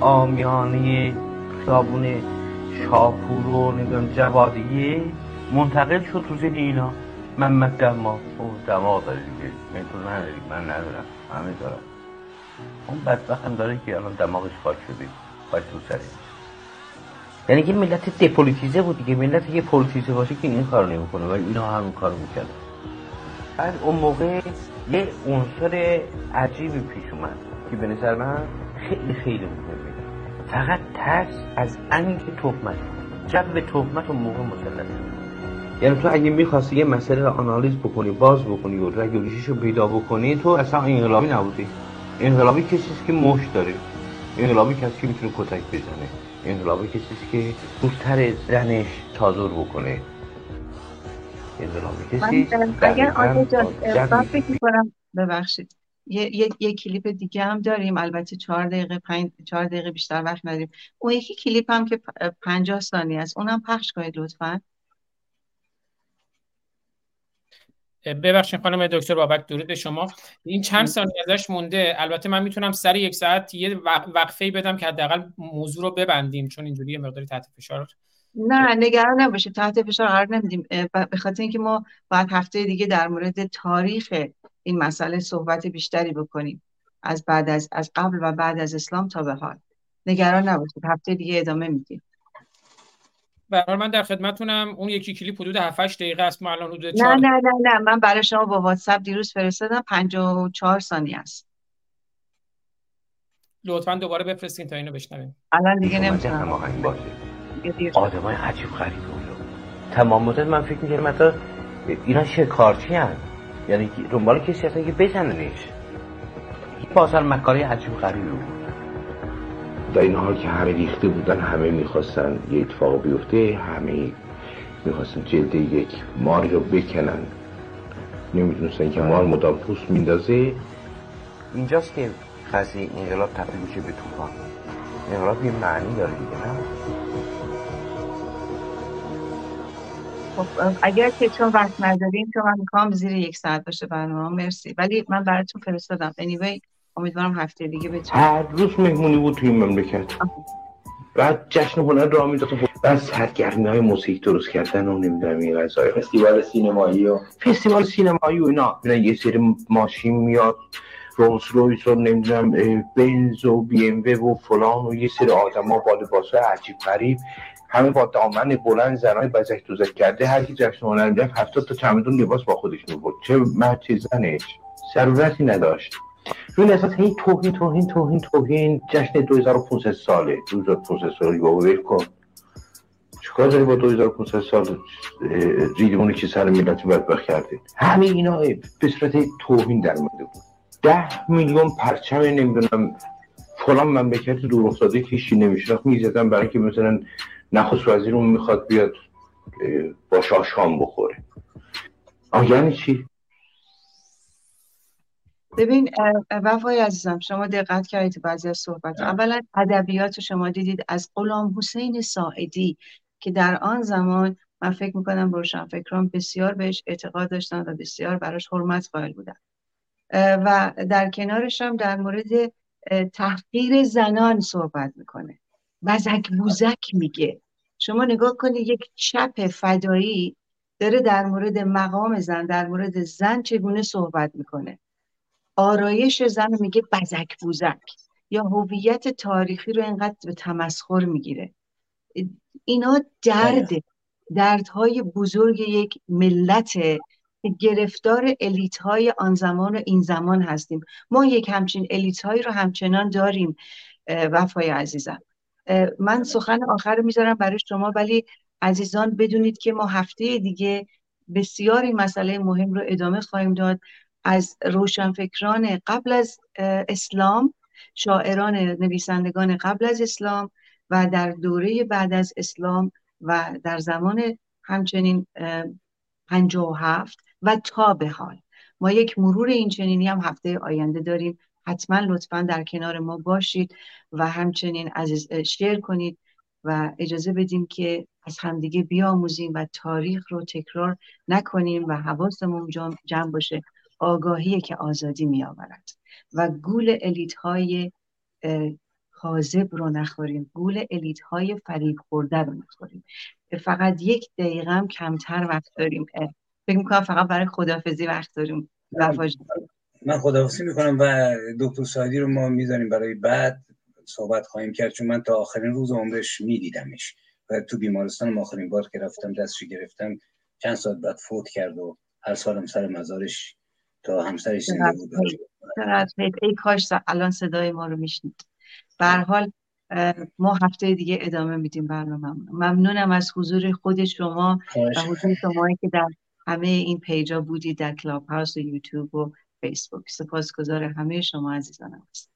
آمیانه 0.00 1.12
خیابون 1.64 2.06
شاپور 2.84 3.46
و 3.46 3.72
نمی‌دونم 3.72 4.08
جوادیه 4.16 5.02
منتقل 5.52 6.04
شد 6.04 6.24
تو 6.28 6.36
ذهن 6.36 6.54
اینا. 6.54 6.92
من 7.38 7.68
دما 7.68 8.18
او 8.38 8.54
دما 8.66 9.00
داره 9.00 9.18
دیگه. 9.18 9.52
من 9.74 9.84
تو 9.92 9.98
نداری. 10.08 10.40
من 10.50 10.62
ندارم. 10.62 11.04
همه 11.34 11.52
دارم. 11.60 11.78
اون 12.86 12.98
بدبخت 13.06 13.44
هم 13.44 13.54
داره 13.54 13.80
که 13.86 13.96
الان 13.96 14.12
دماغش 14.12 14.50
خاک 14.64 14.76
شده. 14.86 15.08
خاک 15.50 15.62
تو 15.62 15.78
سری 15.88 16.00
یعنی 17.48 17.62
که 17.62 17.72
ملت 17.72 18.24
دپولیتیزه 18.24 18.82
بود 18.82 18.98
دیگه. 18.98 19.14
ملت 19.14 19.50
یه 19.50 19.62
پولیتیزه 19.62 20.12
باشه 20.12 20.34
که 20.34 20.48
این 20.48 20.66
کار 20.66 20.86
نمی‌کنه. 20.86 21.24
و 21.26 21.30
اینا 21.30 21.66
هم 21.66 21.92
کار 21.92 22.12
می‌کرد 22.12 22.46
بعد 23.56 23.78
اون 23.82 23.96
موقع 23.96 24.40
یه 24.90 25.08
عنصر 25.26 26.00
عجیبی 26.34 26.80
پیش 26.80 27.12
اومد 27.12 27.36
که 27.70 27.76
به 27.76 27.86
نظر 27.86 28.14
من 28.14 28.38
خیلی 28.88 29.14
خیلی 29.14 29.46
مهمه. 29.46 29.92
فقط 30.46 30.80
ترس 30.94 31.34
از 31.56 31.78
انگ 31.90 32.20
تهمت. 32.42 32.76
جو 33.28 33.60
تهمت 33.60 34.10
اون 34.10 34.18
موقع 34.18 34.42
مسلط. 34.42 35.11
یعنی 35.82 36.02
تو 36.02 36.08
اگه 36.12 36.30
می‌خواستی 36.30 36.76
یه 36.76 36.84
مسئله 36.84 37.20
رو 37.22 37.28
آنالیز 37.28 37.76
بکنی 37.76 38.10
باز 38.10 38.42
بکنی 38.42 38.76
و 38.76 39.00
رگولیشش 39.00 39.48
رو 39.48 39.54
پیدا 39.54 39.86
بکنی 39.86 40.36
تو 40.36 40.48
اصلا 40.48 40.80
انقلابی 40.80 41.26
نبودی. 41.26 41.66
انقلابی 42.20 42.62
کسی 42.62 42.90
که 43.06 43.12
مش 43.12 43.40
داره. 43.54 43.74
انقلابی 44.38 44.74
کسی 44.74 45.00
که 45.00 45.06
می‌تونه 45.06 45.32
کتک 45.38 45.62
بزنه. 45.72 46.08
انقلابی 46.46 46.88
کسی 46.88 47.26
که 47.32 47.54
دوستر 47.82 48.32
زنش 48.48 48.86
تازور 49.14 49.50
بکنه. 49.50 50.00
انقلابی 51.60 52.18
کسی 52.18 52.48
اگر 52.82 53.12
آنجا 53.16 53.72
فکر 54.32 54.58
کنم 54.60 54.92
ببخشید. 55.16 55.76
یه, 56.06 56.36
یه،, 56.36 56.48
یه 56.60 56.74
کلیپ 56.74 57.08
دیگه 57.08 57.44
هم 57.44 57.60
داریم. 57.60 57.98
البته 57.98 58.36
چهار 58.36 58.66
دقیقه 58.66 58.98
پنج 58.98 59.30
چهار 59.44 59.64
دقیقه 59.64 59.90
بیشتر 59.90 60.22
وقت 60.24 60.40
نداریم. 60.44 60.70
اون 60.98 61.12
یکی 61.12 61.34
کلیپ 61.34 61.70
هم 61.70 61.84
که 61.84 62.00
پنجاه 62.42 62.80
ثانیه 62.80 63.20
است. 63.20 63.38
اونم 63.38 63.62
پخش 63.66 63.92
کنید 63.92 64.18
لطفا. 64.18 64.60
ببخشید 68.04 68.62
خانم 68.62 68.86
دکتر 68.86 69.14
بابک 69.14 69.46
درود 69.46 69.66
به 69.66 69.74
شما. 69.74 70.06
این 70.44 70.62
چند 70.62 70.86
ثانیه 70.86 71.14
ازش 71.28 71.50
مونده. 71.50 71.94
البته 71.98 72.28
من 72.28 72.42
می‌تونم 72.42 72.72
سر 72.72 72.96
یک 72.96 73.14
ساعت 73.14 73.54
یه 73.54 73.76
وقفه 74.14 74.50
بدم 74.50 74.76
که 74.76 74.86
حداقل 74.86 75.22
موضوع 75.38 75.82
رو 75.82 75.90
ببندیم 75.90 76.48
چون 76.48 76.64
اینجوری 76.64 76.98
مقداری 76.98 77.26
تحت 77.26 77.46
فشار. 77.56 77.88
نه 78.34 78.74
نگران 78.74 79.20
نباشه 79.20 79.50
تحت 79.50 79.82
فشار 79.82 80.06
قرار 80.06 80.26
نمیدیم. 80.30 80.66
به 81.10 81.16
خاطر 81.16 81.42
اینکه 81.42 81.58
ما 81.58 81.84
بعد 82.10 82.26
هفته 82.30 82.64
دیگه 82.64 82.86
در 82.86 83.08
مورد 83.08 83.46
تاریخ 83.46 84.14
این 84.62 84.78
مسئله 84.78 85.18
صحبت 85.18 85.66
بیشتری 85.66 86.12
بکنیم. 86.12 86.62
از 87.02 87.24
بعد 87.24 87.50
از 87.50 87.68
از 87.72 87.90
قبل 87.94 88.18
و 88.22 88.32
بعد 88.32 88.60
از 88.60 88.74
اسلام 88.74 89.08
تا 89.08 89.22
به 89.22 89.34
حال. 89.34 89.58
نگران 90.06 90.48
نباشید 90.48 90.84
هفته 90.84 91.14
دیگه 91.14 91.38
ادامه 91.38 91.68
میدیم. 91.68 92.02
برای 93.52 93.76
من 93.76 93.90
در 93.90 94.02
خدمتونم. 94.02 94.74
اون 94.76 94.88
یکی 94.88 95.14
کلیپ 95.14 95.40
حدود 95.40 95.56
7 95.56 95.80
8 95.80 95.98
دقیقه 95.98 96.22
است. 96.22 96.42
ما 96.42 96.52
الان 96.52 96.72
حدود 96.72 96.94
4 96.94 97.14
نه 97.14 97.20
نه 97.20 97.28
نه 97.28 97.50
نه. 97.72 97.78
من 97.78 98.00
برای 98.00 98.22
شما 98.22 98.44
با 98.44 98.60
واتساپ 98.60 99.02
دیروز 99.02 99.32
فرستادم. 99.32 99.82
54 99.88 100.80
ثانیه 100.80 101.18
است. 101.18 101.48
لطفا 103.64 103.94
دوباره 103.94 104.24
بفرستین 104.24 104.66
تا 104.66 104.76
اینو 104.76 104.92
بشنویم. 104.92 105.36
الان 105.52 105.78
دیگه 105.78 105.98
نمی‌تونم. 105.98 106.40
هماهنگ 106.40 106.82
باشه 106.82 107.00
آدمای 107.94 108.34
عجیب 108.34 108.70
غریب 108.70 109.02
بود 109.02 109.22
تمام 109.92 110.22
مدت 110.22 110.46
من 110.46 110.62
فکر 110.62 110.78
می‌کردم 110.78 111.02
مثلا 111.02 111.32
اینا 112.06 112.24
شکارچی 112.24 112.94
هست 112.94 113.20
یعنی 113.68 113.90
دنبال 114.10 114.38
کسی 114.40 114.66
هستن 114.66 114.84
که 114.84 114.92
بزننش 114.92 115.68
بازار 116.94 117.22
مکاری 117.22 117.62
عجیب 117.62 117.96
غریبی 117.96 118.28
بود. 118.28 118.61
در 119.94 120.00
این 120.00 120.14
حال 120.14 120.36
که 120.36 120.48
همه 120.48 120.72
ریخته 120.72 121.08
بودن 121.08 121.40
همه 121.40 121.70
می‌خواستن 121.70 122.38
یه 122.50 122.60
اتفاق 122.60 123.02
بیفته 123.02 123.60
همه 123.62 124.12
می‌خواستن 124.84 125.24
جلد 125.24 125.54
یک 125.54 125.88
ماری 126.16 126.48
رو 126.48 126.60
بکنن. 126.60 127.18
نمی‌دونستن 128.34 128.90
که 128.90 129.02
مار 129.02 129.24
مدام 129.24 129.58
پوست 129.58 129.90
میندازه. 129.90 130.52
اینجاست 131.54 131.94
که 131.94 132.10
قضیه 132.52 132.90
انقلاب 132.96 133.30
تبدیل 133.34 133.60
میشه 133.60 133.80
به 133.80 133.92
طوفان. 133.92 134.30
انقلاب 135.12 135.44
یه 135.44 135.50
معنی 135.50 135.96
داره 135.96 136.12
دیگه 136.12 136.46
نه؟ 136.46 136.60
خب 140.36 140.48
اگر 140.82 141.10
که 141.18 141.30
چون 141.30 141.50
وقت 141.54 141.74
نداریم 141.78 142.30
چون 142.34 142.42
من 142.42 142.54
می‌خوام 142.58 142.90
زیر 142.90 143.12
یک 143.12 143.36
ساعت 143.36 143.64
باشه 143.64 143.86
برنامه 143.86 144.44
مرسی. 144.44 144.74
ولی 144.78 145.04
من 145.08 145.24
براتون 145.24 145.62
فرستادم. 145.62 146.14
Anyway 146.20 146.71
امیدوارم 146.96 147.38
هفته 147.38 147.66
دیگه 147.66 147.88
بتونم 147.88 148.22
هر 148.22 148.42
روز 148.42 148.80
مهمونی 148.80 149.16
بود 149.16 149.34
توی 149.34 149.50
مملکت. 149.50 150.14
بعد 151.14 151.46
جشن 151.48 151.80
هنر 151.80 152.06
را 152.06 152.26
می‌دادن 152.26 152.60
بعد 152.84 152.98
سرگرمی 152.98 153.68
های 153.68 153.80
موسیقی 153.80 154.18
درست 154.18 154.50
کردن 154.50 154.88
و 154.88 154.98
نمی‌دونم 154.98 155.38
این 155.38 155.60
غذای. 155.60 155.90
فستیوال 155.90 156.42
سینمایی 156.42 157.06
و 157.06 157.18
فستیوال 157.44 157.84
سینمایی 157.84 158.38
و 158.38 158.44
اینا. 158.44 158.80
یه 158.84 159.14
سری 159.14 159.56
ماشین 159.70 160.16
میاد. 160.16 160.56
رولز 161.16 161.42
رویس 161.50 161.86
و 161.86 161.94
نمی‌دونم 161.94 162.50
بنز 162.96 163.44
و 163.44 163.62
بی 163.62 163.88
ام 163.88 164.24
و 164.24 164.34
فلان 164.34 164.86
و 164.86 164.94
یه 164.94 165.08
سری 165.08 165.30
آدم 165.30 165.68
ها 165.68 165.78
با 165.78 165.92
لباس 165.92 166.34
عجیب 166.34 166.76
غریب. 166.78 167.18
همه 167.68 167.90
با 167.90 168.06
دامن 168.06 168.56
بلند 168.66 168.96
زنای 168.96 169.28
بزک 169.28 169.66
دوزک 169.66 169.94
کرده. 169.94 170.26
هر 170.26 170.44
کی 170.44 170.54
جشن 170.54 170.86
هنر 170.86 171.10
می‌رفت 171.10 171.38
هفتاد 171.38 171.64
تا 171.64 171.74
چمدون 171.74 172.20
لباس 172.20 172.44
با 172.44 172.54
خودش 172.54 172.80
می‌برد. 172.88 173.14
چه 173.26 173.40
مرد 173.56 173.80
چه 173.80 173.96
زنش. 173.96 174.58
ضرورتی 174.94 175.44
نداشت. 175.44 175.94
روی 176.56 176.72
اساس 176.72 176.92
این 176.98 177.14
توهین 177.18 177.52
توهین 177.52 177.86
توهین 177.86 178.20
توهین. 178.20 178.80
جشن 178.90 179.20
2500 179.20 179.92
ساله. 179.92 180.38
2500 180.50 181.10
سالی 181.18 181.38
بابا 181.38 181.58
ول 181.58 181.82
کن. 181.82 182.04
چیکار 183.22 183.48
داری 183.48 183.64
با 183.64 183.74
2500 183.74 184.40
سال؟ 184.40 184.78
ریدمونی 185.78 186.14
که 186.14 186.26
سر 186.26 186.50
ملت 186.50 186.86
بدبخت 186.86 187.24
کرده 187.24 187.60
همه 187.76 188.06
اینا 188.06 188.38
به 188.80 188.88
صورت 188.88 189.12
توهین 189.40 189.80
در 189.80 189.92
مده 189.92 190.24
بود. 190.24 190.42
ده 190.82 191.30
میلیون 191.30 191.70
پرچم 191.78 192.16
نمی‌دونم 192.16 192.96
فلان 193.66 193.86
مملکت 193.86 194.36
دور 194.36 194.66
افتاده 194.66 195.00
که 195.02 195.08
هیچی 195.08 195.36
نمیشناخت. 195.36 195.86
می‌زدن 195.86 196.30
برای 196.30 196.48
که 196.48 196.58
مثلا 196.58 197.00
نخست 197.52 197.88
وزیر 197.88 198.16
اون 198.16 198.26
می‌خواد 198.26 198.66
بیاد 198.66 198.92
با 200.10 200.20
شاه 200.20 200.44
شام 200.44 200.78
بخوره. 200.78 201.16
آه 202.30 202.50
یعنی 202.50 202.72
چی؟ 202.72 203.06
ببین 205.58 205.90
وفای 206.30 206.80
عزیزم 206.80 207.18
شما 207.18 207.46
دقت 207.46 207.86
کردید 207.86 208.22
بعضی 208.22 208.48
از 208.48 208.58
صحبت 208.58 209.00
اولا 209.00 209.40
ادبیات 209.54 210.20
شما 210.20 210.50
دیدید 210.50 210.84
از 210.88 211.10
غلام 211.14 211.54
حسین 211.58 212.00
ساعدی 212.00 212.78
که 213.20 213.30
در 213.30 213.58
آن 213.62 213.82
زمان 213.82 214.36
من 214.60 214.70
فکر 214.70 214.96
می‌کنم 214.96 215.32
روشنفکران 215.32 216.08
بسیار 216.08 216.54
بهش 216.54 216.82
اعتقاد 216.86 217.30
داشتن 217.30 217.60
و 217.60 217.74
بسیار 217.76 218.16
براش 218.16 218.48
حرمت 218.52 218.88
قائل 218.92 219.12
بودن. 219.12 219.34
و 220.14 220.72
در 220.90 221.10
کنارش 221.10 221.60
هم 221.60 221.76
در 221.76 221.96
مورد 221.96 222.52
تحقیر 223.12 223.84
زنان 223.84 224.40
صحبت 224.40 224.92
می‌کنه. 224.96 225.38
بزک 225.86 226.30
بوزک 226.38 226.94
میگه. 226.94 227.40
شما 227.78 228.04
نگاه 228.04 228.36
کنید 228.36 228.68
یک 228.68 228.90
چپ 228.94 229.46
فدایی 229.46 230.36
داره 230.78 231.00
در 231.00 231.26
مورد 231.26 231.58
مقام 231.58 232.20
زن 232.20 232.46
در 232.46 232.66
مورد 232.66 233.02
زن 233.02 233.42
چگونه 233.42 233.82
صحبت 233.82 234.30
می‌کنه. 234.34 234.78
آرایش 235.56 236.22
زن 236.22 236.48
میگه 236.60 236.82
بزک 236.92 237.40
بوزک. 237.40 237.80
یا 238.30 238.42
هویت 238.42 239.08
تاریخی 239.08 239.72
رو 239.72 239.84
اینقدر 239.84 240.16
به 240.24 240.32
تمسخر 240.32 241.04
می‌گیره. 241.04 241.54
اینا 242.64 243.00
درد 243.22 243.68
دردهای 244.36 245.02
بزرگ 245.02 245.60
یک 245.60 245.98
ملت 246.08 246.72
گرفتار 247.58 248.34
الیت 248.40 248.76
های 248.76 249.12
آن 249.18 249.34
زمان 249.34 249.76
و 249.76 249.82
این 249.86 250.00
زمان 250.00 250.42
هستیم. 250.42 250.80
ما 251.10 251.24
یک 251.24 251.48
همچین 251.48 251.86
الیت 251.90 252.22
هایی 252.22 252.42
رو 252.42 252.52
همچنان 252.52 253.10
داریم 253.10 253.56
وفای 254.08 254.70
عزیزم. 254.70 255.18
من 255.98 256.24
سخن 256.24 256.58
آخر 256.70 256.94
رو 256.94 257.02
می‌ذارم 257.02 257.34
برای 257.34 257.58
شما 257.68 257.92
ولی 257.96 258.24
عزیزان 258.62 259.16
بدونید 259.16 259.58
که 259.58 259.72
ما 259.72 259.86
هفته 259.86 260.38
دیگه 260.38 260.86
بسیار 261.34 261.82
این 261.82 261.96
مسئله 261.96 262.38
مهم 262.38 262.74
رو 262.74 262.82
ادامه 262.86 263.20
خواهیم 263.20 263.54
داد. 263.54 263.80
از 264.24 264.56
روشنفکران 264.64 265.78
قبل 265.86 266.12
از 266.12 266.38
اسلام 266.88 267.54
شاعران 267.94 268.56
نویسندگان 268.56 269.56
قبل 269.56 269.84
از 269.84 270.00
اسلام 270.00 270.50
و 270.90 271.06
در 271.12 271.30
دوره 271.30 271.84
بعد 271.84 272.12
از 272.12 272.32
اسلام 272.36 272.92
و 273.20 273.58
در 273.64 273.78
زمان 273.78 274.38
همچنین 274.64 275.26
پنجاه 276.28 276.70
و 276.70 276.74
هفت 276.74 277.18
و 277.42 277.56
تا 277.64 277.94
به 277.94 278.08
حال. 278.08 278.40
ما 278.80 278.90
یک 278.92 279.18
مرور 279.18 279.48
این 279.48 279.68
چنینی 279.68 280.08
هم 280.08 280.20
هفته 280.20 280.58
آینده 280.58 281.00
داریم. 281.00 281.38
حتما 281.66 281.98
لطفا 281.98 282.42
در 282.42 282.64
کنار 282.64 282.98
ما 282.98 283.16
باشید 283.16 283.74
و 284.12 284.26
همچنین 284.26 284.88
عزیز 284.88 285.32
شیر 285.32 285.80
کنید 285.80 286.18
و 286.64 286.92
اجازه 286.98 287.32
بدیم 287.32 287.66
که 287.66 288.06
از 288.26 288.38
همدیگه 288.38 288.82
بیاموزیم 288.82 289.52
و 289.54 289.66
تاریخ 289.72 290.32
رو 290.32 290.44
تکرار 290.44 290.96
نکنیم 291.28 291.84
و 291.84 291.92
حواسمون 291.92 292.68
جمع 293.04 293.30
باشه. 293.30 293.62
آگاهی 294.02 294.60
که 294.60 294.76
آزادی 294.76 295.26
می 295.26 295.44
آورد 295.44 295.90
و 296.32 296.48
گول 296.48 296.98
الیت 297.02 297.34
های 297.34 297.92
کاذب 299.10 299.68
رو 299.76 299.90
نخوریم. 299.90 300.50
گول 300.54 300.84
الیت 300.90 301.20
های 301.20 301.60
فریب 301.66 301.96
خورده 302.08 302.36
رو 302.36 302.52
نخوریم. 302.54 303.04
فقط 303.64 304.02
یک 304.02 304.28
دقیقه 304.38 304.70
هم 304.70 304.88
کمتر 304.88 305.46
وقت 305.48 305.68
داریم. 305.76 306.06
فکر 306.66 306.78
می‌کنم 306.78 307.00
فقط 307.00 307.28
برای 307.28 307.46
خدافزی 307.46 308.06
وقت 308.06 308.30
داریم. 308.36 308.70
من 310.06 310.18
خدافزی 310.18 310.64
می‌کنم 310.64 310.96
و 311.00 311.34
دکتر 311.60 311.84
سایدی 311.84 312.18
رو 312.18 312.28
ما 312.28 312.48
می‌ذاریم 312.48 312.88
برای 312.88 313.14
بعد 313.14 313.64
صحبت 314.04 314.46
خواهیم 314.46 314.72
کرد 314.72 314.92
چون 314.92 315.06
من 315.06 315.22
تا 315.22 315.34
آخرین 315.34 315.72
روز 315.72 315.92
عمرش 315.92 316.40
میدیدمش. 316.40 317.16
و 317.50 317.60
تو 317.60 317.78
بیمارستان 317.78 318.38
آخرین 318.38 318.68
بار 318.68 318.88
که 318.92 318.98
رفتم 318.98 319.32
دستش 319.32 319.64
گرفتم 319.64 320.18
چند 320.58 320.74
ساعت 320.74 320.96
بعد 320.96 321.16
فوت 321.28 321.48
کرد 321.48 321.78
و 321.78 321.96
هر 322.22 322.34
سالم 322.34 322.66
سر 322.66 322.86
مزارش 322.86 323.56
تا 324.02 324.22
همسرش 324.22 324.64
زنده 324.64 325.06
بود 325.06 326.38
ای 326.42 326.54
کاش 326.54 326.88
الان 327.06 327.30
صدای 327.30 327.72
ما 327.72 327.86
رو 327.86 327.96
میشنید. 327.96 328.46
به 328.98 329.06
حال 329.06 329.52
ما 330.38 330.58
هفته 330.62 330.94
دیگه 330.94 331.18
ادامه 331.20 331.56
میدیم 331.56 331.86
برنامه 331.86 332.28
ممنونم 332.52 333.12
از 333.12 333.32
حضور 333.36 333.72
خود 333.72 334.04
شما 334.04 334.58
و 334.96 335.00
حضور 335.00 335.34
شما 335.34 335.68
که 335.80 335.88
در 335.92 336.08
همه 336.46 336.66
این 336.66 337.00
پیجا 337.00 337.40
بودید 337.40 337.78
در 337.78 337.94
کلاب 337.94 338.26
هاوس 338.28 338.56
و 338.56 338.60
یوتیوب 338.60 339.14
و 339.14 339.32
فیسبوک. 339.60 340.10
سپاسگزار 340.10 340.82
همه 340.82 341.20
شما 341.20 341.54
عزیزانم 341.54 342.06
هستم. 342.10 342.32